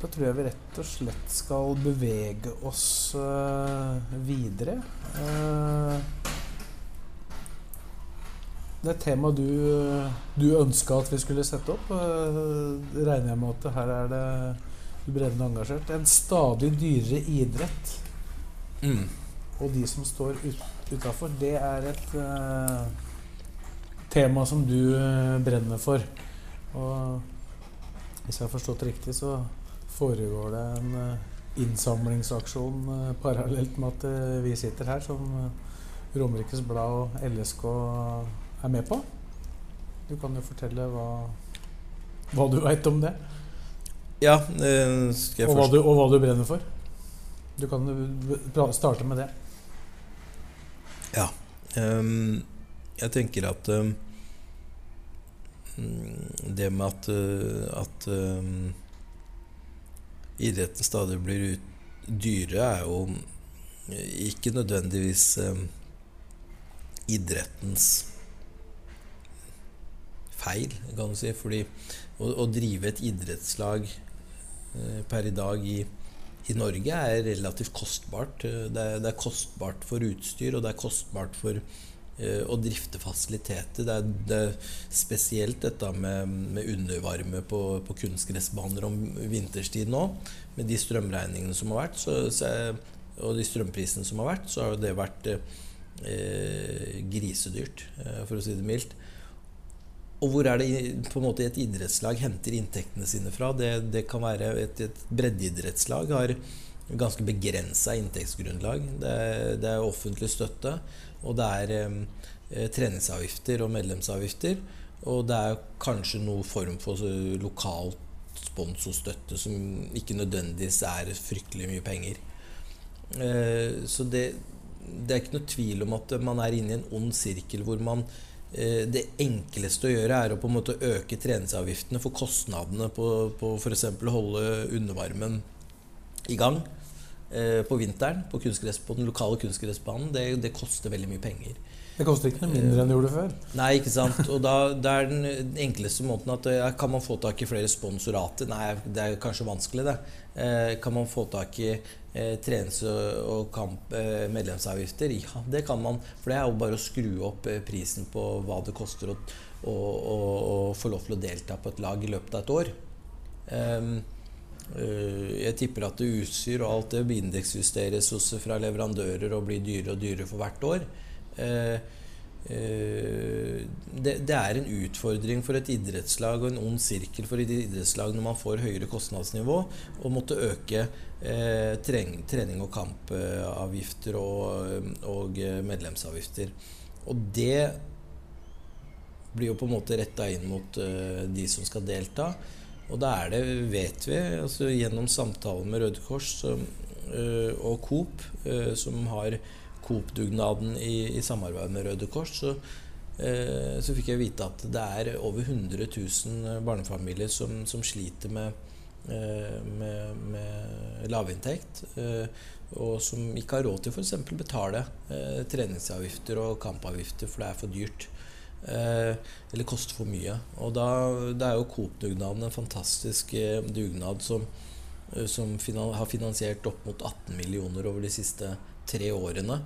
Da 0.00 0.08
tror 0.10 0.26
jeg 0.26 0.38
vi 0.40 0.48
rett 0.48 0.82
og 0.82 0.90
slett 0.90 1.30
skal 1.30 1.78
bevege 1.84 2.56
oss 2.66 3.14
øh, 3.20 4.18
videre. 4.26 4.80
Uh, 5.14 6.29
det 8.80 8.96
temaet 9.02 9.36
du, 9.36 9.48
du 10.40 10.46
ønska 10.56 11.00
at 11.02 11.12
vi 11.12 11.18
skulle 11.20 11.44
sette 11.44 11.74
opp, 11.74 11.90
uh, 11.92 12.78
regner 12.96 13.32
jeg 13.32 13.40
med 13.42 13.50
at 13.54 13.74
her 13.76 13.92
er 13.96 14.10
det 14.12 14.26
du 15.04 15.12
brennende 15.16 15.48
engasjert. 15.50 15.92
En 15.92 16.08
stadig 16.08 16.72
dyrere 16.80 17.20
idrett. 17.28 17.94
Mm. 18.80 19.04
Og 19.60 19.72
de 19.74 19.84
som 19.88 20.04
står 20.08 20.40
ut, 20.44 20.64
utafor, 20.92 21.32
det 21.40 21.54
er 21.60 21.90
et 21.92 22.14
uh, 22.16 22.88
tema 24.10 24.44
som 24.48 24.64
du 24.66 24.94
eh, 24.96 25.36
brenner 25.44 25.78
for. 25.78 26.02
Og 26.74 27.20
hvis 28.24 28.40
jeg 28.40 28.46
har 28.46 28.52
forstått 28.52 28.82
riktig, 28.88 29.14
så 29.14 29.36
foregår 29.94 30.50
det 30.54 30.64
en 30.80 30.96
uh, 30.96 31.28
innsamlingsaksjon 31.60 32.88
uh, 32.88 33.12
parallelt 33.22 33.78
med 33.78 33.88
at 33.88 34.06
eh, 34.08 34.42
vi 34.44 34.54
sitter 34.56 34.84
her, 34.84 35.00
som 35.00 35.18
eh, 35.40 36.18
Romerikes 36.18 36.62
Blad 36.66 36.96
og 37.04 37.10
LSK 37.26 37.64
er 38.62 38.68
med 38.68 38.88
på. 38.88 39.00
Du 40.08 40.16
kan 40.20 40.34
jo 40.34 40.42
fortelle 40.42 40.86
hva, 40.90 41.06
hva 42.34 42.46
du 42.50 42.58
veit 42.64 42.86
om 42.90 43.00
det, 43.02 43.14
Ja, 44.20 44.36
det 44.52 44.72
skal 45.16 45.46
jeg 45.46 45.48
og 45.48 45.56
hva, 45.56 45.66
du, 45.72 45.78
og 45.80 45.94
hva 45.96 46.08
du 46.12 46.18
brenner 46.20 46.44
for. 46.44 46.60
Du 47.56 47.66
kan 47.70 47.86
starte 48.76 49.06
med 49.08 49.22
det. 49.22 49.28
Ja. 51.14 51.30
Um, 51.76 52.42
jeg 52.98 53.12
tenker 53.14 53.46
at 53.46 53.68
mm, 53.70 53.94
Det 56.58 56.66
med 56.74 56.86
at, 56.88 57.08
eh, 57.14 57.68
at 57.78 58.08
um, 58.10 58.74
idretten 60.42 60.84
stadig 60.84 61.20
blir 61.22 61.52
ut, 61.54 61.66
dyre, 62.10 62.64
er 62.66 62.82
jo 62.84 63.06
ikke 64.26 64.50
nødvendigvis 64.56 65.38
idrettens 67.10 68.09
feil, 70.40 70.74
kan 70.96 71.12
du 71.12 71.18
si. 71.18 71.32
Fordi 71.36 71.62
å, 72.18 72.32
å 72.44 72.48
drive 72.50 72.90
et 72.90 73.04
idrettslag 73.10 73.86
eh, 73.88 75.00
per 75.10 75.28
i 75.30 75.34
dag 75.36 75.66
i 75.66 75.80
i 76.48 76.56
Norge 76.56 76.96
er 76.96 77.22
relativt 77.26 77.72
kostbart. 77.76 78.44
Eh, 78.48 78.66
Det 78.72 78.82
er, 78.82 78.98
det 79.02 79.12
er 79.12 79.20
kostbart 79.20 79.86
for 79.86 80.02
utstyr, 80.04 80.56
og 80.56 80.64
det 80.64 80.72
er 80.72 80.80
kostbart 80.80 81.36
for 81.38 81.60
eh, 81.60 82.42
å 82.48 82.56
drifte 82.60 83.00
fasiliteter. 83.02 83.86
Det 83.86 83.96
er, 83.96 84.08
det 84.30 84.38
er 84.46 84.70
spesielt 84.88 85.60
dette 85.66 85.92
med, 85.92 86.32
med 86.56 86.70
undervarme 86.74 87.44
på, 87.46 87.60
på 87.86 87.98
kunstgressbaner 88.04 88.88
om 88.88 88.98
vinterstid 89.30 89.92
nå. 89.92 90.06
Med 90.56 90.70
de 90.70 90.80
strømregningene 90.80 91.56
som 91.56 91.74
har 91.74 91.86
vært, 91.86 92.00
så, 92.00 92.22
så 92.34 92.50
og 93.20 93.36
de 93.36 93.44
strømprisene 93.44 94.06
som 94.08 94.22
har 94.22 94.30
vært, 94.32 94.46
så 94.48 94.64
har 94.64 94.78
det 94.80 94.94
vært 94.96 95.26
eh, 95.34 97.00
grisedyrt, 97.12 97.84
eh, 98.00 98.22
for 98.24 98.40
å 98.40 98.44
si 98.44 98.56
det 98.56 98.64
mildt. 98.64 98.96
Og 100.20 100.32
hvor 100.34 100.48
er 100.50 100.60
det 100.60 100.68
på 101.08 101.20
en 101.20 101.26
måte 101.30 101.46
et 101.48 101.56
idrettslag 101.62 102.18
henter 102.20 102.56
inntektene 102.58 103.06
sine 103.08 103.30
fra? 103.32 103.52
Det, 103.56 103.70
det 103.94 104.02
kan 104.10 104.20
være 104.24 104.50
et, 104.66 104.82
et 104.84 104.98
breddeidrettslag 105.08 106.12
har 106.12 106.34
ganske 107.00 107.24
begrensa 107.24 107.94
inntektsgrunnlag. 107.96 108.84
Det, 109.00 109.14
er- 109.28 109.56
det 109.62 109.70
er 109.70 109.86
offentlig 109.86 110.28
støtte, 110.32 110.74
og 111.22 111.38
det 111.38 111.46
er 111.62 111.88
um, 111.88 111.98
treningsavgifter 112.74 113.64
og 113.64 113.72
medlemsavgifter. 113.78 114.60
Og 115.08 115.24
det 115.30 115.36
er 115.40 115.60
kanskje 115.80 116.20
noe 116.20 116.44
form 116.44 116.76
for 116.82 117.00
lokalt 117.00 117.40
lokal 117.46 117.94
sponsorstøtte 118.40 119.36
som 119.40 119.54
ikke 119.96 120.14
nødvendigvis 120.16 120.82
er 120.86 121.08
fryktelig 121.16 121.66
mye 121.70 121.82
penger. 121.84 122.18
Eh, 123.18 123.80
så 123.90 124.04
det, 124.06 124.22
det 124.86 125.14
er 125.16 125.22
ikke 125.22 125.34
noe 125.38 125.48
tvil 125.50 125.82
om 125.86 125.96
at 125.98 126.14
man 126.24 126.40
er 126.44 126.54
inne 126.56 126.74
i 126.74 126.78
en 126.78 126.84
ond 126.96 127.10
sirkel 127.16 127.64
hvor 127.66 127.80
man 127.82 128.04
det 128.50 129.04
enkleste 129.22 129.86
å 129.86 129.92
gjøre 129.92 130.16
er 130.24 130.32
å 130.34 130.40
på 130.42 130.48
en 130.50 130.56
måte 130.56 130.74
øke 130.82 131.18
treningsavgiftene 131.22 132.00
for 132.02 132.14
kostnadene 132.16 132.88
på, 132.94 133.06
på 133.38 133.54
f.eks. 133.60 133.84
å 133.94 134.14
holde 134.14 134.42
undervarmen 134.74 135.38
i 136.30 136.38
gang 136.38 136.58
eh, 137.30 137.62
på 137.66 137.78
vinteren 137.80 138.24
på, 138.30 138.40
på 138.40 138.96
den 138.98 139.08
lokale 139.08 139.38
kunstgressbanen. 139.40 140.10
Det, 140.14 140.24
det 140.42 140.54
koster 140.56 140.92
veldig 140.92 141.12
mye 141.12 141.22
penger. 141.22 141.54
Det 142.00 142.06
koster 142.08 142.30
ikke 142.30 142.46
noe 142.46 142.54
mindre 142.54 142.80
enn 142.80 142.88
det 142.88 142.94
gjorde 142.96 143.08
før. 143.12 143.32
Nei, 143.58 143.68
ikke 143.76 143.90
sant. 143.92 144.20
Og 144.32 144.38
da, 144.40 144.54
da 144.72 144.92
er 145.02 145.10
den 145.10 145.56
enkleste 145.60 146.06
måten 146.08 146.32
at 146.32 146.46
ja, 146.48 146.70
Kan 146.80 146.94
man 146.94 147.02
få 147.04 147.18
tak 147.20 147.42
i 147.44 147.48
flere 147.50 147.68
sponsorater? 147.68 148.48
Nei, 148.48 148.70
det 148.86 149.02
er 149.04 149.16
kanskje 149.20 149.44
vanskelig, 149.44 149.84
det. 149.84 149.96
Eh, 150.40 150.70
kan 150.80 150.94
man 150.96 151.10
få 151.10 151.26
tak 151.28 151.58
i 151.60 151.68
eh, 151.74 152.38
trenings- 152.40 152.80
og 152.88 153.50
kamp 153.52 153.92
eh, 153.92 154.24
medlemsavgifter? 154.32 155.12
Ja, 155.12 155.42
det 155.52 155.66
kan 155.68 155.82
man. 155.84 155.98
For 156.22 156.32
det 156.32 156.38
er 156.38 156.48
jo 156.48 156.56
bare 156.62 156.78
å 156.78 156.80
skru 156.80 157.10
opp 157.28 157.50
eh, 157.52 157.60
prisen 157.68 158.08
på 158.08 158.24
hva 158.48 158.62
det 158.64 158.72
koster 158.80 159.12
å, 159.12 159.18
å, 159.68 159.74
å, 159.74 160.16
å 160.54 160.56
få 160.72 160.94
lov 160.94 161.04
til 161.04 161.18
å 161.18 161.20
delta 161.20 161.58
på 161.60 161.74
et 161.74 161.84
lag 161.84 162.00
i 162.00 162.14
løpet 162.14 162.38
av 162.38 162.46
et 162.46 162.54
år. 162.56 162.72
Ehm, 163.58 163.92
eh, 164.72 165.28
jeg 165.42 165.58
tipper 165.66 165.90
at 165.90 166.00
det 166.00 166.08
utstyr 166.22 166.64
og 166.64 166.72
alt 166.78 166.96
det 166.96 167.20
indeksjusteres 167.20 168.08
hos- 168.16 168.32
fra 168.40 168.56
leverandører 168.64 169.36
og 169.36 169.50
blir 169.52 169.60
dyrere 169.68 169.98
og 169.98 170.02
dyrere 170.06 170.30
for 170.32 170.40
hvert 170.40 170.68
år. 170.72 170.88
Eh, 171.38 171.76
eh, 172.50 173.60
det, 174.00 174.14
det 174.26 174.36
er 174.36 174.58
en 174.58 174.68
utfordring 174.80 175.42
for 175.46 175.58
et 175.58 175.70
idrettslag 175.74 176.42
og 176.42 176.50
en 176.50 176.62
ond 176.62 176.80
sirkel 176.82 177.28
for 177.28 177.42
et 177.42 177.52
idrettslag 177.52 178.14
når 178.16 178.26
man 178.26 178.38
får 178.38 178.62
høyere 178.64 178.88
kostnadsnivå 178.90 179.58
og 179.60 180.14
måtte 180.14 180.38
øke 180.50 180.86
eh, 181.20 181.76
trening, 181.84 182.24
trening 182.30 182.62
og 182.64 182.72
kampavgifter 182.74 184.18
og, 184.20 184.90
og 185.10 185.40
eh, 185.40 185.60
medlemsavgifter. 185.66 186.52
Og 187.10 187.28
det 187.34 187.70
blir 189.34 189.52
jo 189.52 189.58
på 189.58 189.68
en 189.68 189.76
måte 189.76 189.98
retta 189.98 190.26
inn 190.30 190.48
mot 190.50 190.80
eh, 190.82 191.26
de 191.30 191.46
som 191.50 191.66
skal 191.66 191.86
delta. 191.86 192.32
Og 192.90 192.98
da 192.98 193.14
er 193.22 193.34
det, 193.34 193.42
vet 193.70 194.06
vi, 194.08 194.18
altså 194.40 194.70
gjennom 194.72 195.06
samtaler 195.10 195.68
med 195.70 195.84
Røde 195.84 196.02
Kors 196.02 196.32
så, 196.40 196.56
eh, 197.14 197.52
og 197.62 197.78
Coop, 197.86 198.24
som 198.74 199.04
har 199.12 199.36
Coop-dugnaden 199.86 200.76
i, 200.76 201.16
i 201.18 201.22
samarbeid 201.24 201.74
med 201.74 201.86
Røde 201.88 202.08
Kors, 202.12 202.34
så, 202.42 202.54
eh, 203.18 203.78
så 203.82 203.96
fikk 203.96 204.12
jeg 204.12 204.22
vite 204.22 204.46
at 204.46 204.66
det 204.70 204.86
er 205.02 205.12
over 205.18 205.44
100 205.46 205.86
000 205.86 206.64
barnefamilier 206.66 207.32
som, 207.32 207.62
som 207.66 207.84
sliter 207.84 208.32
med, 208.32 208.52
eh, 209.08 209.60
med, 209.80 210.24
med 210.34 211.10
lavinntekt. 211.12 211.84
eh, 211.96 212.26
og 212.78 213.00
som 213.02 213.32
ikke 213.38 213.58
har 213.58 213.66
råd 213.66 213.82
til 213.82 213.94
f.eks. 213.94 214.12
betale 214.38 214.84
eh, 215.10 215.42
treningsavgifter 215.50 216.38
og 216.38 216.58
kampavgifter, 216.62 217.30
for 217.30 217.42
det 217.42 217.48
er 217.48 217.58
for 217.58 217.74
dyrt. 217.74 218.06
Eh, 218.60 219.14
eller 219.50 219.66
koster 219.66 219.96
for 219.96 220.06
mye. 220.06 220.36
Og 220.62 220.74
da, 220.76 220.86
da 221.34 221.50
er 221.50 221.58
jo 221.58 221.66
Coop-dugnaden 221.72 222.46
en 222.46 222.54
fantastisk 222.54 223.34
eh, 223.34 223.58
dugnad 223.66 224.22
som, 224.22 224.46
som 225.26 225.56
finan 225.58 225.96
har 225.98 226.06
finansiert 226.06 226.66
opp 226.70 226.84
mot 226.86 227.02
18 227.02 227.34
millioner 227.40 227.88
over 227.90 228.06
de 228.06 228.12
siste 228.14 228.52
tre 228.90 229.12
årene 229.14 229.60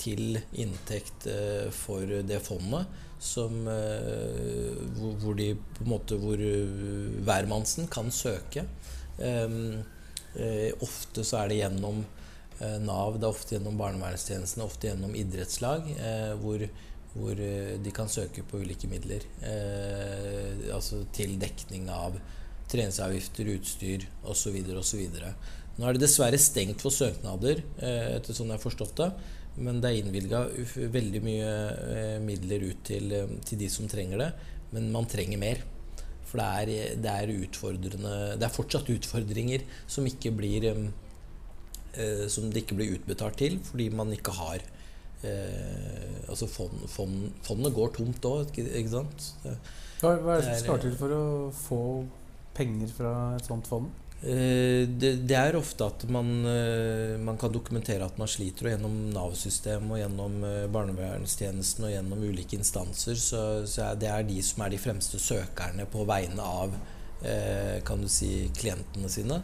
til 0.00 0.38
inntekt 0.58 1.28
eh, 1.30 1.70
for 1.74 2.06
det 2.26 2.42
fondet. 2.44 3.02
Som, 3.24 3.62
eh, 3.68 4.74
hvor, 4.98 5.34
de 5.38 5.54
på 5.56 5.84
en 5.84 5.88
måte 5.88 6.18
Hvor 6.20 6.36
eh, 6.36 7.22
hvermannsen 7.24 7.88
kan 7.88 8.10
søke. 8.12 8.66
Ehm, 9.18 9.80
eh, 10.36 10.74
ofte 10.84 11.24
så 11.24 11.44
er 11.44 11.48
det 11.48 11.62
gjennom 11.62 12.04
Nav, 12.84 13.16
det 13.18 13.26
er 13.26 13.32
ofte 13.34 13.56
gjennom 13.56 13.74
barnevernstjenestene, 13.76 14.64
ofte 14.64 14.86
gjennom 14.86 15.16
idrettslag, 15.18 15.88
hvor, 16.38 16.62
hvor 17.12 17.40
de 17.82 17.92
kan 17.92 18.06
søke 18.08 18.44
på 18.46 18.60
ulike 18.62 18.86
midler. 18.88 19.26
Altså 20.72 21.00
til 21.12 21.34
dekning 21.42 21.90
av 21.90 22.14
treningsavgifter, 22.70 23.50
utstyr 23.58 24.06
osv. 24.22 24.60
osv. 24.78 25.02
Nå 25.78 25.86
er 25.88 25.96
det 25.96 26.04
dessverre 26.04 26.38
stengt 26.38 26.80
for 26.84 26.94
søknader, 26.94 27.62
eh, 27.82 28.16
etter 28.18 28.36
sånn 28.36 28.52
jeg 28.52 28.58
har 28.60 28.62
forstått 28.62 28.94
det. 29.00 29.08
Men 29.56 29.80
det 29.82 29.90
er 29.90 30.00
innvilga 30.02 30.40
veldig 30.90 31.20
mye 31.22 31.50
eh, 31.94 32.18
midler 32.22 32.62
ut 32.70 32.82
til, 32.86 33.10
eh, 33.14 33.32
til 33.46 33.58
de 33.58 33.68
som 33.70 33.86
trenger 33.90 34.18
det. 34.22 34.28
Men 34.74 34.90
man 34.94 35.06
trenger 35.10 35.38
mer. 35.38 35.62
For 36.26 36.38
det 36.42 36.46
er, 36.46 36.96
det 36.98 37.10
er 37.12 37.30
utfordrende 37.44 38.14
Det 38.40 38.42
er 38.48 38.50
fortsatt 38.54 38.88
utfordringer 38.90 39.62
som 39.86 40.06
ikke 40.08 40.32
blir 40.34 40.64
Som 42.32 42.48
det 42.50 42.64
ikke 42.64 42.74
blir 42.80 42.96
utbetalt 42.96 43.36
til 43.38 43.60
fordi 43.62 43.86
man 43.94 44.10
ikke 44.16 44.32
har 44.34 44.64
eh, 45.22 46.16
Altså 46.26 46.48
fond, 46.50 46.88
fond, 46.90 47.28
fondet 47.46 47.74
går 47.76 47.92
tomt 47.94 48.26
òg, 48.26 48.50
ikke, 48.58 48.88
sant? 48.90 49.28
Det- 49.44 49.54
Hva, 50.00 50.16
hva 50.24 50.34
er 50.34 50.42
det 50.42 50.56
som 50.56 50.64
skal 50.64 50.80
til 50.82 50.96
for 50.98 51.14
å 51.14 51.22
få 51.54 51.80
penger 52.56 52.90
fra 52.96 53.12
et 53.36 53.46
sånt 53.46 53.68
fond? 53.70 53.92
Eh, 54.24 54.88
Det, 54.88 55.10
det 55.28 55.36
er 55.36 55.56
ofte 55.58 55.84
at 55.84 56.06
man, 56.08 56.46
eh, 56.48 57.18
man 57.20 57.36
kan 57.36 57.52
dokumentere 57.52 58.06
at 58.06 58.16
man 58.18 58.30
sliter, 58.30 58.66
og 58.66 58.72
gjennom 58.72 58.96
Nav-systemet 59.12 59.90
og 59.92 60.00
gjennom 60.00 60.38
eh, 60.48 60.64
barnevernstjenesten 60.72 61.84
og 61.84 61.92
gjennom 61.92 62.24
ulike 62.24 62.56
instanser, 62.56 63.20
så, 63.20 63.42
så 63.68 63.92
det 64.00 64.08
er 64.08 64.24
de 64.24 64.40
som 64.42 64.64
er 64.64 64.72
de 64.72 64.80
fremste 64.80 65.20
søkerne 65.20 65.86
på 65.92 66.06
vegne 66.08 66.42
av 66.42 66.76
kan 67.88 68.02
du 68.02 68.08
si, 68.12 68.50
klientene 68.52 69.08
sine. 69.08 69.38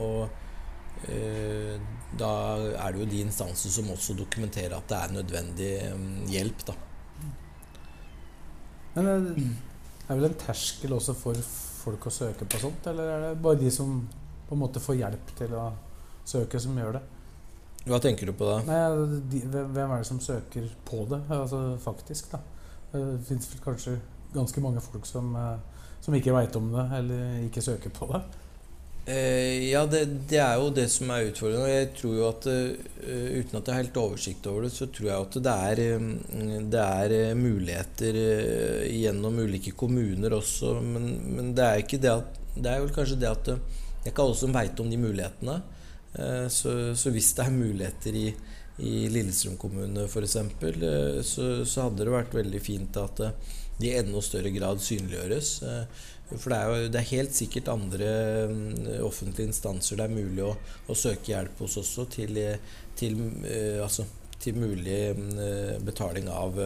Og 0.00 0.30
da 2.16 2.30
er 2.78 2.94
det 2.94 3.02
jo 3.02 3.08
de 3.10 3.20
instanser 3.26 3.72
som 3.74 3.90
også 3.92 4.16
dokumenterer 4.16 4.72
at 4.76 4.88
det 4.88 4.96
er 4.96 5.14
nødvendig 5.18 5.70
eh, 5.82 6.06
hjelp, 6.32 6.64
da. 6.70 6.76
Men 8.94 9.08
det 9.28 9.44
er 10.08 10.16
vel 10.20 10.28
en 10.30 10.38
terskel 10.38 10.94
også 10.96 11.16
for 11.18 11.40
folk 11.84 12.08
å 12.08 12.12
søke 12.12 12.48
på 12.48 12.60
sånt, 12.62 12.86
eller 12.90 13.10
er 13.10 13.26
det 13.26 13.42
bare 13.44 13.60
de 13.60 13.72
som 13.72 13.98
på 14.48 14.56
en 14.56 14.62
måte 14.62 14.82
får 14.82 14.98
hjelp 15.00 15.34
til 15.38 15.54
å 15.58 15.68
søke, 16.24 16.60
som 16.60 16.76
gjør 16.78 16.98
det? 16.98 17.04
Hva 17.84 18.00
tenker 18.00 18.28
du 18.30 18.32
på 18.36 18.48
da? 18.48 18.60
Nei, 18.64 19.06
de, 19.28 19.42
hvem 19.44 19.72
hvem 19.76 19.92
er 19.92 20.02
det 20.02 20.08
som 20.08 20.20
søker 20.24 20.70
på 20.88 21.02
det, 21.10 21.20
altså 21.36 21.62
faktisk, 21.84 22.32
da? 22.32 22.40
Det 22.94 23.02
fins 23.28 23.50
kanskje 23.64 23.98
ganske 24.34 24.62
mange 24.64 24.80
folk 24.82 25.06
som, 25.06 25.34
eh, 25.36 25.84
som 26.00 26.16
ikke 26.16 26.32
veit 26.34 26.56
om 26.56 26.70
det, 26.72 26.84
eller 26.98 27.44
ikke 27.44 27.64
søker 27.64 27.92
på 27.94 28.08
det. 28.12 28.22
Eh, 29.06 29.68
ja, 29.68 29.82
det, 29.86 30.06
det, 30.30 30.38
er 30.40 30.54
jo 30.56 30.70
det 30.72 30.86
som 30.88 31.10
er 31.12 31.28
utfordrende. 31.28 31.66
Og 31.66 31.72
jeg 31.74 31.88
tror 31.98 32.14
jo 32.16 32.28
at 32.30 32.46
uh, 32.48 32.70
uten 33.36 33.58
at 33.58 33.66
jeg 33.68 33.74
har 33.74 33.82
helt 33.82 34.00
oversikt 34.00 34.48
over 34.48 34.64
det, 34.64 34.72
så 34.72 34.88
tror 34.88 35.10
jeg 35.10 35.26
at 35.26 35.38
det 35.44 35.56
er, 35.68 35.82
um, 35.98 36.08
det 36.72 36.84
er 36.84 37.36
muligheter 37.36 38.16
uh, 38.16 38.86
gjennom 38.88 39.42
ulike 39.44 39.74
kommuner 39.76 40.38
også. 40.38 40.78
Men, 40.80 41.10
men, 41.36 41.52
det 41.56 41.66
er 41.66 41.84
ikke 41.84 42.00
det 42.00 42.14
at 42.14 42.40
Det 42.54 42.70
er 42.70 42.80
vel 42.80 42.94
kanskje 42.94 43.20
det 43.20 43.28
at 43.28 43.48
det 43.50 43.58
er 43.58 44.12
ikke 44.12 44.24
alle 44.24 44.40
som 44.40 44.56
veit 44.56 44.80
om 44.80 44.90
de 44.90 45.00
mulighetene. 45.04 45.60
Uh, 46.16 46.46
så, 46.48 46.94
så, 46.96 47.12
hvis 47.12 47.34
det 47.36 47.44
er 47.44 47.58
muligheter 47.58 48.16
i, 48.16 48.28
i 48.88 48.94
Lillestrøm 49.12 49.58
kommune 49.60 50.08
f.eks., 50.08 50.38
så, 51.28 51.50
så 51.68 51.90
hadde 51.90 52.06
det 52.06 52.16
vært 52.16 52.40
veldig 52.40 52.64
fint 52.64 52.96
at 53.02 53.20
de 53.74 53.90
i 53.90 53.96
enda 53.98 54.20
større 54.22 54.52
grad 54.54 54.80
synliggjøres. 54.80 55.58
For 56.30 56.50
det 56.50 56.56
er 56.56 56.70
jo 56.70 56.90
det 56.92 57.00
er 57.00 57.10
helt 57.10 57.36
sikkert 57.36 57.70
andre 57.72 58.10
mm, 58.48 58.76
offentlige 59.04 59.50
instanser 59.50 60.00
det 60.00 60.06
er 60.06 60.14
mulig 60.14 60.44
å, 60.46 60.54
å 60.88 60.96
søke 60.96 61.34
hjelp 61.34 61.60
hos 61.60 61.76
også 61.82 62.06
til, 62.14 62.38
til, 62.96 63.18
uh, 63.44 63.84
altså, 63.84 64.06
til 64.40 64.56
mulig 64.56 65.00
uh, 65.12 65.76
betaling 65.84 66.30
av, 66.32 66.60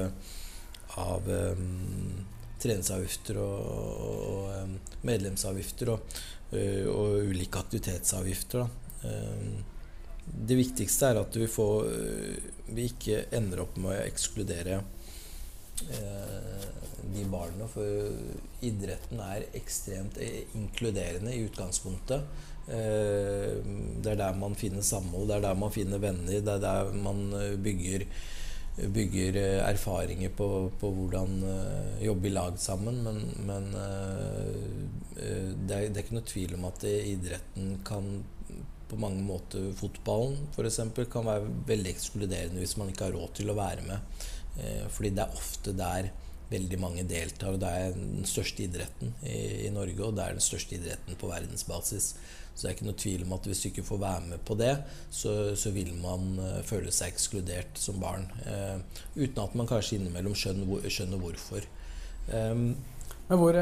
av 1.03 1.27
um, 1.27 2.21
treningsavgifter 2.63 3.41
og, 3.43 4.29
og 4.29 5.03
medlemsavgifter 5.09 5.91
og, 5.97 6.21
uh, 6.55 6.87
og, 6.95 7.19
ulike 7.33 7.65
aktivitetsavgifter. 7.65 8.69
det 10.49 10.57
viktigste 10.59 11.11
er 11.11 11.19
at 11.21 11.37
vi, 11.39 11.47
får, 11.51 11.91
vi 12.75 12.89
ikke 12.93 13.25
ender 13.35 13.63
opp 13.63 13.77
med 13.81 13.95
å 13.95 14.07
ekskludere 14.07 14.81
de 15.83 17.25
barna. 17.31 17.69
For 17.71 18.11
idretten 18.65 19.21
er 19.25 19.49
ekstremt 19.59 20.19
inkluderende 20.21 21.35
i 21.35 21.45
utgangspunktet. 21.47 22.27
Eh, 22.69 23.65
det 24.03 24.11
er 24.13 24.19
der 24.21 24.35
man 24.37 24.57
finner 24.59 24.85
samhold, 24.85 25.29
det 25.31 25.39
er 25.39 25.47
der 25.47 25.57
man 25.57 25.73
finner 25.73 26.01
venner, 26.03 26.41
det 26.45 26.53
er 26.53 26.61
der 26.61 26.91
man 26.93 27.23
eh, 27.33 27.55
bygger, 27.65 28.05
bygger 28.93 29.39
eh, 29.41 29.61
erfaringer 29.65 30.35
på, 30.37 30.49
på, 30.81 30.91
hvordan 30.93 31.39
jobbe 32.05 32.29
i 32.29 32.35
lag 32.35 32.59
sammen. 32.61 33.01
Men, 33.07 33.23
men 33.49 33.71
det, 33.73 35.23
er, 35.25 35.87
det, 35.89 35.97
er, 35.97 36.03
ikke 36.03 36.19
noe 36.19 36.29
tvil 36.29 36.59
om 36.59 36.69
at 36.69 36.85
idretten 36.85 37.79
kan 37.89 38.19
på 38.89 38.97
mange 38.97 39.21
måter 39.21 39.67
Fotballen 39.77 40.47
f.eks. 40.55 40.79
kan 41.13 41.27
være 41.27 41.51
veldig 41.69 41.91
ekskluderende 41.91 42.63
hvis 42.63 42.79
man 42.81 42.89
ikke 42.89 43.09
har 43.09 43.17
råd 43.17 43.35
til 43.41 43.53
å 43.53 43.57
være 43.59 43.85
med. 43.89 44.21
Fordi 44.91 45.13
det 45.15 45.23
er 45.23 45.37
ofte 45.39 45.73
der 45.77 46.09
veldig 46.51 46.81
mange 46.81 47.05
deltar. 47.09 47.55
og 47.55 47.61
Det 47.61 47.69
er 47.69 47.95
den 47.97 48.27
største 48.29 48.65
idretten 48.65 49.15
i, 49.23 49.67
i, 49.67 49.71
Norge, 49.75 50.01
og 50.05 50.17
det 50.17 50.25
er 50.25 50.37
den 50.37 50.45
største 50.45 50.79
idretten 50.79 51.19
på 51.21 51.31
verdensbasis. 51.31 52.15
Så 52.55 52.65
det 52.65 52.71
er 52.71 52.77
ikke 52.77 52.89
noe 52.89 52.99
tvil 52.99 53.25
om 53.27 53.35
at 53.37 53.47
hvis 53.47 53.61
du 53.63 53.69
ikke 53.71 53.87
får 53.87 54.01
være 54.03 54.23
med 54.33 54.45
på 54.49 54.57
det, 54.59 54.73
så, 55.15 55.35
så 55.57 55.71
vil 55.77 55.93
man 56.01 56.33
uh, 56.41 56.57
føle 56.67 56.93
seg 56.95 57.13
ekskludert 57.13 57.79
som 57.79 58.01
barn. 58.03 58.27
Eh, 58.43 58.81
uten 59.15 59.45
at 59.45 59.55
man 59.59 59.69
kanskje 59.71 60.01
innimellom 60.01 60.35
skjønner, 60.35 60.89
skjønner 60.91 61.23
hvorfor. 61.23 61.69
Eh, 62.33 62.55
Men 63.29 63.37
hvor, 63.39 63.57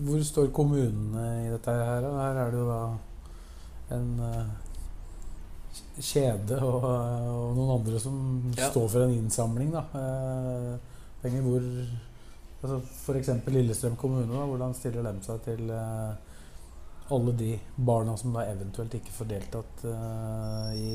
hvor, 0.00 0.22
står 0.24 0.50
kommunene 0.56 1.24
i 1.44 1.50
dette 1.52 1.70
her? 1.70 2.06
Her 2.16 2.38
er 2.46 2.50
det 2.50 2.60
jo 2.62 2.68
da 2.70 2.82
en 3.92 4.12
uh, 4.24 4.71
kjede 5.98 6.58
og, 6.60 6.84
og, 6.84 7.52
noen 7.56 7.74
andre 7.78 8.00
som 8.00 8.16
ja. 8.56 8.70
står 8.70 8.88
for 8.88 9.04
en 9.06 9.14
innsamling. 9.18 9.72
da. 9.74 9.84
penger 11.22 11.44
hvor 11.46 11.68
Altså 12.62 12.78
F.eks. 12.78 13.30
Lillestrøm 13.50 13.96
kommune. 13.98 14.30
Da, 14.30 14.46
hvordan 14.46 14.74
stiller 14.78 15.06
de 15.08 15.26
seg 15.26 15.42
til 15.46 15.70
eh, 15.74 16.12
alle 17.12 17.34
de 17.38 17.52
barna 17.76 18.14
som 18.18 18.34
da 18.36 18.46
eventuelt 18.52 18.94
ikke 19.00 19.14
får 19.16 19.30
deltatt 19.32 19.86
eh, 19.90 20.68
i 20.78 20.90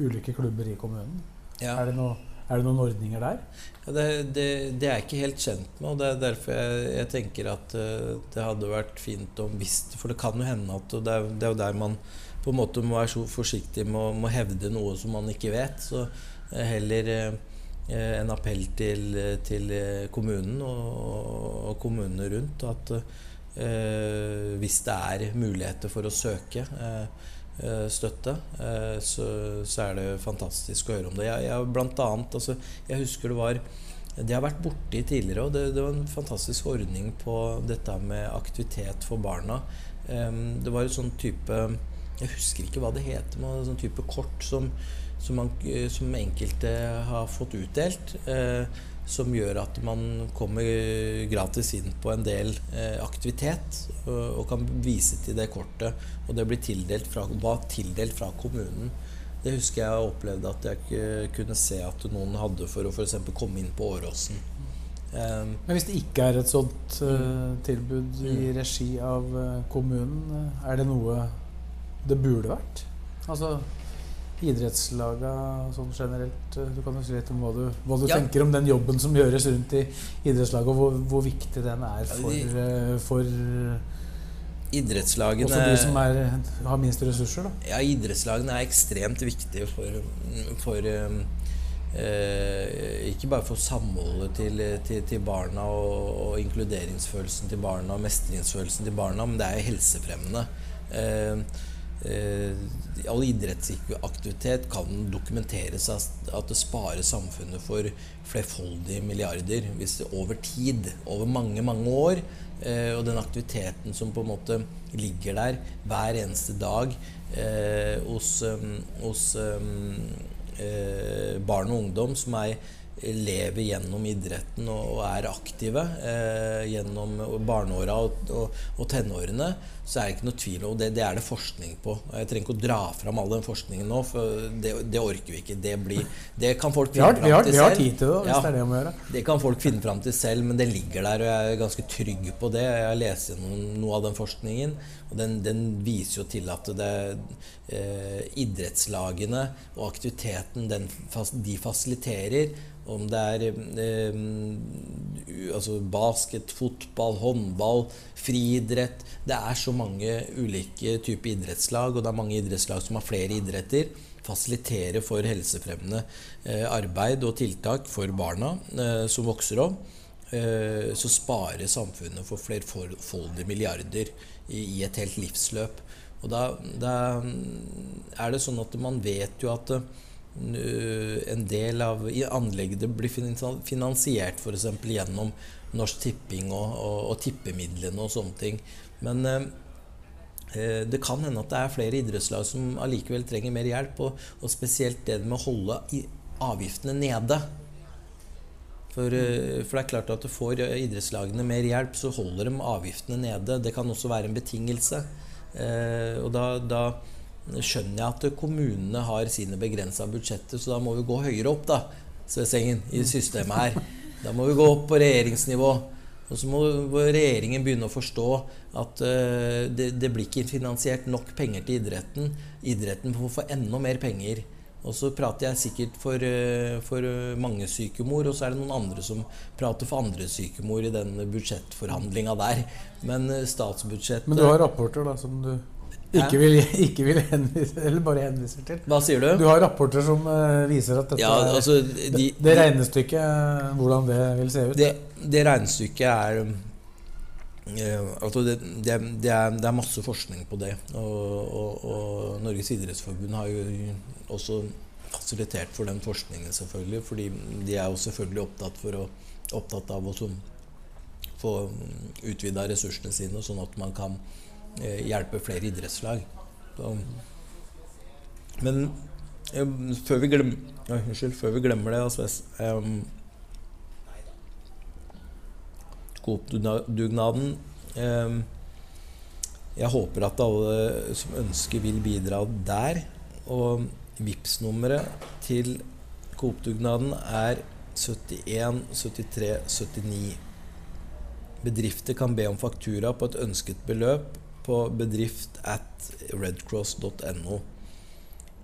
ulike 0.00 0.32
klubber 0.36 0.70
i 0.72 0.78
kommunen? 0.80 1.20
Ja. 1.60 1.76
Er, 1.76 1.90
det 1.90 1.98
noe, 1.98 2.16
er, 2.46 2.56
det 2.56 2.64
noen 2.64 2.80
ordninger 2.86 3.20
der? 3.20 3.42
Ja, 3.84 3.92
det, 3.98 4.06
det, 4.32 4.48
det, 4.80 4.88
er 4.88 4.96
jeg 4.96 5.04
ikke 5.04 5.20
helt 5.26 5.44
kjent 5.44 5.82
med. 5.82 5.90
og 5.90 6.00
Det 6.00 6.08
er 6.08 6.24
derfor 6.24 6.56
jeg, 6.56 6.88
jeg 6.96 7.12
tenker 7.12 7.52
at 7.52 7.76
uh, 7.76 8.10
det 8.32 8.48
hadde 8.48 8.72
vært 8.72 9.02
fint 9.02 9.44
om 9.44 9.60
visst 9.60 9.98
For 10.00 10.10
det 10.10 10.16
kan 10.22 10.40
jo 10.40 10.48
hende 10.48 10.80
at 10.80 10.96
det 10.96 11.18
er, 11.18 11.28
det 11.28 11.48
er 11.48 11.52
jo 11.52 11.60
der 11.60 11.80
man 11.84 12.00
på 12.42 12.50
en 12.50 12.58
måte 12.58 12.82
må 12.82 12.98
være 12.98 13.14
så 13.14 13.22
forsiktig 13.30 13.86
med 13.86 14.24
å 14.26 14.30
hevde 14.32 14.70
noe 14.74 14.96
som 14.98 15.14
man 15.14 15.30
ikke 15.30 15.54
vet. 15.54 15.82
Så 15.82 16.06
heller 16.52 17.10
Eh, 17.88 18.20
en 18.20 18.30
appell 18.30 18.62
til, 18.78 19.16
til 19.42 19.72
kommunen 20.14 20.60
og, 20.62 21.70
og, 21.72 21.76
kommunene 21.82 22.28
rundt 22.30 22.62
at 22.68 22.92
eh, 22.94 24.52
hvis 24.62 24.76
det 24.86 24.94
er 24.94 25.24
muligheter 25.34 25.90
for 25.90 26.06
å 26.06 26.12
søke 26.14 26.62
eh, 26.62 27.30
eh 27.66 27.88
støtte, 27.90 28.36
eh, 28.62 29.00
så, 29.02 29.26
så, 29.66 29.88
er 29.88 29.98
det 29.98 30.06
fantastisk 30.22 30.88
å 30.92 30.94
høre 30.94 31.10
om 31.10 31.18
det. 31.18 31.26
Jeg, 31.26 31.48
jeg, 31.48 31.72
blant 31.74 32.04
annet, 32.06 32.38
altså, 32.38 32.56
jeg 32.86 33.02
husker 33.02 33.34
det 33.34 33.40
var 33.40 33.62
det 34.12 34.34
har 34.36 34.44
vært 34.44 34.62
borti 34.62 35.00
tidligere, 35.08 35.48
og 35.48 35.54
det, 35.56 35.66
det, 35.74 35.82
var 35.82 35.96
en 35.96 36.08
fantastisk 36.08 36.66
ordning 36.68 37.14
på 37.18 37.36
dette 37.66 37.96
med 38.04 38.26
aktivitet 38.28 39.06
for 39.08 39.16
barna. 39.16 39.62
Det 40.04 40.68
var 40.68 40.84
et 40.84 40.92
sånn 40.92 41.14
type 41.16 41.62
Jeg 42.20 42.34
husker 42.34 42.66
ikke 42.66 42.82
hva 42.82 42.92
det 42.94 43.06
heter, 43.06 43.40
men 43.40 43.60
en 43.60 43.70
sånn 43.70 43.80
type 43.80 44.04
kort 44.10 44.44
som 44.46 44.68
som, 45.22 45.36
man, 45.36 45.50
eh, 45.64 45.88
som 45.88 46.14
enkelte 46.14 46.70
har 47.08 47.26
fått 47.26 47.54
utdelt. 47.54 48.16
Eh, 48.26 48.64
som 49.06 49.32
gjør 49.34 49.58
at 49.64 49.80
man 49.82 50.28
kommer 50.38 50.62
gratis 51.26 51.72
inn 51.74 51.90
på 52.00 52.12
en 52.12 52.22
del 52.22 52.52
eh, 52.70 53.00
aktivitet 53.02 53.80
og, 54.04 54.20
og, 54.38 54.44
kan 54.52 54.62
vise 54.84 55.18
til 55.24 55.34
det 55.38 55.48
kortet. 55.50 55.98
Og 56.28 56.36
det 56.38 56.46
blir 56.46 56.62
tildelt 56.62 57.10
fra, 57.10 57.26
var 57.42 57.64
tildelt 57.70 58.14
fra 58.14 58.30
kommunen. 58.38 58.92
Det 59.42 59.56
husker 59.56 59.82
jeg 59.82 60.06
opplevde 60.06 60.52
at 60.54 60.68
jeg 60.70 61.30
kunne 61.34 61.58
se 61.58 61.80
at 61.82 62.06
noen 62.14 62.38
hadde 62.38 62.70
for 62.70 62.86
å 62.86 62.94
f.eks. 62.94 63.18
komme 63.34 63.58
inn 63.58 63.72
på 63.74 63.90
Åråsen. 63.96 64.38
Um, 65.12 65.56
Men 65.66 65.74
hvis 65.74 65.88
det 65.90 65.98
ikke 65.98 66.28
er 66.30 66.38
et 66.40 66.48
sånt 66.48 66.94
uh, 67.02 67.58
tilbud 67.66 68.22
i 68.22 68.36
mm. 68.38 68.52
regi 68.56 68.86
av 69.02 69.26
uh, 69.34 69.64
kommunen, 69.68 70.46
er 70.62 70.78
det 70.78 70.86
noe 70.88 71.26
det 72.08 72.18
burde 72.18 72.52
vært? 72.54 72.84
Altså 73.30 73.56
idrettslaga 74.42 75.32
sånn 75.74 75.92
generelt? 75.94 76.56
Du 76.74 76.80
kan 76.82 76.96
jo 76.98 77.04
si 77.06 77.14
litt 77.14 77.30
om 77.30 77.42
hva 77.44 77.52
du, 77.54 77.62
hva 77.86 77.98
du 78.00 78.08
ja. 78.08 78.18
tenker 78.18 78.42
om 78.42 78.52
den 78.54 78.66
jobben 78.72 78.98
som 79.02 79.14
gjøres 79.14 79.46
rundt 79.50 79.74
i 79.78 79.84
idrettslaget, 80.26 80.70
og 80.72 80.78
hvor, 80.80 80.96
hvor, 81.12 81.22
viktig 81.26 81.62
den 81.62 81.84
er 81.86 82.08
for, 82.10 82.62
eh, 82.66 82.94
for 83.02 83.34
Idrettslagene 84.72 85.44
Også 85.44 85.64
de 85.68 85.76
som 85.76 85.96
er, 86.00 86.18
har 86.64 86.78
minst 86.80 87.02
ressurser, 87.04 87.44
da. 87.44 87.74
Ja, 87.74 87.80
idrettslagene 87.84 88.54
er 88.56 88.64
ekstremt 88.64 89.20
viktige 89.20 89.66
for, 89.68 89.98
for 90.62 90.88
um, 90.88 91.18
eh, 91.92 93.10
Ikke 93.10 93.28
bare 93.34 93.44
for 93.44 93.60
samholdet 93.60 94.32
til, 94.40 94.62
til, 94.88 95.02
til 95.10 95.20
barna 95.26 95.66
og, 95.68 96.08
og, 96.22 96.38
inkluderingsfølelsen 96.40 97.52
til 97.52 97.60
barna 97.60 97.98
og 97.98 98.00
mestringsfølelsen 98.06 98.88
til 98.88 98.96
barna, 98.96 99.28
men 99.28 99.36
det 99.38 99.50
er 99.50 99.66
helsefremmende. 99.68 100.46
Eh, 100.48 100.72
Eh, 100.92 101.38
all 102.02 103.22
idrettsaktivitet 103.22 104.64
kan 104.72 105.04
dokumenteres 105.12 105.88
at 105.92 106.48
det 106.48 106.56
sparer 106.58 107.02
samfunnet 107.06 107.62
for 107.62 107.86
flerfoldige 108.26 109.04
milliarder 109.06 109.68
hvis 109.78 110.00
det 110.00 110.08
over 110.10 110.38
tid, 110.42 110.90
over 111.06 111.26
mange, 111.26 111.62
mange 111.62 111.90
år. 111.90 112.22
Eh, 112.62 112.92
og 112.94 113.02
den 113.06 113.18
aktiviteten 113.18 113.94
som 113.94 114.12
på 114.14 114.22
en 114.22 114.30
måte 114.30 114.60
ligger 114.94 115.34
der 115.34 115.56
hver 115.88 116.18
eneste 116.20 116.54
dag 116.60 116.92
eh, 117.34 117.98
hos, 118.06 118.44
hos 119.02 119.24
barn 121.48 121.72
og 121.72 121.78
ungdom 121.78 122.14
som 122.18 122.36
er 122.38 122.54
lever 123.02 123.64
gjennom 123.66 124.04
idretten 124.06 124.68
og, 124.70 125.00
er 125.06 125.26
aktive 125.30 125.82
eh, 126.06 126.64
gjennom 126.70 127.16
barneåra 127.46 127.96
og, 128.04 128.20
og, 128.30 128.58
og, 128.76 128.84
tenårene, 128.90 129.48
så 129.82 130.02
er 130.02 130.10
det 130.10 130.14
ikke 130.16 130.28
noe 130.28 130.38
tvil 130.38 130.66
om 130.68 130.76
det. 130.78 130.90
Det 130.94 131.02
er 131.02 131.18
det 131.18 131.24
forskning 131.26 131.74
på. 131.82 131.96
Jeg 132.12 132.28
trenger 132.30 132.46
ikke 132.46 132.54
å 132.54 132.62
dra 132.62 132.78
fram 132.94 133.18
all 133.18 133.32
den 133.32 133.44
forskningen 133.46 133.90
nå, 133.90 134.02
for 134.06 134.46
det, 134.62 134.74
det 134.92 135.02
orker 135.02 135.34
vi 135.34 135.40
ikke. 135.42 135.58
Det, 135.64 135.74
blir, 135.82 136.06
det 136.38 136.54
kan 136.60 136.74
folk 136.74 136.94
finne 136.94 137.10
fram 137.10 137.18
til 137.18 137.32
selv. 137.32 137.50
Vi 137.50 137.62
har 137.64 137.76
tid 137.80 137.98
til 137.98 138.12
det, 138.12 138.20
hvis 138.22 138.34
ja, 138.34 138.38
det 138.38 138.52
er 138.52 138.56
det 138.58 138.62
å 138.62 138.78
gjøre. 138.78 138.94
Det 139.16 139.24
kan 139.26 139.42
folk 139.42 139.64
finne 139.66 139.84
fram 139.84 140.02
til 140.04 140.16
selv, 140.16 140.46
men 140.46 140.60
det 140.60 140.68
ligger 140.70 141.08
der, 141.08 141.24
og 141.24 141.32
jeg 141.32 141.56
er 141.56 141.62
ganske 141.64 141.86
trygg 141.96 142.32
på 142.38 142.52
det. 142.54 142.66
Jeg 142.68 142.88
har 142.90 143.00
lest 143.00 143.32
gjennom 143.32 143.64
noe 143.82 143.98
av 143.98 144.06
den 144.06 144.18
forskningen, 144.18 144.76
og 145.12 145.18
den, 145.20 145.38
den 145.44 145.62
viser 145.84 146.22
jo 146.22 146.26
til 146.32 146.48
at 146.48 146.70
det, 146.72 146.92
eh, 147.68 148.22
idrettslagene 148.40 149.42
og 149.76 149.90
aktiviteten 149.90 150.70
den, 150.70 150.88
de 151.44 151.56
fasiliterer 151.60 152.54
om 152.90 153.04
det 153.06 153.18
er 153.36 153.42
eh, 153.78 154.16
altså 155.54 155.78
basket, 155.92 156.50
fotball, 156.56 157.18
håndball, 157.20 157.84
friidrett 158.18 159.04
Det 159.28 159.36
er 159.36 159.58
så 159.58 159.74
mange 159.76 160.16
ulike 160.34 160.96
typer 161.04 161.36
idrettslag, 161.36 161.94
og 161.94 162.02
det 162.02 162.10
er 162.10 162.18
mange 162.18 162.40
idrettslag 162.40 162.82
som 162.82 162.98
har 162.98 163.06
flere 163.06 163.38
idretter. 163.38 163.92
Fasiliterer 164.26 165.02
for 165.04 165.22
helsefremmende 165.26 166.02
eh, 166.42 166.66
arbeid 166.66 167.22
og 167.26 167.36
tiltak 167.38 167.86
for 167.90 168.10
barna 168.18 168.56
eh, 168.74 169.06
som 169.10 169.28
vokser 169.28 169.62
opp. 169.62 169.78
Eh, 170.36 170.92
så 170.98 171.10
sparer 171.12 171.70
samfunnet 171.70 172.26
for 172.26 172.40
flerfoldige 172.40 173.48
milliarder 173.48 174.12
i, 174.48 174.82
et 174.84 175.00
helt 175.00 175.18
livsløp. 175.20 175.82
Og 176.22 176.30
da, 176.30 176.42
da, 176.78 176.94
er 178.20 178.32
det 178.32 178.42
sånn 178.42 178.60
at 178.62 178.76
man 178.80 179.00
vet 179.02 179.42
jo 179.42 179.50
at 179.52 179.72
uh, 179.74 179.82
en 180.38 181.42
del 181.50 181.82
av 181.82 182.04
anlegget 182.30 182.86
blir 182.94 183.10
finansiert 183.10 184.38
f.eks. 184.38 184.68
gjennom 184.86 185.32
Norsk 185.76 186.04
Tipping 186.04 186.52
og, 186.52 186.76
og, 186.76 187.00
og, 187.10 187.16
tippemidlene 187.24 188.04
og 188.04 188.12
sånne 188.12 188.38
ting. 188.38 188.60
Men 189.02 189.26
eh, 189.26 190.84
det 190.86 191.00
kan 191.02 191.24
hende 191.24 191.42
at 191.42 191.50
det 191.50 191.58
er 191.58 191.74
flere 191.74 192.00
idrettslag 192.02 192.44
som 192.46 192.76
allikevel 192.84 193.24
trenger 193.26 193.54
mer 193.54 193.66
hjelp. 193.66 194.02
Og, 194.04 194.26
og 194.40 194.52
spesielt 194.52 195.02
det 195.08 195.22
med 195.24 195.40
å 195.40 195.44
holde 195.46 195.80
avgiftene 196.42 196.94
nede. 196.98 197.40
For, 198.92 199.08
uh, 199.08 199.62
for, 199.64 199.78
det 199.78 199.82
er 199.82 199.90
klart 199.94 200.12
at 200.12 200.24
du 200.24 200.28
får 200.28 200.60
idrettslagene 200.66 201.46
mer 201.48 201.64
hjelp, 201.64 201.96
så 201.96 202.12
holder 202.12 202.50
de 202.50 202.56
avgiftene 202.74 203.20
nede. 203.24 203.60
Det 203.64 203.72
kan 203.74 203.88
også 203.88 204.10
være 204.12 204.28
en 204.28 204.36
betingelse. 204.36 205.02
Eh, 205.52 206.16
og 206.22 206.30
da, 206.32 206.44
da, 206.64 206.82
skjønner 207.58 207.98
jeg 207.98 208.06
at 208.06 208.36
kommunene 208.38 209.00
har 209.02 209.28
sine 209.32 209.58
begrensa 209.60 210.06
budsjetter, 210.08 210.60
så 210.62 210.76
da 210.76 210.78
må 210.80 210.94
vi 210.94 211.02
gå 211.08 211.16
høyere 211.24 211.50
opp 211.50 211.66
da, 211.68 211.82
Svesengen, 212.30 212.84
i 212.94 213.02
systemet 213.04 213.58
her. 213.58 213.80
Da 214.22 214.32
må 214.32 214.46
vi 214.46 214.54
gå 214.56 214.64
opp 214.64 214.86
på 214.88 215.00
regjeringsnivå. 215.02 215.72
Og 216.32 216.38
så 216.38 216.48
må 216.48 216.62
regjeringen 216.94 217.64
begynne 217.64 217.88
å 217.88 217.92
forstå 217.92 218.26
at 218.80 219.02
eh, 219.04 219.66
det, 219.68 219.90
det, 220.00 220.08
blir 220.14 220.28
ikke 220.28 220.46
finansiert 220.48 221.08
nok 221.10 221.34
penger 221.36 221.66
til 221.66 221.82
idretten. 221.82 222.30
Idretten 222.62 223.16
får 223.18 223.34
få 223.34 223.44
enda 223.52 223.80
mer 223.82 224.00
penger. 224.00 224.44
Og 224.82 224.94
så 224.98 225.12
prater 225.14 225.46
jeg 225.48 225.60
sikkert 225.60 225.98
for, 226.02 226.18
uh, 226.18 226.78
for 226.86 227.06
mange 227.40 227.68
sykemor, 227.70 228.30
og 228.30 228.34
så 228.36 228.48
er 228.48 228.54
det 228.54 228.62
noen 228.62 228.74
andre 228.82 229.04
som 229.04 229.22
prater 229.58 229.88
for 229.88 230.02
andre 230.02 230.26
sykemor 230.30 230.88
i 230.88 230.94
den 230.94 231.14
budsjettforhandlinga 231.32 232.34
der. 232.40 232.64
Men 233.06 233.28
uh, 233.30 233.44
statsbudsjettet 233.46 234.30
Men 234.30 234.42
du 234.42 234.48
har 234.48 234.58
rapporter 234.62 235.06
da 235.06 235.14
som 235.20 235.38
du 235.44 235.52
ikke 236.12 236.40
vil, 236.42 236.58
ikke 236.88 237.06
vil 237.06 237.22
henvise, 237.30 237.78
eller 237.80 238.02
bare 238.04 238.26
henviser 238.26 238.66
til? 238.68 238.82
Hva 238.90 238.98
sier 239.04 239.22
du? 239.22 239.30
Du 239.40 239.46
har 239.48 239.62
rapporter 239.62 240.04
som 240.04 240.26
viser 240.68 240.98
at 241.00 241.14
dette 241.14 241.22
ja, 241.22 241.30
altså, 241.54 241.78
de, 241.80 242.10
det, 242.12 242.26
det 242.42 242.58
regnestykket, 242.58 243.78
hvordan 243.78 244.10
det 244.10 244.20
vil 244.42 244.52
se 244.52 244.66
ut? 244.68 244.76
Det, 244.76 244.92
det 245.32 245.46
regnestykket 245.48 246.10
er 246.10 246.42
uh, 246.42 246.52
altså 247.62 248.42
det, 248.46 248.56
det, 248.82 248.90
er, 248.90 249.04
det, 249.22 249.30
er, 249.30 249.74
masse 249.76 250.02
forskning 250.02 250.46
på 250.50 250.58
det. 250.60 250.74
Og, 250.98 251.52
og, 251.60 251.84
og 251.86 252.40
Norges 252.42 252.72
idrettsforbund 252.74 253.36
har 253.38 253.50
jo 253.52 253.94
også 254.34 254.62
fasilitert 255.12 255.70
for 255.76 255.86
den 255.88 256.00
forskningen, 256.02 256.52
selvfølgelig. 256.52 257.02
Fordi 257.06 257.28
de 257.66 257.76
er 257.76 257.90
jo 257.90 258.00
selvfølgelig 258.02 258.46
opptatt, 258.46 258.82
å, 258.98 259.06
opptatt 259.60 259.94
av 259.94 260.10
å 260.10 260.14
få 261.42 261.52
utvida 262.22 262.68
ressursene 262.70 263.14
sine, 263.14 263.42
sånn 263.42 263.62
at 263.62 263.78
man 263.80 263.94
kan 263.96 264.18
Eh, 264.80 265.02
hjelpe 265.06 265.40
flere 265.42 265.68
idrettslag. 265.68 266.22
Så. 266.76 266.94
Men 268.64 268.86
før 270.06 270.22
vi, 270.22 270.30
glemmer, 270.32 270.54
ja, 270.88 270.96
unnskyld, 270.96 271.34
før 271.36 271.52
vi 271.56 271.64
glemmer 271.66 271.92
det 271.92 272.00
altså, 272.06 272.28
um, 272.62 273.02
Coop-dugnaden 276.22 277.56
um, 277.96 278.36
Jeg 279.76 279.90
håper 279.94 280.26
at 280.28 280.42
alle 280.44 281.16
som 281.18 281.34
ønsker, 281.42 281.82
vil 281.82 282.00
bidra 282.04 282.42
der. 282.66 283.02
Og 283.50 283.88
vips 284.22 284.60
nummeret 284.62 285.08
til 285.42 285.80
Coop-dugnaden 286.38 287.14
er 287.16 287.62
71 287.96 288.82
73 288.92 289.80
79. 289.96 290.38
Bedrifter 291.62 292.16
kan 292.18 292.34
be 292.34 292.48
om 292.50 292.58
faktura 292.58 293.12
på 293.14 293.28
et 293.30 293.38
ønsket 293.44 293.84
beløp 293.86 294.38
på 294.66 294.78
bedrift 294.98 295.60
at 295.66 296.08
redcross.no. 296.34 297.60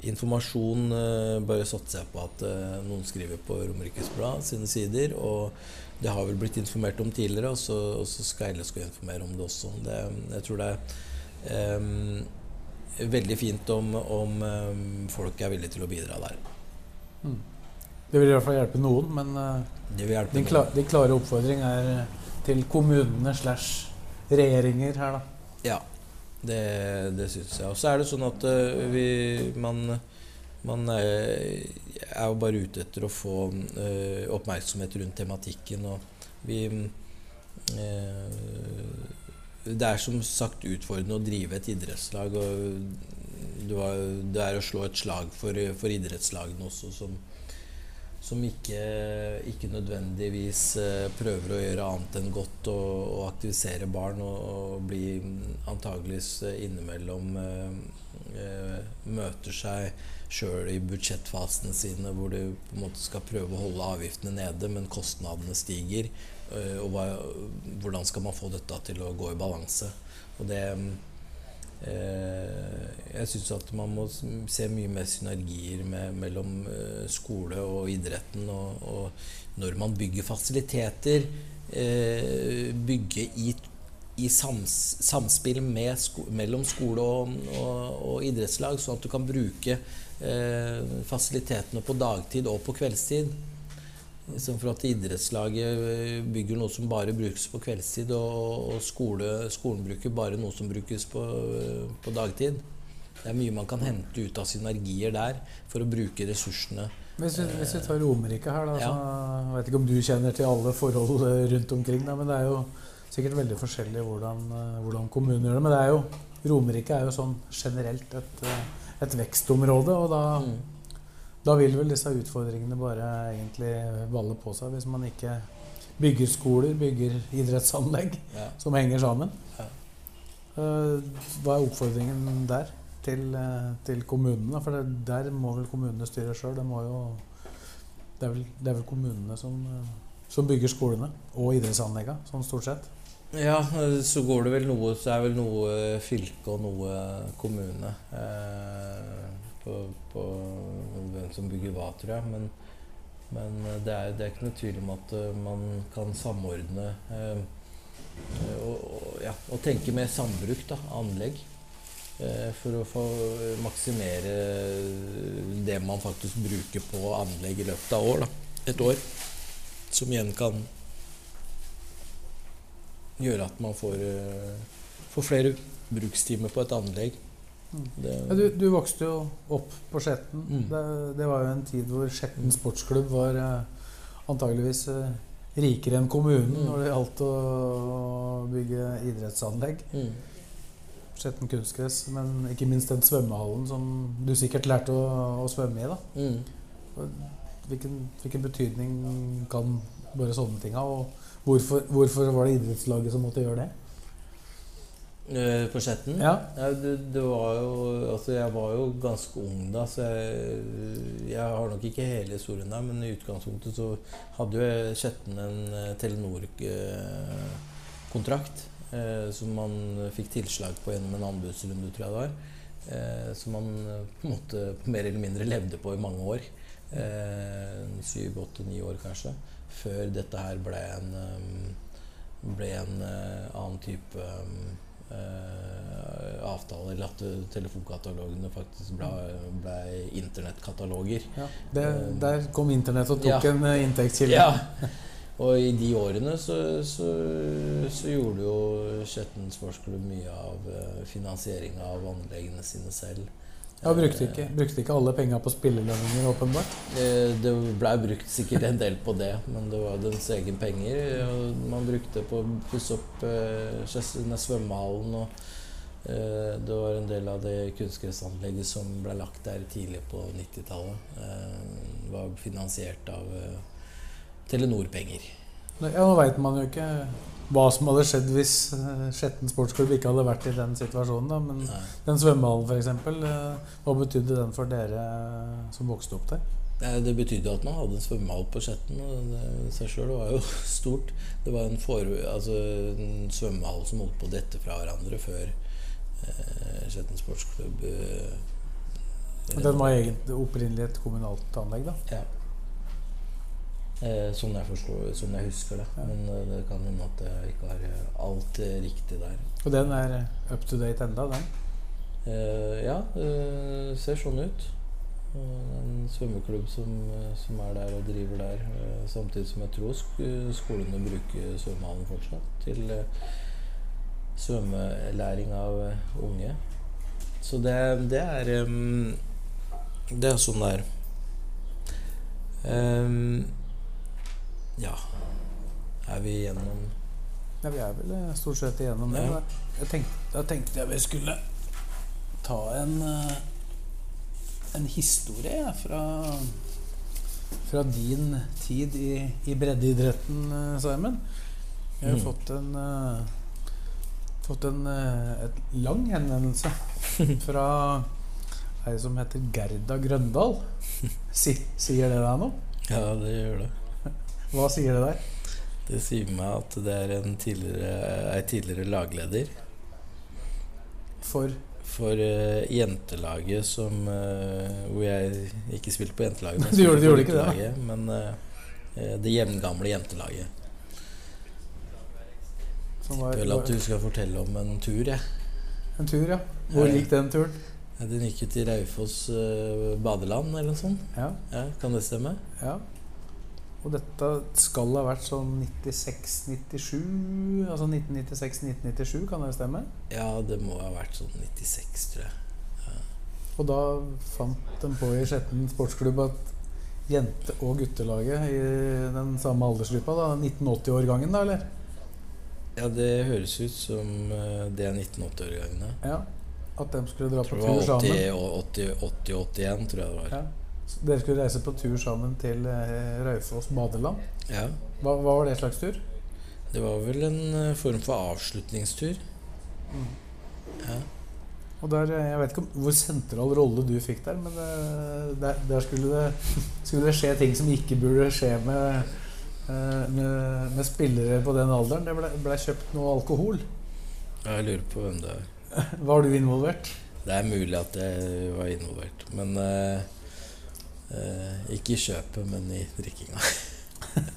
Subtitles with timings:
[0.09, 5.14] Informasjon uh, bare satser jeg på at uh, noen skriver på Romerikes Blad sine sider.
[5.18, 5.54] Og
[5.99, 9.32] det har vel blitt informert om tidligere, og så, og så skal skal informere om
[9.34, 9.70] det også.
[9.84, 9.96] Det,
[10.36, 15.90] jeg tror det er um, veldig fint om, om um, folk er villige til å
[15.90, 16.38] bidra der.
[17.24, 17.40] Mm.
[18.11, 21.66] Det vil i hvert fall hjelpe noen, men uh, hjelpe din, kla din klare oppfordring
[21.66, 21.90] er
[22.46, 23.88] til kommunene slash
[24.30, 25.51] regjeringer her, da.
[25.66, 25.80] Ja,
[26.46, 26.62] det,
[27.18, 27.68] det syns jeg.
[27.68, 29.09] Og så er det sånn at uh, vi
[29.59, 29.99] man,
[30.66, 31.04] man er,
[32.09, 38.28] er, jo bare ute etter å få uh, oppmerksomhet rundt tematikken, og vi uh,
[39.68, 43.16] Det er som sagt utfordrende å drive et idrettslag, og
[43.68, 47.16] det er å slå et slag for, for idrettslagene også, som,
[48.24, 48.80] som ikke,
[49.50, 54.86] ikke, nødvendigvis eh, prøver å gjøre annet enn godt og, og aktivisere barn, og, og
[54.90, 55.18] bli
[55.70, 57.76] antageligvis innimellom eh,
[58.44, 58.78] eh,
[59.18, 63.92] møter seg sjøl i budsjettfasene sine, hvor du på en måte skal prøve å holde
[63.96, 66.10] avgiftene nede, men kostnadene stiger.
[66.52, 67.06] Eh, og hva,
[67.82, 69.90] hvordan skal man få dette til å gå i balanse?
[70.38, 70.64] Og det
[71.78, 77.90] Eh, jeg syns at man må se mye mer synergier med, mellom eh, skole og
[77.92, 78.48] idretten.
[78.50, 81.28] Og, og når man bygger fasiliteter,
[81.68, 83.52] bygge i,
[84.16, 84.72] i sams,
[85.04, 85.60] samspill
[86.00, 87.74] sko, mellom skole og, og,
[88.08, 89.76] og, idrettslag, sånn at du kan bruke
[90.18, 93.30] fasilitetene på dagtid og på kveldstid.
[94.36, 99.86] Istedenfor at idrettslaget eh, bygger noe som bare brukes på kveldstid, og, og skole, skolen
[99.86, 101.22] bruker bare noe som brukes på,
[101.56, 102.58] eh, på, dagtid.
[103.22, 105.40] Det er mye man kan hente ut av synergier der
[105.70, 106.86] for å bruke ressursene.
[107.18, 108.90] Hvis vi, hvis vi tar Romerike her, da, ja.
[108.92, 112.50] jeg vet ikke om du kjenner til alle forhold rundt omkring, da, men det er
[112.50, 112.60] jo
[113.08, 115.64] sikkert veldig forskjellig hvordan, eh, hvordan kommunen gjør det.
[115.64, 116.02] Men det er jo,
[116.52, 117.32] Romerike er jo sånn
[117.64, 118.44] generelt et,
[119.05, 120.59] et vekstområde, og da mm
[121.49, 123.72] da vil vel disse utfordringene bare egentlig
[124.12, 125.36] balle på seg hvis man ikke
[125.99, 128.51] bygger skoler, bygger idrettsanlegg ja.
[128.61, 129.32] som henger sammen.
[129.57, 129.64] Ja.
[130.59, 131.09] Eh,
[131.42, 132.70] hva er oppfordringen der
[133.07, 134.61] til, eh, til kommunene?
[134.62, 136.55] For det, der må vel kommunene styre sjøl.
[136.59, 136.66] Det,
[138.20, 138.30] det,
[138.61, 139.90] det, er vel kommunene som, eh,
[140.30, 142.86] som bygger skolene og idrettsanleggene, sånn stort sett.
[143.36, 143.58] Ja,
[144.02, 146.92] så går det vel noe Så er vel noe fylke og noe
[147.40, 147.90] kommune.
[148.16, 149.26] Eh,
[149.64, 149.74] på,
[150.14, 150.24] på
[151.12, 152.30] hvem som bygger hva, tror jeg.
[152.32, 152.48] Men,
[153.36, 155.14] men det, er, det, er, ikke noe tvil om at
[155.44, 157.44] man kan samordne eh,
[158.64, 161.36] og, og, ja, og, tenke mer sambruk, da, anlegg.
[162.24, 163.04] Eh, for å få
[163.62, 164.32] maksimere
[165.68, 168.24] det man faktisk bruker på anlegg i løpet av år.
[168.24, 168.64] Da.
[168.72, 169.06] Et år.
[169.92, 170.64] Som igjen kan
[173.20, 174.52] gjøre at man får, eh,
[175.14, 175.54] får flere
[175.90, 177.16] brukstimer på et anlegg.
[178.00, 179.16] Det, Ja, du, du vokste jo
[179.52, 180.44] opp på Skjetten.
[180.48, 180.62] Mm.
[180.70, 180.82] Det,
[181.18, 183.90] det var jo en tid hvor Skjetten sportsklubb var eh,
[184.32, 185.10] antageligvis eh,
[185.58, 186.64] rikere enn kommunen Mm.
[186.68, 187.32] når det gjaldt å
[188.52, 189.84] bygge idrettsanlegg.
[189.92, 190.10] mm.
[191.18, 193.86] Skjetten kunstgress, men ikke minst den svømmehallen som
[194.24, 195.88] du sikkert lærte å, å svømme i.
[195.90, 195.96] da.
[196.14, 197.08] Mm.
[197.68, 198.92] Hvilken, hvilken betydning
[199.50, 199.80] kan
[200.14, 200.84] bare sånne ting ha?
[200.86, 201.17] Og
[201.49, 203.70] hvorfor, hvorfor var det idrettslaget som måtte gjøre det?
[205.28, 206.16] Eh, På Skjetten?
[206.24, 207.72] Ja, Ja, det, det var jo
[208.14, 210.57] Altså, jeg var jo ganske ung da, så jeg,
[211.28, 213.90] jeg har nok ikke hele historien der, men i utgangspunktet så
[214.38, 218.57] hadde jo Skjetten en eh, Telenor-kontrakt
[218.92, 219.72] eh, som man
[220.16, 222.30] fikk tilslag på gjennom en anbudsrunde, tror jeg det var.
[222.88, 223.66] Eh, som man
[224.22, 226.40] på en måte mer eller mindre levde på i mange år.
[226.96, 229.28] Eh, Syv, åtte, ni år kanskje.
[229.82, 234.28] Før dette her ble en, eh, ble en eh, annen type
[235.08, 239.08] Uh, avtale, eller at eh, telefonkatalogene faktisk ble,
[239.64, 239.76] ble
[240.20, 241.24] internettkataloger.
[241.36, 241.46] ja.
[241.72, 241.84] Det,
[242.20, 243.52] Der kom internett og tok Ja.
[243.54, 244.36] en eh, inntektskilde.
[244.36, 244.90] Ja.
[245.38, 247.08] Og i de årene så, så,
[247.88, 248.56] så gjorde jo
[249.08, 253.24] Skjetten sportsklubb mye av eh, finansieringa av anleggene sine selv.
[253.78, 256.72] Ja, brukte ikke, brukte ikke alle penga på spillelønninger, åpenbart.
[256.98, 261.22] Eh, Det blei brukt sikkert en del på det, men det var dens egen penger.
[261.28, 263.78] Og man brukte på å pusse opp eh,
[264.18, 265.14] denne svømmehallen.
[265.14, 270.24] Og eh, det var en del av det kunstgressanlegget som ble lagt der tidlig på
[270.34, 271.14] 90-tallet.
[271.22, 273.58] Eh, var finansiert av eh,
[274.50, 275.22] Telenor-penger.
[275.84, 276.90] Ja, Nå veit man jo ikke
[277.49, 281.28] hva som hadde skjedd hvis eh, Skjetten sportsklubb ikke hadde vært i den situasjonen.
[281.32, 281.80] da, Men Nei.
[282.07, 282.88] den svømmehallen, f.eks.,
[283.86, 285.05] hva betydde den for dere
[285.72, 286.42] som vokste opp der?
[286.82, 289.01] Eh, Det betydde at man hadde en svømmehall på Skjetten.
[289.01, 290.42] og seg sjøl var jo
[290.78, 291.14] stort.
[291.46, 292.53] Det var en, for, altså
[293.09, 299.78] en svømmehall som holdt på å dette fra hverandre før eh, Skjetten sportsklubb eh, Den
[299.80, 301.96] var egentlig opprinnelig et kommunalt anlegg, da.
[302.12, 302.22] Ja.
[303.99, 305.86] Eh, sånn jeg forstår, sånn jeg husker det.
[305.99, 309.38] Men eh, det kan hende at jeg ikke har eh, alt eh, riktig der.
[309.64, 310.14] Og den er
[310.55, 311.49] up to date enda, den.
[312.30, 314.68] Eh, ja, det ser sånn ut.
[315.32, 318.62] Det er En svømmeklubb som, eh, som er der og driver der.
[318.78, 320.22] eh, Samtidig som jeg tror sk
[320.62, 323.28] skolene bruker svømmehallen fortsatt til eh,
[324.38, 326.55] svømmelæring av eh, unge.
[327.42, 327.74] Så det,
[328.11, 329.14] det er um,
[330.09, 330.82] Det er sånn det er.
[332.68, 333.46] Em,
[334.80, 334.94] ja
[336.08, 336.78] Er vi gjennom
[337.62, 339.22] Ja, Vi er vel eh, stort sett igjennom det.
[339.26, 339.40] Ja.
[339.80, 341.34] Jeg tenkte, da tenkte jeg vi skulle
[342.46, 343.32] ta en eh,
[344.78, 346.00] en historie fra,
[347.70, 349.14] fra din tid i,
[349.48, 351.18] i breddeidretten, eh, Simon.
[352.00, 352.24] Jeg har Mm.
[352.24, 352.68] fått en
[354.46, 356.70] fått en et lang henvendelse
[357.46, 357.64] fra
[358.86, 360.54] ei som heter Gerda Grøndal.
[361.32, 362.52] Si, sier det deg noe?
[362.88, 363.70] Ja, det gjør det.
[364.53, 365.24] Hva sier det deg?
[365.88, 367.92] Det sier meg at det er en tidligere,
[368.34, 369.49] ei tidligere lagleder
[371.24, 371.53] For
[371.88, 377.07] for uh, jentelaget som uh, Hvor jeg ikke spilte på jentelaget, men Du gjorde- du
[377.09, 377.70] gjorde ikke det, da?
[377.88, 380.46] Men uh, det jevngamle jentelaget.
[383.07, 385.20] som var, Jeg føler at du skal fortelle om en tur, jeg.
[385.99, 386.38] En tur, ja.
[386.74, 387.55] Hvor gikk den turen?
[387.99, 389.16] Ja, Den gikk jo til Raufoss
[390.05, 391.01] badeland, eller noe sånt.
[391.16, 392.36] Ja, Ja, kan det stemme?
[392.61, 392.76] ja.
[393.86, 396.98] Og dette skal ha vært sånn 96-97
[397.68, 399.84] Altså 1996-1997, kan det stemme?
[400.10, 402.36] Ja, det må ha vært sånn 96, tror jeg.
[403.58, 403.78] Og da
[404.36, 406.52] fant de på i Skjetten sportsklubb at
[407.10, 408.58] jente- og guttelaget i
[409.14, 411.64] den samme aldersgruppa, da, 1980-årgangen, da, eller?
[412.78, 415.90] Ja, det høres ut som eh, det er 1980-årgangene.
[416.06, 416.20] Ja.
[416.78, 418.12] At de skulle dra på tur var 80, sammen.
[418.60, 420.36] 80, 80, 81, tror jeg det var.
[420.36, 420.67] Ja.
[420.89, 424.22] Dere skulle reise på tur sammen til eh, Raufoss badeland.
[424.49, 424.64] Ja.
[425.03, 425.99] Hva, hva var det slags tur?
[426.72, 429.20] Det var vel en eh, form for avslutningstur.
[430.86, 430.97] Ja.
[431.84, 434.59] Og der, eh, Jeg vet ikke om hvor sentral rolle du fikk der, men
[435.45, 439.14] der, der skulle, det, skulle det skje ting som ikke burde skje med,
[439.68, 442.09] med, med spillere på den alderen.
[442.09, 443.61] Det ble, ble kjøpt noe alkohol.
[444.49, 445.49] Jeg lurer på hvem det er.
[446.09, 446.95] Var du involvert?
[447.28, 449.24] Det er mulig at jeg var involvert.
[449.36, 449.51] Men
[451.14, 453.42] eh, ikke i kjøpet, men i drikkinga.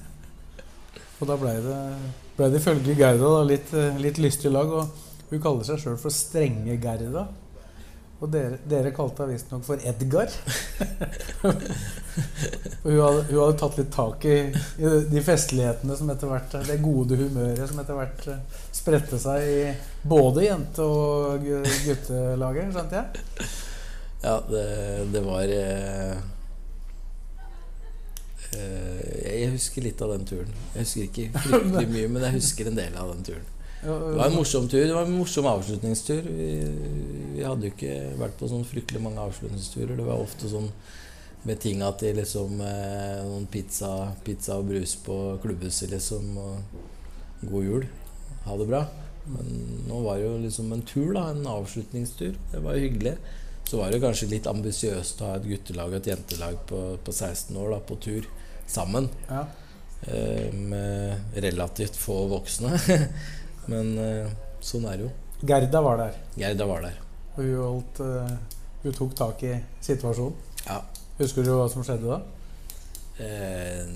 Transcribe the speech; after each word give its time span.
Og 1.22 1.28
da 1.30 1.36
blei 1.38 1.54
det, 1.62 1.76
ble 2.38 2.48
det 2.50 2.58
ifølge 2.62 2.96
Gerda 2.98 3.28
da, 3.36 3.42
litt, 3.46 3.70
eh, 3.78 4.00
litt 4.02 4.18
lystig 4.22 4.50
lag. 4.50 4.72
Og 4.72 5.30
hun 5.30 5.42
kaller 5.44 5.68
seg 5.68 5.78
sjøl 5.84 6.00
for 6.02 6.14
Strenge 6.14 6.74
Gerda. 6.82 7.28
Og 8.22 8.30
dere, 8.30 8.58
dere 8.70 8.92
kalte 8.94 9.24
henne 9.24 9.34
visstnok 9.34 9.64
for 9.66 9.82
Edgar. 9.82 10.30
Og 12.82 12.90
hun 12.90 12.98
hadde, 13.00 13.22
hun 13.30 13.38
hadde 13.40 13.56
tatt 13.58 13.78
litt 13.80 13.90
tak 13.94 14.24
i, 14.30 14.34
i 14.82 14.90
de 15.10 15.22
festlighetene 15.24 15.96
som 15.98 16.10
etter 16.12 16.30
hvert 16.30 16.54
Det 16.68 16.76
gode 16.82 17.16
humøret 17.18 17.62
som 17.70 17.80
etter 17.82 17.98
hvert 17.98 18.26
eh, 18.30 18.60
spredte 18.74 19.18
seg 19.22 19.46
i 19.48 19.62
både 20.06 20.44
jente- 20.46 20.86
og 20.86 21.42
gu- 21.46 21.62
guttelaget, 21.86 22.70
skjønte 22.74 23.00
jeg? 23.00 23.06
Ja, 24.22 24.36
det, 24.50 24.64
det 25.14 25.22
var 25.26 25.54
eh, 25.56 26.14
Jeg 28.56 29.50
husker 29.54 29.86
litt 29.86 30.02
av 30.04 30.12
den 30.14 30.28
turen. 30.28 30.54
Jeg 30.74 30.86
husker 30.86 31.08
ikke 31.08 31.28
fryktelig 31.48 31.88
mye, 31.90 32.12
men 32.12 32.26
jeg 32.28 32.38
husker 32.38 32.70
en 32.70 32.78
del 32.78 32.96
av 33.00 33.12
den 33.14 33.26
turen. 33.32 33.50
Det 33.82 34.16
var 34.16 34.28
en 34.28 34.36
morsom 34.36 34.68
tur. 34.68 34.86
Det 34.86 34.94
var 34.94 35.08
en 35.08 35.16
morsom 35.16 35.46
avslutningstur. 35.50 36.22
Vi, 36.22 36.50
vi 37.34 37.42
hadde 37.42 37.66
jo 37.66 37.72
ikke 37.74 37.96
vært 38.20 38.36
på 38.38 38.50
sånn 38.50 38.66
fryktelig 38.68 39.02
mange 39.02 39.24
avslutningsturer. 39.24 39.96
Det 39.98 40.06
var 40.06 40.22
ofte 40.22 40.50
sånn 40.50 40.68
med 41.42 41.58
tinga 41.58 41.88
til 41.98 42.14
liksom 42.20 42.60
eh, 42.62 43.24
noen 43.26 43.48
pizza, 43.50 44.12
pizza 44.22 44.60
og 44.60 44.68
brus 44.70 44.94
på 45.02 45.16
klubbhuset, 45.42 45.90
liksom. 45.90 46.36
Og 46.38 47.48
god 47.50 47.66
jul. 47.66 47.88
Ha 48.46 48.58
det 48.60 48.68
bra. 48.70 48.84
Men 49.32 49.50
nå 49.88 49.98
var 50.04 50.20
det 50.20 50.28
jo 50.28 50.36
liksom 50.44 50.70
en 50.76 50.86
tur, 50.86 51.10
da. 51.16 51.28
En 51.32 51.50
avslutningstur. 51.56 52.38
Det 52.52 52.62
var 52.62 52.78
hyggelig. 52.78 53.16
Så 53.66 53.80
var 53.80 53.90
det 53.90 54.02
kanskje 54.02 54.30
litt 54.30 54.46
ambisiøst 54.46 55.22
å 55.22 55.32
ha 55.32 55.40
et 55.40 55.50
guttelag 55.50 55.90
og 55.90 55.98
et 55.98 56.12
jentelag 56.12 56.62
på, 56.70 56.84
på 57.02 57.14
16 57.14 57.58
år 57.58 57.74
da, 57.74 57.82
på 57.88 57.98
tur 58.04 58.30
sammen. 58.66 59.08
ja. 59.28 59.46
Eh, 60.02 60.52
med 60.52 61.18
relativt 61.34 61.96
få 61.96 62.26
voksne. 62.26 62.78
Men 63.70 63.92
eh, 64.02 64.32
sånn 64.58 64.86
er 64.90 64.98
det 64.98 65.06
jo. 65.06 65.10
Gerda 65.46 65.82
var 65.82 66.00
der, 66.00 66.16
Gerda 66.38 66.66
var 66.66 66.82
der. 66.82 66.96
og 67.36 67.42
hun, 67.42 67.52
holdt, 67.60 68.00
eh, 68.02 68.32
hun 68.82 68.96
tok 68.96 69.14
tak 69.18 69.44
i 69.46 69.54
situasjonen. 69.82 70.34
Ja. 70.66 70.80
Husker 71.20 71.46
du 71.46 71.52
hva 71.54 71.68
som 71.70 71.86
skjedde 71.86 72.10
da? 72.10 72.18
Eh, 73.22 73.86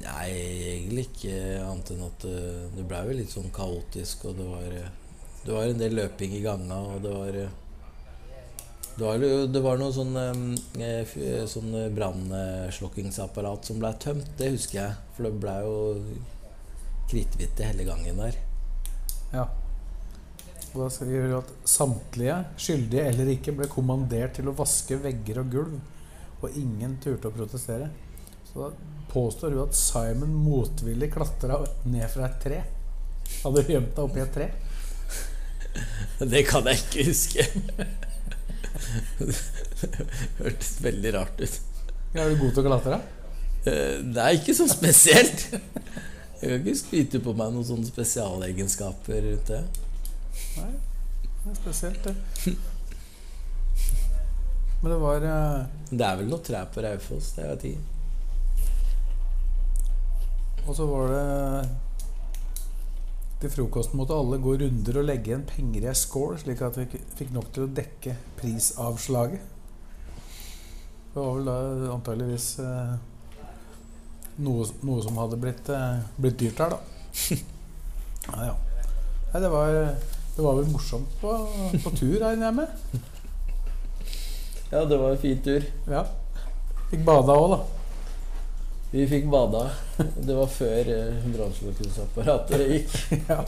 nei, 0.00 0.28
egentlig 0.72 1.06
ikke 1.10 1.36
annet 1.60 1.92
enn 1.92 2.04
at 2.08 2.24
det, 2.24 2.86
blei 2.88 3.18
litt 3.18 3.32
sånn 3.32 3.52
kaotisk, 3.52 4.30
og 4.30 4.40
det 4.40 4.48
var 4.48 4.74
Det 5.42 5.50
var 5.50 5.66
en 5.66 5.80
del 5.80 5.96
løping 5.98 6.36
i 6.38 6.40
ganga, 6.44 6.76
og 6.94 7.02
det 7.02 7.12
var 7.12 7.36
det 8.98 9.04
var, 9.04 9.22
det 9.48 9.60
var 9.64 9.78
noe 9.80 9.92
sånn, 9.94 10.16
eh, 10.18 11.44
sånn 11.48 11.72
brannslukkingsapparat 11.96 13.70
som 13.70 13.80
blei 13.80 13.92
tømt. 14.02 14.34
Det 14.36 14.52
husker 14.52 14.78
jeg. 14.82 15.00
For 15.16 15.28
det 15.28 15.40
blei 15.40 15.58
jo 15.64 15.76
kritthvitt 17.10 17.60
i 17.60 17.68
hele 17.70 17.86
gangen 17.88 18.20
der. 18.20 18.36
Ja. 19.32 19.46
Og 20.72 20.78
da 20.84 20.88
skriver 20.92 21.28
du 21.28 21.36
at 21.38 21.50
samtlige, 21.68 22.36
skyldige 22.60 23.08
eller 23.10 23.32
ikke, 23.34 23.56
ble 23.56 23.68
kommandert 23.72 24.38
til 24.38 24.48
å 24.48 24.56
vaske 24.56 24.96
vegger 25.00 25.42
og 25.42 25.50
gulv, 25.52 25.74
og 26.42 26.56
ingen 26.58 26.96
turte 27.02 27.28
å 27.28 27.34
protestere. 27.34 27.90
Så 28.48 28.64
da 28.64 28.70
påstår 29.12 29.52
hun 29.52 29.66
at 29.66 29.76
Simon 29.76 30.32
motvillig 30.36 31.10
klatra 31.12 31.60
ned 31.84 32.08
fra 32.12 32.28
et 32.28 32.40
tre. 32.44 32.62
Hadde 33.42 33.66
gjemt 33.68 33.92
deg 33.96 34.04
oppi 34.06 34.24
et 34.24 34.32
tre. 34.36 34.48
Det 36.32 36.44
kan 36.48 36.68
jeg 36.68 36.80
ikke 36.80 37.06
huske. 37.10 37.46
Det 39.18 39.90
hørtes 40.42 40.72
veldig 40.84 41.12
rart 41.16 41.42
ut. 41.42 41.60
Er 42.12 42.30
du 42.30 42.40
god 42.40 42.52
til 42.52 42.62
å 42.62 42.66
klatre? 42.66 42.98
Nei, 42.98 43.78
Det 44.12 44.24
er 44.24 44.38
ikke 44.38 44.54
så 44.58 44.66
spesielt. 44.70 45.46
Jeg 46.42 46.48
kan 46.48 46.58
ikke 46.58 46.80
skryte 46.80 47.22
på 47.22 47.34
meg 47.38 47.54
noen 47.54 47.66
sånne 47.68 47.86
spesialegenskaper 47.86 49.20
rundt 49.28 49.52
det. 49.52 49.62
Nei, 50.58 50.72
det 51.44 51.52
er 51.52 51.58
spesielt, 51.60 52.08
det. 52.08 52.14
Men 54.82 54.90
det 54.90 54.98
var 54.98 55.22
uh... 55.22 55.62
Det 55.92 56.02
er 56.02 56.18
vel 56.18 56.30
noe 56.32 56.42
trær 56.42 56.66
på 56.74 56.82
Raufoss, 56.82 57.36
det 57.36 57.46
vet 57.46 57.66
jeg 57.68 57.76
ikke. 57.76 57.88
Og 60.66 60.74
så 60.78 60.86
var 60.86 61.04
det 61.10 61.22
Til 63.42 63.50
frokosten 63.50 63.98
måtte 63.98 64.14
alle 64.14 64.38
gå 64.38 64.52
runder 64.60 64.98
og 65.00 65.06
legge 65.08 65.32
igjen 65.32 65.42
penger 65.48 65.82
i 65.82 65.88
ei 65.90 65.96
skål, 65.98 66.36
slik 66.38 66.60
at 66.62 66.76
vi 66.78 66.84
fikk- 67.18 67.32
nok 67.34 67.48
til 67.54 67.64
å 67.64 67.72
dekke 67.74 68.14
prisavslaget. 68.38 69.48
Det 71.12 71.18
var 71.20 71.32
vel 71.36 71.48
da 71.50 71.56
antageligvis 71.92 72.46
eh, 72.62 72.92
noe, 74.46 74.68
noe 74.86 75.02
som 75.04 75.18
hadde 75.20 75.40
blitt, 75.42 75.68
eh, 75.74 75.98
blitt 76.22 76.38
dyrt 76.40 76.62
her, 76.62 76.76
da. 76.76 76.80
Ja, 78.22 78.44
ja. 78.46 78.54
Nei, 79.32 79.40
det 79.42 79.48
var, 79.50 79.72
det 80.36 80.44
var 80.46 80.54
vel 80.60 80.68
morsomt 80.70 81.16
på, 81.18 81.32
på 81.82 81.90
tur, 81.98 82.14
regner 82.22 82.46
jeg 82.46 82.54
med. 82.60 83.00
Ja, 84.70 84.84
det 84.86 84.98
var 85.00 85.10
en 85.16 85.18
fin 85.20 85.40
tur. 85.42 85.66
Ja. 85.90 86.04
Fikk 86.92 87.02
bada 87.08 87.34
òg, 87.34 87.56
da. 87.56 87.58
Vi 88.92 89.06
fikk 89.08 89.28
bada. 89.32 89.66
Det 90.20 90.34
var 90.36 90.50
før 90.52 90.90
eh, 90.92 91.22
brannslukningsapparatet 91.32 92.64
gikk, 92.68 92.96
Ja. 93.30 93.38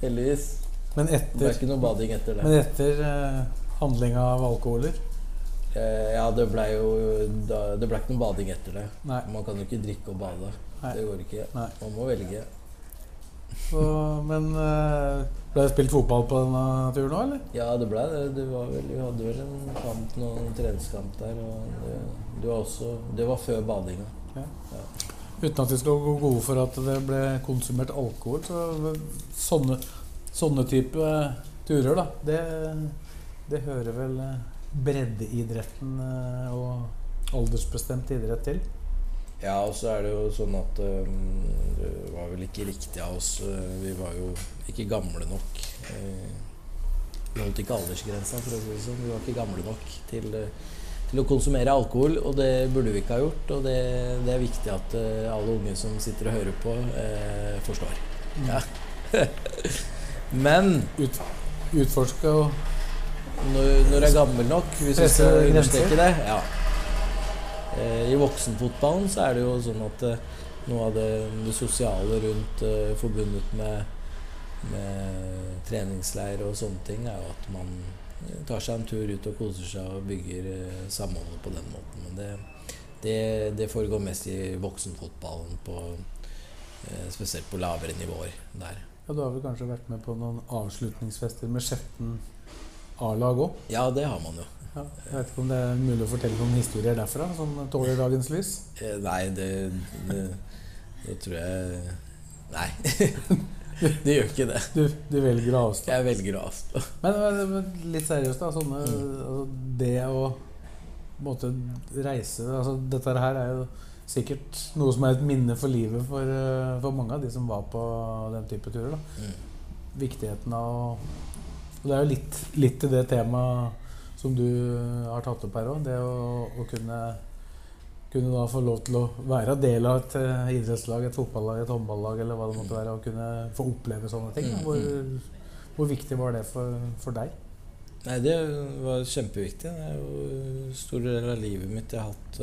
heldigvis. 0.00 0.46
Men 0.94 1.08
etter, 1.10 1.34
Det 1.34 1.42
ble 1.48 1.52
ikke 1.58 1.68
noe 1.72 1.82
bading 1.82 2.12
etter 2.16 2.38
det. 2.38 2.44
men 2.46 2.54
etter 2.60 3.02
eh, 3.04 3.42
handling 3.82 4.16
av 4.20 4.44
alkoholer 4.52 4.94
Eh, 5.74 6.12
Ja, 6.14 6.28
det 6.30 6.44
ble 6.52 6.64
jo 6.70 6.90
da, 7.50 7.60
Det 7.76 7.88
ble 7.90 7.98
ikke 7.98 8.12
noe 8.14 8.20
bading 8.22 8.50
etter 8.54 8.76
det. 8.78 8.84
Nei. 9.10 9.16
Man 9.34 9.42
kan 9.42 9.56
jo 9.58 9.64
ikke 9.66 9.80
drikke 9.82 10.12
og 10.12 10.20
bade. 10.20 10.50
Nei. 10.84 10.92
Det 10.94 11.02
går 11.08 11.22
ikke. 11.24 11.46
Nei. 11.56 11.64
Man 11.80 11.96
må 11.96 12.06
velge. 12.06 12.42
Så, 13.64 13.82
men 14.28 14.46
eh, 14.54 15.24
ble 15.54 15.64
det 15.64 15.72
spilt 15.74 15.90
fotball 15.90 16.24
på 16.30 16.44
denne 16.44 16.62
turen 16.94 17.16
òg, 17.18 17.24
eller? 17.26 17.42
Ja, 17.58 17.66
det 17.80 17.88
ble 17.90 18.04
det. 18.12 18.22
det 18.38 18.46
var 18.52 18.70
vel, 18.70 18.86
vi 18.92 19.00
hadde 19.02 19.26
vel 19.26 19.42
en 19.44 19.74
kamp, 19.82 20.14
noen 20.22 20.54
treningskamp 20.58 21.18
der. 21.20 21.42
Og 21.42 21.74
det, 21.84 21.98
det, 22.38 22.46
var 22.52 22.62
også, 22.62 22.94
det 23.18 23.26
var 23.32 23.42
før 23.48 23.66
badinga. 23.74 24.06
Uten 25.44 25.64
at 25.64 25.72
vi 25.72 25.76
skal 25.76 25.98
gå 26.00 26.12
gode 26.22 26.40
for 26.40 26.56
at 26.62 26.76
det 26.86 27.00
ble 27.04 27.20
konsumert 27.44 27.90
alkohol, 27.92 28.40
så 28.46 28.92
sånne, 29.36 29.76
sånne 30.32 30.64
type 30.70 31.08
turer, 31.68 31.98
da, 31.98 32.04
det, 32.24 32.38
det 33.52 33.60
hører 33.66 33.98
vel 33.98 34.14
eh, 34.24 34.38
breddeidretten 34.86 35.98
eh, 36.00 36.54
og 36.54 37.34
aldersbestemt 37.36 38.14
idrett 38.16 38.46
til. 38.46 38.62
Ja, 39.42 39.58
og 39.66 39.74
så 39.76 39.90
er 39.92 40.06
det 40.06 40.14
jo 40.14 40.30
sånn 40.32 40.54
at 40.56 40.80
um, 40.80 41.18
det 41.76 41.90
var 42.14 42.30
vel 42.30 42.46
ikke 42.46 42.64
riktig 42.70 43.02
av 43.04 43.18
oss. 43.18 43.34
Vi 43.82 43.92
var 43.98 44.14
jo 44.16 44.30
ikke 44.70 44.86
gamle 44.88 45.26
nok. 45.28 45.60
Vi 47.34 47.42
holdt 47.42 47.60
ikke 47.60 47.76
aldersgrensa, 47.76 48.40
for 48.40 48.56
å 48.56 48.62
si 48.62 48.70
det 48.70 48.80
sånn. 48.86 49.02
Vi 49.02 49.10
var 49.12 49.20
ikke 49.20 49.36
gamle 49.42 49.66
nok 49.66 49.92
til, 50.08 50.30
uh, 50.32 50.72
til 51.14 51.22
å 51.22 51.28
konsumere 51.28 51.70
alkohol, 51.70 52.18
og 52.26 52.34
det 52.40 52.66
burde 52.74 52.90
vi 52.90 53.00
ikke 53.04 53.14
ha 53.14 53.22
gjort. 53.22 53.54
Og 53.54 53.62
det, 53.66 53.78
det 54.26 54.34
er 54.34 54.42
viktig 54.42 54.72
at 54.74 54.96
uh, 54.98 55.30
alle 55.36 55.54
unge 55.54 55.74
som 55.78 55.94
sitter 56.02 56.30
og 56.30 56.38
hører 56.40 56.56
på, 56.64 56.74
uh, 56.74 57.54
forstår. 57.68 58.00
Ja. 58.48 58.60
Men 60.44 60.80
Ut, 60.98 61.20
utforske 61.74 62.30
og 62.30 62.48
når, 63.52 63.68
når 63.90 64.00
du 64.00 64.06
er 64.08 64.14
gammel 64.14 64.48
nok, 64.50 64.76
hvis 64.80 64.98
vi 64.98 65.08
skal 65.10 65.48
understreke 65.50 65.98
det 65.98 66.08
ja. 66.24 66.38
Uh, 67.74 68.02
I 68.10 68.18
voksenfotballen 68.18 69.06
så 69.10 69.28
er 69.28 69.36
det 69.36 69.44
jo 69.44 69.54
sånn 69.62 69.82
at 69.86 70.06
noe 70.70 70.88
av 70.88 70.94
det, 70.96 71.08
det 71.44 71.54
sosiale 71.54 72.18
rundt 72.24 72.62
forbundet 72.98 73.50
med, 73.58 73.84
med 74.72 75.58
treningsleir 75.68 76.42
og 76.46 76.56
sånne 76.58 76.80
ting, 76.88 77.04
er 77.10 77.20
jo 77.20 77.34
at 77.34 77.50
man 77.52 77.74
tar 78.48 78.60
seg 78.64 78.80
en 78.80 78.86
tur 78.88 79.10
ut 79.10 79.26
og 79.30 79.36
koser 79.38 79.68
seg 79.74 79.94
og 79.98 80.06
bygger 80.08 80.48
eh, 80.52 80.82
samholdet 80.92 81.40
på 81.44 81.52
den 81.54 81.70
måten. 81.72 82.04
Men 82.06 82.18
det, 82.18 82.30
det, 83.04 83.18
det 83.58 83.70
foregår 83.72 84.02
mest 84.04 84.26
i 84.32 84.38
voksenfotballen, 84.60 85.58
på, 85.66 85.78
eh, 86.88 87.06
spesielt 87.14 87.48
på 87.50 87.60
lavere 87.62 87.96
nivåer 88.00 88.32
der. 88.60 88.80
ja, 89.06 89.12
Du 89.14 89.20
har 89.20 89.30
vel 89.34 89.42
kanskje 89.44 89.68
vært 89.68 89.88
med 89.92 90.02
på 90.04 90.14
noen 90.18 90.40
avslutningsfester 90.48 91.48
med 91.52 91.62
Skjetten 91.64 92.18
A-lag 93.02 93.40
òg? 93.42 93.56
Ja, 93.72 93.88
det 93.90 94.04
har 94.06 94.20
man 94.22 94.36
jo. 94.38 94.44
Ja, 94.74 94.82
jeg 95.06 95.12
vet 95.14 95.28
ikke 95.30 95.42
om 95.44 95.50
det 95.52 95.58
er 95.62 95.76
mulig 95.78 96.02
å 96.02 96.10
fortelle 96.10 96.38
noen 96.38 96.56
historier 96.58 96.96
derfra 96.98 97.28
som 97.36 97.52
tåler 97.70 97.98
dagens 97.98 98.30
lys? 98.32 98.54
Eh, 98.82 98.96
Nei, 99.02 99.20
det, 99.34 99.50
det, 100.08 100.22
det 101.04 101.18
tror 101.22 101.36
jeg 101.38 101.98
Nei. 102.54 102.68
det 103.80 104.16
gjør 104.16 104.28
ikke 104.30 104.46
det. 104.50 104.60
Du, 104.74 104.82
du 105.10 105.16
velger 105.22 105.56
å 105.56 105.62
avstå. 105.68 105.92
Jeg 105.92 106.06
velger 106.06 106.38
å 106.38 106.44
avstå. 106.48 106.82
Men, 107.02 107.20
men, 107.50 107.70
litt 107.94 108.06
seriøst, 108.08 108.42
da. 108.42 108.50
Sånne, 108.54 108.82
altså, 108.84 109.40
det 109.80 109.96
å 110.06 110.24
måtte 111.24 111.50
reise 112.02 112.42
altså, 112.50 112.72
Dette 112.90 113.12
her 113.14 113.36
er 113.38 113.50
jo 113.52 113.66
sikkert 114.10 114.58
noe 114.76 114.92
som 114.92 115.06
er 115.06 115.14
et 115.14 115.22
minne 115.24 115.54
for 115.56 115.72
livet 115.72 116.02
for, 116.08 116.28
eh, 116.28 116.74
for 116.82 116.92
mange 116.92 117.14
av 117.16 117.22
de 117.22 117.30
som 117.32 117.46
var 117.48 117.62
på 117.72 117.84
den 118.34 118.48
type 118.50 118.72
turer. 118.72 118.92
Da. 118.92 118.98
Mm. 119.22 119.70
Viktigheten 120.04 120.56
av 120.58 120.74
å 120.74 120.82
Og 121.84 121.88
det 121.90 121.96
er 121.96 122.04
jo 122.04 122.08
litt, 122.08 122.36
litt 122.56 122.76
til 122.80 122.92
det 122.94 123.02
temaet 123.10 123.80
som 124.16 124.32
du 124.32 124.46
har 125.04 125.20
tatt 125.20 125.42
opp 125.44 125.56
her 125.58 125.66
òg. 125.68 125.82
Det 125.84 125.98
å, 126.00 126.46
å 126.48 126.64
kunne, 126.70 127.00
kunne 128.14 128.30
da 128.30 128.44
få 128.46 128.60
lov 128.62 128.82
til 128.86 128.94
å 129.00 129.06
være 129.26 129.56
del 129.58 129.86
av 129.90 129.96
et 129.98 130.12
eh, 130.20 130.50
idrettslag, 130.60 131.08
et 131.08 131.16
fotballag, 131.16 131.64
et 131.64 131.70
håndballag 131.72 132.20
eller 132.22 132.38
hva 132.38 132.46
det 132.46 132.58
måtte 132.60 132.76
være. 132.76 132.92
Og 132.94 133.06
kunne 133.08 133.30
få 133.56 133.66
oppleve 133.72 134.10
sånne 134.12 134.30
ting. 134.36 134.52
Mm, 134.52 134.60
Hvor, 134.62 134.84
hvor 135.74 135.88
viktig 135.90 136.18
var 136.20 136.36
det 136.36 136.44
for, 136.46 136.76
for 137.02 137.16
deg? 137.16 137.32
Nei, 138.04 138.18
det 138.22 138.36
var 138.84 139.02
kjempeviktig. 139.10 139.72
Det 139.74 139.88
er 139.88 139.98
jo 139.98 140.68
stor 140.78 141.02
del 141.02 141.26
av 141.32 141.42
livet 141.42 141.72
mitt 141.72 141.96
jeg 141.96 142.04
har 142.04 142.12
hatt 142.12 142.38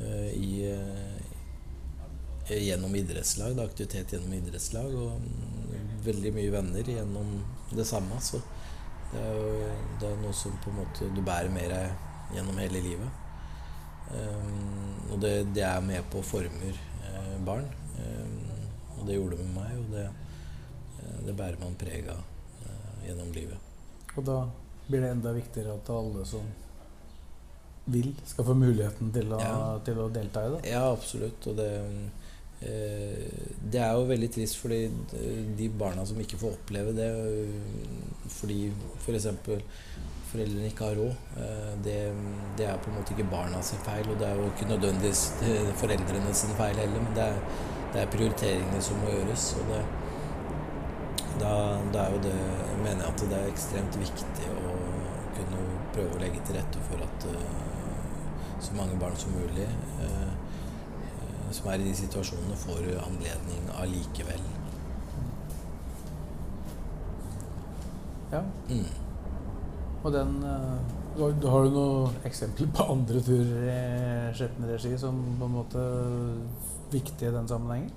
eh, 0.00 0.30
i, 0.32 0.50
eh, 0.72 2.56
gjennom 2.70 2.96
idrettslag. 2.96 3.52
Da, 3.58 3.68
aktivitet 3.68 4.16
gjennom 4.16 4.32
idrettslag. 4.38 4.96
Og 4.96 5.20
mm, 5.20 5.92
veldig 6.08 6.34
mye 6.38 6.56
venner 6.56 6.92
gjennom 6.94 7.36
det 7.76 7.84
samme. 7.84 8.16
Så 8.24 8.40
det 9.12 9.20
er 9.20 9.36
jo 9.36 9.70
det 10.00 10.08
er 10.08 10.18
noe 10.24 10.32
som 10.40 10.56
på 10.64 10.72
en 10.72 10.80
måte 10.80 11.12
du 11.12 11.20
bærer 11.20 11.52
med 11.52 11.68
deg 11.74 12.36
gjennom 12.38 12.64
hele 12.64 12.80
livet. 12.88 13.22
Um, 14.10 15.12
og 15.12 15.20
det, 15.20 15.32
det, 15.54 15.64
er 15.66 15.80
med 15.84 16.04
på 16.12 16.20
å 16.20 16.26
former 16.26 16.76
uh, 17.06 17.34
barn. 17.46 17.66
Um, 17.96 18.36
og 18.98 19.08
det 19.08 19.16
gjorde 19.16 19.38
det 19.38 19.46
med 19.46 19.56
meg, 19.56 19.72
og 19.80 19.88
det, 19.94 20.06
uh, 21.00 21.18
det 21.26 21.34
bærer 21.38 21.58
man 21.62 21.78
preg 21.80 22.12
av 22.12 22.20
uh, 22.20 23.00
gjennom 23.06 23.32
livet. 23.34 23.72
Og 24.16 24.22
da 24.26 24.38
blir 24.86 25.02
det 25.02 25.10
enda 25.16 25.34
viktigere 25.34 25.74
at 25.76 25.90
alle 25.92 26.22
som 26.28 26.46
vil, 27.90 28.12
skal 28.26 28.46
få 28.46 28.54
muligheten 28.58 29.10
til 29.14 29.34
å, 29.34 29.40
ja. 29.42 29.58
til 29.86 29.98
å 30.02 30.08
delta 30.14 30.46
i 30.46 30.54
det? 30.54 30.62
Ja, 30.70 30.86
absolutt. 30.90 31.46
Og 31.50 31.58
det, 31.58 31.68
det 32.56 33.82
er 33.82 33.92
jo 33.94 34.08
veldig 34.08 34.30
trist 34.34 34.58
fordi 34.58 34.86
de 35.58 35.68
barna 35.70 36.06
som 36.08 36.18
ikke 36.22 36.38
får 36.40 36.56
oppleve 36.56 36.94
det 36.96 37.10
fordi 38.32 38.72
f.eks. 39.04 39.28
For 39.46 39.62
foreldrene 40.30 40.70
ikke 40.70 40.88
har 40.88 40.98
råd. 41.00 41.14
Eh, 41.42 41.70
det, 41.84 41.96
det, 42.58 42.66
er 42.68 42.82
på 42.82 42.90
en 42.90 42.98
måte 42.98 43.14
ikke 43.14 43.28
barna 43.30 43.62
sin 43.64 43.82
feil, 43.86 44.08
og 44.12 44.18
det 44.20 44.28
er 44.28 44.40
jo 44.40 44.48
ikke 44.50 44.68
nødvendigvis 44.70 45.22
foreldrene 45.82 46.34
sin 46.34 46.56
feil 46.58 46.82
heller, 46.82 47.04
men 47.04 47.14
det 47.18 47.28
er, 47.28 47.38
det 47.94 48.02
er 48.02 48.12
prioriteringene 48.16 48.82
som 48.88 49.00
må 49.04 49.14
gjøres. 49.14 49.46
og 49.60 49.72
det, 49.72 49.84
da, 51.36 51.52
da, 51.92 52.06
er 52.06 52.14
jo 52.16 52.22
det, 52.24 52.36
mener 52.80 53.02
jeg 53.04 53.12
at 53.12 53.24
det 53.30 53.38
er 53.38 53.50
ekstremt 53.52 53.98
viktig 54.00 54.52
å 54.56 54.76
kunne 55.36 55.64
prøve 55.92 56.16
å 56.16 56.22
legge 56.22 56.40
til 56.48 56.56
rette 56.56 56.84
for 56.88 57.02
at 57.04 57.26
uh, 57.28 58.60
så 58.64 58.72
mange 58.78 58.96
barn 59.00 59.18
som 59.20 59.36
mulig 59.36 59.66
som 61.56 61.68
er 61.70 61.80
i 61.80 61.88
de 61.88 61.94
situasjonene, 61.94 62.56
får 62.58 62.88
anledning 63.04 63.68
allikevel. 63.80 64.42
Ja. 68.32 68.42
Mm. 68.68 69.05
Og 70.06 70.12
den 70.14 70.38
uh, 70.44 71.50
Har 71.50 71.66
du 71.66 71.74
noen 71.74 72.16
eksempler 72.28 72.70
på 72.70 72.86
andre 72.94 73.22
turer 73.24 73.66
i 73.66 73.76
Skjebneregi 74.36 74.92
regi 74.92 75.02
som 75.02 75.18
på 75.40 75.48
en 75.48 75.56
måte 75.56 75.84
viktige 76.92 77.32
i 77.32 77.34
den 77.34 77.48
sammenhengen? 77.50 77.90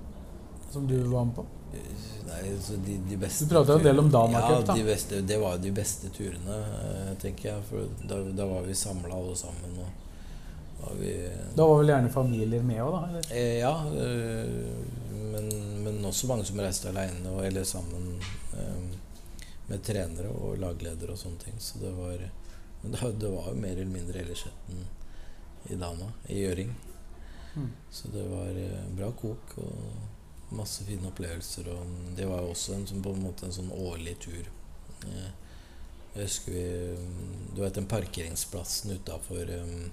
Som 0.72 0.88
du 0.90 0.98
var 1.10 1.28
med 1.30 1.36
på? 1.38 1.46
Nei, 2.30 2.52
altså 2.54 2.78
de, 2.82 2.96
de 3.10 3.18
beste 3.18 3.46
Du 3.46 3.54
prata 3.54 3.76
en 3.78 3.84
del 3.86 4.02
om 4.02 4.10
Dana 4.14 4.42
Cup, 4.42 4.66
da. 4.66 4.76
Ja, 4.78 4.98
de 5.10 5.22
det 5.30 5.38
var 5.42 5.58
de 5.62 5.72
beste 5.74 6.10
turene, 6.14 6.58
eh, 6.80 7.12
tenker 7.22 7.50
jeg. 7.50 7.66
For 7.70 8.06
da, 8.10 8.20
da 8.38 8.46
var 8.50 8.66
vi 8.66 8.78
samla 8.78 9.14
alle 9.14 9.36
sammen. 9.38 9.78
Var 10.80 10.96
vi, 10.98 11.14
da 11.58 11.66
var 11.68 11.82
vel 11.82 11.92
gjerne 11.94 12.12
familier 12.14 12.66
med 12.66 12.82
òg, 12.86 12.96
da? 12.96 13.02
Eller? 13.10 13.30
Eh, 13.34 13.58
ja. 13.60 13.74
men, 15.34 15.50
men, 15.84 16.00
også 16.10 16.30
mange 16.30 16.46
som 16.48 16.62
reiste 16.62 16.90
aleine 16.90 17.34
eller 17.46 17.68
sammen 17.68 18.14
med 19.70 19.84
trenere 19.86 20.32
og 20.34 20.58
lagledere 20.62 21.14
og 21.14 21.22
sånne 21.22 21.44
ting. 21.44 21.58
Så 21.62 21.82
det 21.82 21.92
var, 21.98 22.24
men 22.82 22.94
det, 22.96 23.12
det 23.22 23.34
var 23.34 23.52
jo 23.52 23.60
mer 23.62 23.76
eller 23.76 23.92
mindre 23.92 24.24
Ellersetten 24.24 24.88
i 25.70 25.76
Dana, 25.76 26.12
i 26.28 26.40
Gjøring. 26.42 26.74
Mm. 27.56 27.70
Så 27.92 28.08
det 28.14 28.24
var 28.30 28.58
eh, 28.58 28.88
bra 28.98 29.12
kok 29.12 29.58
og 29.62 30.56
masse 30.56 30.86
fine 30.88 31.10
opplevelser. 31.10 31.70
Og 31.74 32.16
det 32.18 32.28
var 32.30 32.42
jo 32.44 32.54
også 32.56 32.78
en, 32.78 32.88
på 33.04 33.14
en 33.14 33.24
måte 33.28 33.48
en 33.48 33.56
sånn 33.56 33.72
årlig 33.76 34.18
tur. 34.26 34.50
Eh, 35.06 35.30
jeg 36.16 36.26
husker 36.26 36.56
vi 36.56 36.64
Du 37.54 37.62
vet 37.62 37.76
den 37.78 37.86
parkeringsplassen 37.88 38.96
utafor 38.98 39.52
um, 39.62 39.92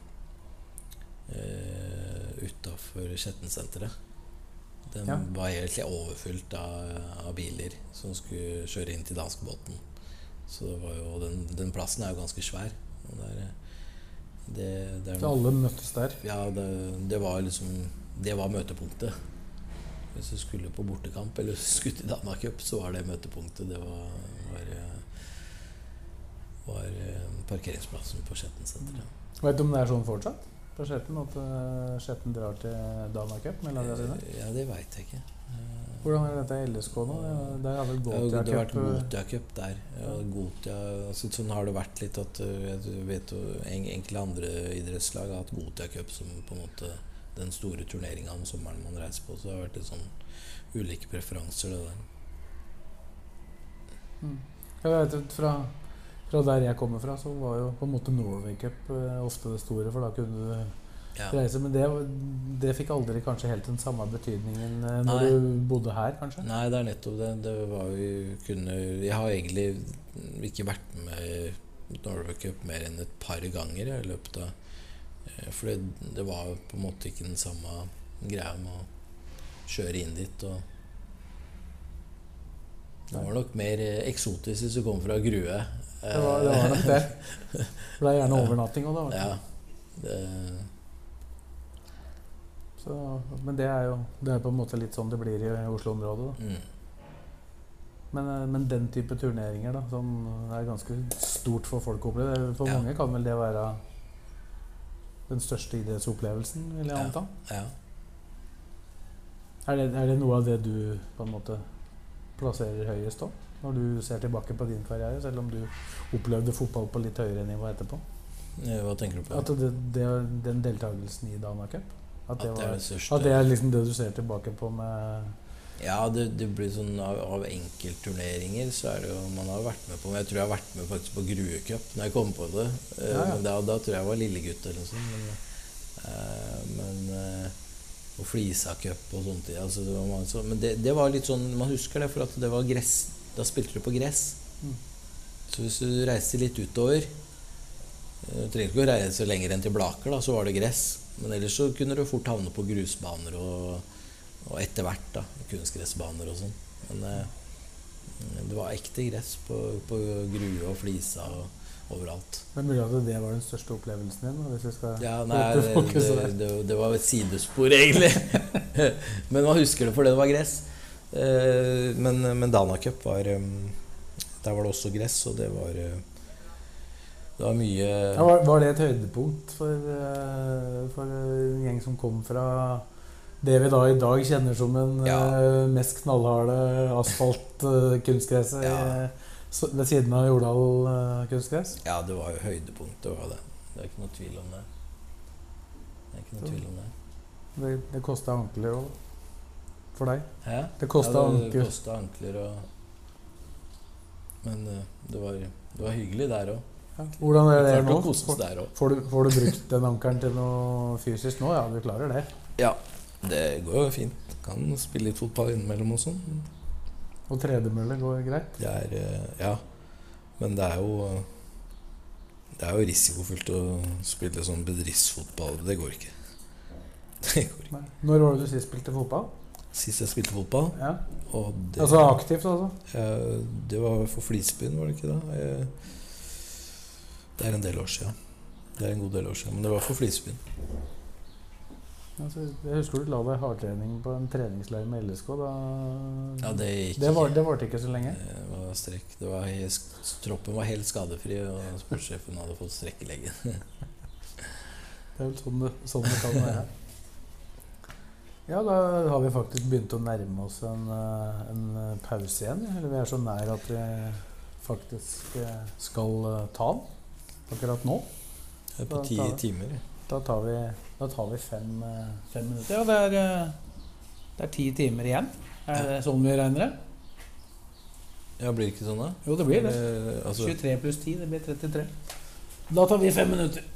Utafor 2.40 3.12
Skjettensenteret? 3.20 4.05
Den 4.94 5.10
ja. 5.10 5.18
var 5.36 5.52
helt 5.52 5.78
overfylt 5.84 6.54
av, 6.56 6.90
av, 7.26 7.34
biler 7.36 7.74
som 7.96 8.14
skulle 8.16 8.64
kjøre 8.70 8.94
inn 8.94 9.04
til 9.04 9.18
danskebåten. 9.18 9.78
Så 10.48 10.68
det 10.68 10.78
var 10.82 10.94
jo, 10.96 11.16
den, 11.24 11.46
den 11.58 11.72
plassen 11.74 12.06
er 12.06 12.14
jo 12.14 12.20
ganske 12.22 12.44
svær. 12.44 12.72
Der, 13.06 13.40
det, 14.46 14.70
det 15.06 15.18
så 15.20 15.32
alle 15.34 15.52
møttes 15.54 15.92
der? 15.94 16.14
Ja, 16.26 16.38
det, 16.54 16.66
det, 17.10 17.18
var 17.22 17.40
liksom 17.42 17.70
Det 18.22 18.34
var 18.38 18.50
møtepunktet. 18.50 19.14
Hvis 20.14 20.32
du 20.32 20.38
skulle 20.40 20.72
på 20.72 20.86
bortekamp 20.86 21.38
eller 21.38 21.58
skutt 21.76 22.04
i 22.04 22.08
Danacup, 22.08 22.62
så 22.62 22.80
var 22.84 22.96
det 22.96 23.06
møtepunktet. 23.10 23.68
Det 23.68 23.80
var, 23.82 24.10
var, 24.52 24.74
var 26.70 26.86
eh, 26.88 27.30
parkeringsplassen 27.50 28.24
på 28.28 28.38
Skjetten 28.38 28.70
senter. 28.70 29.06
Vet 29.42 29.58
du 29.58 29.66
om 29.66 29.74
det 29.74 29.82
er 29.82 29.90
sånn 29.90 30.06
fortsatt? 30.06 30.52
På 30.76 30.86
Skjetten 30.88 31.22
at 31.22 31.38
uh, 31.40 31.96
Skjetten 32.02 32.36
drar 32.36 32.60
til 32.60 32.76
Dana 33.14 33.40
Cup 33.44 33.64
med 33.64 33.78
lagene 33.78 33.96
sine? 34.02 34.20
Ja, 34.36 34.52
det 34.54 34.68
veit 34.68 34.98
jeg 34.98 35.08
ikke. 35.08 35.22
Hvordan 36.06 36.26
er 36.28 36.36
dette 36.38 36.56
i 36.62 36.66
LSK 36.70 36.96
nå? 37.08 37.14
Der 37.64 37.78
har 37.80 37.86
vel 37.88 37.96
Gotia 38.04 38.20
Cup 38.22 38.46
Det 38.46 38.52
har 38.52 38.60
vært 38.60 38.74
eh, 38.76 38.84
Gotia 38.86 39.22
Cup 39.26 39.48
der. 39.56 39.80
Ja, 39.98 40.10
Gotia, 40.30 40.76
altså, 41.08 41.30
sånn 41.34 41.50
har 41.50 41.66
det 41.66 41.74
vært 41.74 42.02
litt 42.04 42.20
at 42.22 42.40
eh, 42.44 42.66
jeg 42.68 43.06
vet 43.08 43.32
jo 43.34 43.40
enkelte 43.72 44.22
andre 44.22 44.50
idrettslag 44.76 45.32
har 45.32 45.42
hatt 45.42 45.54
Gotia 45.56 45.88
Cup 45.96 46.12
som 46.14 46.30
på 46.46 46.54
en 46.54 46.62
måte 46.62 46.92
den 47.36 47.50
store 47.52 47.84
turneringa 47.90 48.36
om 48.36 48.44
sommeren 48.46 48.84
man 48.86 49.00
reiser 49.02 49.26
på. 49.26 49.34
Så 49.34 49.48
det 49.48 49.56
har 49.56 49.64
vært 49.64 49.80
litt 49.80 49.90
sånn 49.90 50.06
ulike 50.76 51.10
preferanser, 51.10 51.74
det 51.74 51.80
der. 51.88 51.98
Mm. 54.22 54.38
Jeg 54.84 54.94
vet 54.94 55.34
fra 55.34 55.52
fra 56.30 56.42
der 56.42 56.66
jeg 56.66 56.78
kommer 56.78 57.02
fra, 57.02 57.14
så 57.18 57.30
var 57.38 57.60
jo 57.60 57.68
på 57.78 57.86
en 57.86 57.94
måte 57.94 58.14
Norway 58.14 58.56
Cup 58.60 58.90
eh, 58.90 59.20
ofte 59.22 59.54
det 59.54 59.62
store, 59.62 59.92
for 59.94 60.02
da 60.02 60.10
kunne 60.16 60.42
du 60.42 60.50
ja. 61.18 61.28
reise. 61.32 61.60
Men 61.62 61.74
det, 61.74 61.84
det, 62.62 62.74
fikk 62.76 62.90
aldri 62.94 63.22
kanskje 63.24 63.50
helt 63.52 63.68
den 63.68 63.78
samme 63.80 64.08
betydningen 64.10 64.80
eh, 64.82 65.00
når 65.06 65.22
Nei. 65.22 65.30
du 65.30 65.62
bodde 65.70 65.94
her, 65.96 66.16
kanskje? 66.20 66.44
Nei, 66.48 66.64
det 66.72 66.80
er 66.80 66.88
nettopp 66.90 67.18
det. 67.20 67.30
det 67.46 67.54
var 67.70 67.94
jo 67.94 68.10
kunne, 68.46 68.76
jeg 69.04 69.14
har 69.14 69.30
egentlig 69.30 69.68
ikke 70.50 70.68
vært 70.72 71.00
med 71.06 72.00
Norway 72.02 72.38
Cup 72.42 72.66
mer 72.66 72.86
enn 72.88 73.02
et 73.02 73.18
par 73.22 73.42
ganger 73.54 73.92
i 73.94 74.02
løpet 74.10 74.40
av 74.42 74.50
eh, 74.50 75.50
For 75.50 75.70
det, 75.70 76.10
det 76.18 76.26
var 76.26 76.56
på 76.70 76.80
en 76.80 76.88
måte 76.88 77.12
ikke 77.12 77.28
den 77.28 77.38
samme 77.40 77.86
greia 78.26 78.56
med 78.58 78.72
å 78.72 78.86
kjøre 79.70 80.02
inn 80.02 80.16
dit. 80.18 80.48
og 80.48 80.72
det 83.06 83.20
var 83.22 83.36
nok 83.36 83.52
mer 83.54 83.78
eksotisk 84.02 84.64
hvis 84.64 84.80
du 84.80 84.82
kom 84.82 84.98
fra 85.04 85.20
Grue 85.22 85.60
det 86.12 86.22
var, 86.22 86.40
det 86.44 86.54
var 86.54 86.72
nok 86.72 86.86
det. 86.86 87.02
Det 87.56 88.04
ble 88.04 88.14
gjerne 88.18 88.40
overnatting 88.44 88.88
òg, 88.90 88.96
da. 88.96 89.04
Ja, 89.16 89.28
det... 90.04 90.16
Så, 92.86 92.94
men 93.42 93.56
det 93.58 93.66
er 93.66 93.88
jo 93.88 93.94
det 94.20 94.34
er 94.36 94.42
på 94.44 94.52
en 94.52 94.58
måte 94.60 94.78
litt 94.78 94.94
sånn 94.94 95.08
det 95.10 95.18
blir 95.18 95.42
i 95.42 95.52
Oslo-området. 95.66 96.28
Mm. 96.38 96.58
Men, 98.14 98.28
eh, 98.30 98.46
men, 98.46 98.68
den 98.70 98.88
type 98.94 99.16
turneringer 99.18 99.74
da, 99.74 99.82
som 99.90 100.12
er 100.54 100.68
ganske 100.68 100.98
stort 101.18 101.66
for 101.66 101.82
folk 101.82 102.06
å 102.06 102.12
oppleve 102.12 102.52
For 102.56 102.70
ja. 102.70 102.78
mange 102.78 102.94
kan 102.96 103.10
vel 103.12 103.26
det 103.26 103.34
være 103.36 103.64
den 105.26 105.42
største 105.42 105.80
idrettsopplevelsen, 105.80 106.68
vil 106.78 106.92
jeg 106.92 107.08
anta? 107.08 107.24
Ja. 107.50 107.64
Er, 109.66 109.80
det, 109.80 109.88
er 109.98 110.12
det 110.12 110.20
noe 110.20 110.38
av 110.38 110.46
det 110.46 110.60
du 110.62 110.94
på 111.16 111.26
en 111.26 111.32
måte 111.34 111.58
plasserer 112.38 112.92
høyest 112.92 113.26
òg? 113.26 113.34
Når 113.62 113.78
du 113.78 114.02
ser 114.04 114.20
tilbake 114.22 114.56
på 114.56 114.68
din 114.68 114.84
karriere, 114.88 115.20
selv 115.22 115.40
om 115.42 115.50
du 115.50 115.60
opplevde 116.16 116.54
fotball 116.56 116.90
på 116.92 117.02
litt 117.04 117.18
høyere 117.22 117.46
nivå 117.48 117.68
etterpå? 117.70 117.98
Hva 118.64 118.94
tenker 118.96 119.20
du 119.20 119.26
på? 119.26 119.36
At 119.36 119.50
det, 119.60 119.72
det, 119.92 120.04
Den 120.44 120.62
deltakelsen 120.64 121.34
i 121.34 121.40
Dana 121.40 121.66
Cup? 121.72 121.96
At 122.26 122.40
det, 122.42 122.52
var, 122.56 122.78
at 122.78 123.22
det 123.22 123.32
er 123.32 123.44
liksom 123.46 123.70
det 123.70 123.84
du 123.86 123.92
ser 123.94 124.14
tilbake 124.16 124.50
på 124.58 124.70
med 124.74 125.26
ja, 125.84 126.08
det, 126.08 126.30
det, 126.40 126.46
blir 126.56 126.70
sånn 126.72 126.96
av, 127.04 127.18
av 127.20 127.42
enkeltturneringer 127.44 128.70
så 128.72 128.94
er 128.94 129.02
det 129.04 129.10
jo 129.10 129.18
Man 129.34 129.50
har 129.52 129.60
vært 129.66 129.90
med 129.90 130.00
på 130.00 130.14
Jeg 130.14 130.28
tror 130.28 130.38
jeg 130.38 130.46
har 130.46 130.54
vært 130.54 130.70
med 130.78 130.88
faktisk 130.88 131.18
på 131.18 131.24
Gruecup 131.28 131.90
når 131.92 132.06
jeg 132.06 132.14
kom 132.14 132.32
på 132.32 132.48
det. 132.54 132.64
Eh, 132.96 133.10
ja, 133.12 133.18
ja. 133.18 133.26
Men 133.34 133.44
da, 133.44 133.58
da, 133.60 133.76
tror 133.76 133.92
jeg 133.92 134.00
jeg 134.00 134.08
var 134.08 134.20
lillegutt 134.22 134.70
eller 134.70 134.80
noe 134.80 134.88
sånt. 134.88 135.12
Men, 135.12 135.28
uh, 136.06 136.62
men 136.78 137.52
og 138.16 138.24
Flisa 138.24 138.72
Cup 138.80 139.12
og 139.12 139.26
sånt. 139.26 139.50
Altså, 139.60 139.84
det 139.84 139.92
var 139.96 140.24
så, 140.24 140.42
men 140.46 140.60
det, 140.60 140.70
det, 140.80 140.94
var 140.96 141.12
litt 141.12 141.28
sånn 141.28 141.44
Man 141.60 141.68
husker 141.68 142.00
det 142.00 142.08
for 142.14 142.24
at 142.24 142.36
det 142.40 142.48
var 142.48 142.64
gress 142.64 142.94
da 143.36 143.44
spilte 143.46 143.76
du 143.76 143.84
på 143.84 143.94
gress. 143.94 144.22
Mm. 144.62 144.76
Så 145.52 145.62
hvis 145.62 145.80
du 145.82 145.90
reiser 146.08 146.40
litt 146.42 146.58
utover 146.58 146.98
eh, 146.98 148.42
Du 148.42 148.48
trenger 148.50 148.70
ikke 148.70 148.82
å 148.82 148.88
reise 148.88 149.26
lenger 149.28 149.54
enn 149.54 149.64
til 149.64 149.74
Blaker, 149.74 150.10
da, 150.12 150.20
så 150.24 150.36
var 150.36 150.48
det 150.48 150.56
gress. 150.58 150.84
Men 151.22 151.36
ellers 151.36 151.56
så 151.56 151.70
kunne 151.76 151.96
du 151.96 152.04
fort 152.08 152.28
havne 152.28 152.52
på 152.52 152.64
grusbaner 152.68 153.36
og, 153.40 153.98
og 154.50 154.56
etter 154.60 154.84
hvert 154.84 155.12
da, 155.14 155.24
kunstgressbaner 155.52 156.32
og 156.32 156.40
sånn. 156.40 156.56
Men 156.90 157.06
eh, 157.10 157.36
det 158.48 158.56
var 158.56 158.72
ekte 158.72 159.06
gress 159.10 159.36
på, 159.46 159.60
på 159.88 160.00
Grue 160.32 160.68
og 160.70 160.76
Flisa 160.80 161.26
og 161.28 161.94
overalt. 161.94 162.40
Men 162.54 162.70
Mulig 162.70 162.82
at 162.82 162.94
det 163.06 163.18
var 163.22 163.34
den 163.34 163.42
største 163.44 163.74
opplevelsen 163.76 164.28
din? 164.28 164.38
Hvis 164.52 164.64
vi 164.68 164.72
skal 164.74 165.02
ja, 165.04 165.18
nei, 165.30 165.42
det, 165.56 166.30
det, 166.38 166.50
det, 166.68 166.78
var 166.78 166.94
et 166.96 167.04
sidespor, 167.04 167.72
egentlig. 167.72 168.10
Men 169.32 169.44
man 169.46 169.60
husker 169.60 169.88
det 169.88 169.94
fordi 169.96 170.12
det 170.12 170.20
var 170.20 170.32
gress. 170.32 170.56
Eh, 171.16 171.96
men, 171.96 172.20
men 172.38 172.50
Dana 172.52 172.76
Cup 172.82 173.04
var 173.06 173.22
Der 173.24 174.52
var 174.52 174.62
det 174.62 174.70
også 174.72 174.90
gress, 174.94 175.16
og 175.30 175.36
det 175.38 175.48
var 175.54 175.72
Det 175.76 177.44
var 177.44 177.54
mye 177.56 177.86
Ja, 178.16 178.22
var, 178.24 178.44
var 178.48 178.60
det 178.60 178.68
et 178.74 178.82
høydepunkt 178.86 179.54
for, 179.58 179.72
eh, 179.96 180.82
for 180.94 181.02
en 181.08 181.64
gjeng 181.64 181.80
som 181.84 181.96
kom 182.00 182.22
fra 182.26 182.44
det 183.46 183.58
vi 183.62 183.68
da 183.70 183.82
i 183.92 183.98
dag 184.00 184.22
kjenner 184.26 184.54
som 184.56 184.74
en 184.80 184.94
Ja. 185.06 185.18
eh, 185.38 185.66
mest 185.70 186.00
knallharde 186.02 186.56
asfalt-kunstgresset 186.96 188.64
Ja. 188.64 189.08
ved 189.72 189.86
siden 189.86 190.12
av 190.16 190.26
Jordal 190.26 190.86
eh, 190.90 191.26
kunstgress? 191.30 191.76
Ja, 191.84 192.00
det 192.02 192.14
var 192.16 192.30
jo 192.32 192.38
høydepunkt. 192.42 192.96
Det 193.02 193.10
var 193.12 193.28
det. 193.30 193.38
Det 193.74 193.80
er 193.82 193.84
ikke 193.90 194.00
noe 194.02 194.14
tvil 194.16 194.38
om 194.40 194.48
det. 194.56 194.62
Det 196.10 196.16
er 196.16 196.24
ikke 196.24 196.36
noe 196.40 196.48
tvil 196.50 196.64
om 196.70 196.76
det. 196.80 196.88
Det, 197.56 197.70
det 197.92 198.02
kosta 198.04 198.32
ankler 198.32 198.74
òg, 198.80 198.88
for 199.98 200.12
deg. 200.12 200.24
Hæ? 200.46 200.62
Det 200.80 200.88
kosta 200.92 201.18
ja, 201.24 201.26
det 201.26 201.60
ankler. 201.60 201.92
ankler 201.96 202.40
og 202.44 202.56
Men 204.46 204.66
eh, 204.70 204.82
det 205.10 205.20
var, 205.22 205.38
det 205.76 205.82
var 205.84 205.94
hyggelig 205.96 206.28
der 206.30 206.54
òg. 206.54 206.60
Hvordan 207.20 207.50
er 207.52 207.62
det 207.66 207.84
nå? 207.84 208.00
Får, 208.00 208.38
får, 208.78 208.88
du, 208.88 209.00
får 209.10 209.26
du 209.26 209.30
brukt 209.36 209.64
den 209.70 209.84
ankelen 209.84 210.20
til 210.22 210.32
noe 210.36 210.96
fysisk 211.02 211.42
nå? 211.42 211.50
Ja, 211.52 211.66
du 211.68 211.80
klarer 211.84 212.08
det. 212.12 212.22
Ja, 212.62 212.72
det 213.28 213.42
går 213.66 213.82
jo 213.82 213.90
fint. 213.92 214.36
Kan 214.44 214.70
spille 214.80 215.10
litt 215.10 215.20
fotball 215.20 215.52
innimellom 215.52 215.92
og 215.96 216.00
sånn. 216.00 216.20
Og 217.26 217.40
tredemølle 217.42 217.98
går 218.00 218.22
greit. 218.28 218.60
Det 218.60 218.70
er 218.70 219.00
eh, 219.00 219.26
Ja. 219.42 219.56
Men 220.36 220.52
det 220.56 220.64
er 220.68 220.76
jo 220.84 221.22
Det 222.56 222.66
er 222.68 222.76
jo 222.76 222.84
risikofullt 222.88 223.50
å 223.52 223.60
spille 224.04 224.44
sånn 224.44 224.64
bedriftsfotball. 224.64 225.58
Det 225.66 225.76
går 225.76 225.96
ikke. 225.98 226.12
Det 227.26 227.44
går 227.50 227.66
ikke. 227.68 227.82
Når 228.08 228.24
var 228.24 228.36
det 228.36 228.46
du 228.46 228.50
sist 228.54 228.68
spilte 228.70 228.94
fotball? 228.94 229.28
Sist 229.76 230.00
jeg 230.00 230.08
spilte 230.08 230.32
fotball, 230.32 230.70
Ja. 230.80 230.94
og 231.36 231.52
det, 231.74 231.82
Altså 231.84 231.98
aktivt, 232.08 232.44
altså? 232.48 232.70
eh, 232.96 233.40
det 233.68 233.80
var 233.82 234.06
for 234.08 234.24
Flisbyen, 234.24 234.78
var 234.80 234.86
det 234.88 234.96
ikke 234.96 235.10
da? 235.12 235.18
Eh, 235.36 235.66
Det 237.38 237.46
er 237.50 237.54
en 237.58 237.60
del 237.66 237.76
år 237.82 237.86
siden. 237.92 238.14
Det 238.78 238.86
er 238.88 238.92
en 238.94 239.00
god 239.04 239.12
del 239.18 239.26
år 239.28 239.34
siden, 239.36 239.54
men 239.54 239.62
det 239.66 239.70
var 239.72 239.80
for 239.84 239.94
Flisbyen. 239.94 240.38
altså 242.24 242.40
jeg 242.64 242.76
husker 242.78 243.02
du 243.04 243.10
la 243.12 243.18
deg 243.26 243.40
hardtrening 243.42 243.98
på 244.04 244.14
en 244.16 244.28
treningsleir 244.32 244.86
med 244.88 245.04
LSK. 245.04 245.26
Da 245.36 245.50
Ja, 246.46 246.52
det 246.56 246.68
gikk 246.70 247.00
det, 247.02 247.10
var, 247.14 247.28
det 247.36 247.44
varte 247.44 247.66
ikke 247.68 247.80
så 247.82 247.92
lenge. 247.92 248.14
Det 248.16 248.46
var 248.54 248.72
strekk. 248.74 249.18
Det 249.20 249.28
var, 249.28 249.44
troppen 250.24 250.56
var 250.56 250.64
helt 250.64 250.86
skadefri, 250.88 251.40
og 251.44 251.60
sportssjefen 251.84 252.38
hadde 252.40 252.56
fått 252.56 252.72
strekk 252.72 253.02
i 253.04 253.10
leggen. 253.12 253.32
Det 255.16 255.24
er 255.24 255.30
vel 255.30 255.36
sånn 255.40 255.60
det, 255.62 255.70
sånn 255.88 256.02
det 256.04 256.16
kan 256.20 256.34
være. 256.44 256.64
Ja, 258.46 258.62
da 258.62 259.08
har 259.08 259.20
vi 259.20 259.30
faktisk 259.34 259.64
begynt 259.66 259.94
å 259.96 259.98
nærme 259.98 260.44
oss 260.44 260.60
en, 260.62 260.84
eh, 260.94 261.38
en 261.50 261.64
eh, 261.80 261.96
pause 262.04 262.44
igjen. 262.44 262.62
Eller 262.76 262.92
vi 262.92 263.00
er 263.00 263.08
så 263.10 263.18
nær 263.18 263.50
at 263.56 263.66
vi 263.66 263.80
faktisk 264.62 265.34
eh, 265.42 265.64
skal 265.82 266.46
ta 266.54 266.68
den 266.76 267.56
akkurat 267.56 267.82
nå. 267.88 267.98
Det 268.76 268.84
er 268.84 268.90
på 268.92 269.02
ti 269.08 269.18
timer. 269.42 269.74
Da 270.06 270.20
tar 270.22 270.44
vi, 270.46 270.54
da 271.00 271.08
tar 271.10 271.30
vi 271.32 271.42
fem, 271.42 271.82
fem 272.30 272.46
minutter. 272.52 272.76
Ja, 272.76 272.84
det 272.86 272.96
er, 273.18 273.52
det 274.38 274.46
er 274.46 274.52
ti 274.54 274.70
timer 274.78 275.10
igjen. 275.10 275.30
Er 275.66 275.88
det 275.90 276.00
sånn 276.06 276.22
vi 276.22 276.38
regner 276.38 276.68
det? 276.68 276.72
Ja, 278.44 278.52
blir 278.52 278.68
det 278.68 278.74
ikke 278.76 278.86
sånn, 278.86 279.00
da? 279.00 279.10
Jo, 279.26 279.34
det 279.40 279.46
blir 279.48 279.66
det. 279.66 279.74
Altså, 280.22 280.46
23 280.46 280.76
pluss 280.84 281.00
10, 281.02 281.24
det 281.24 281.30
blir 281.32 281.42
33. 281.42 281.86
Da 282.78 282.86
tar 282.86 283.02
vi 283.02 283.10
fem 283.16 283.32
minutter. 283.32 283.66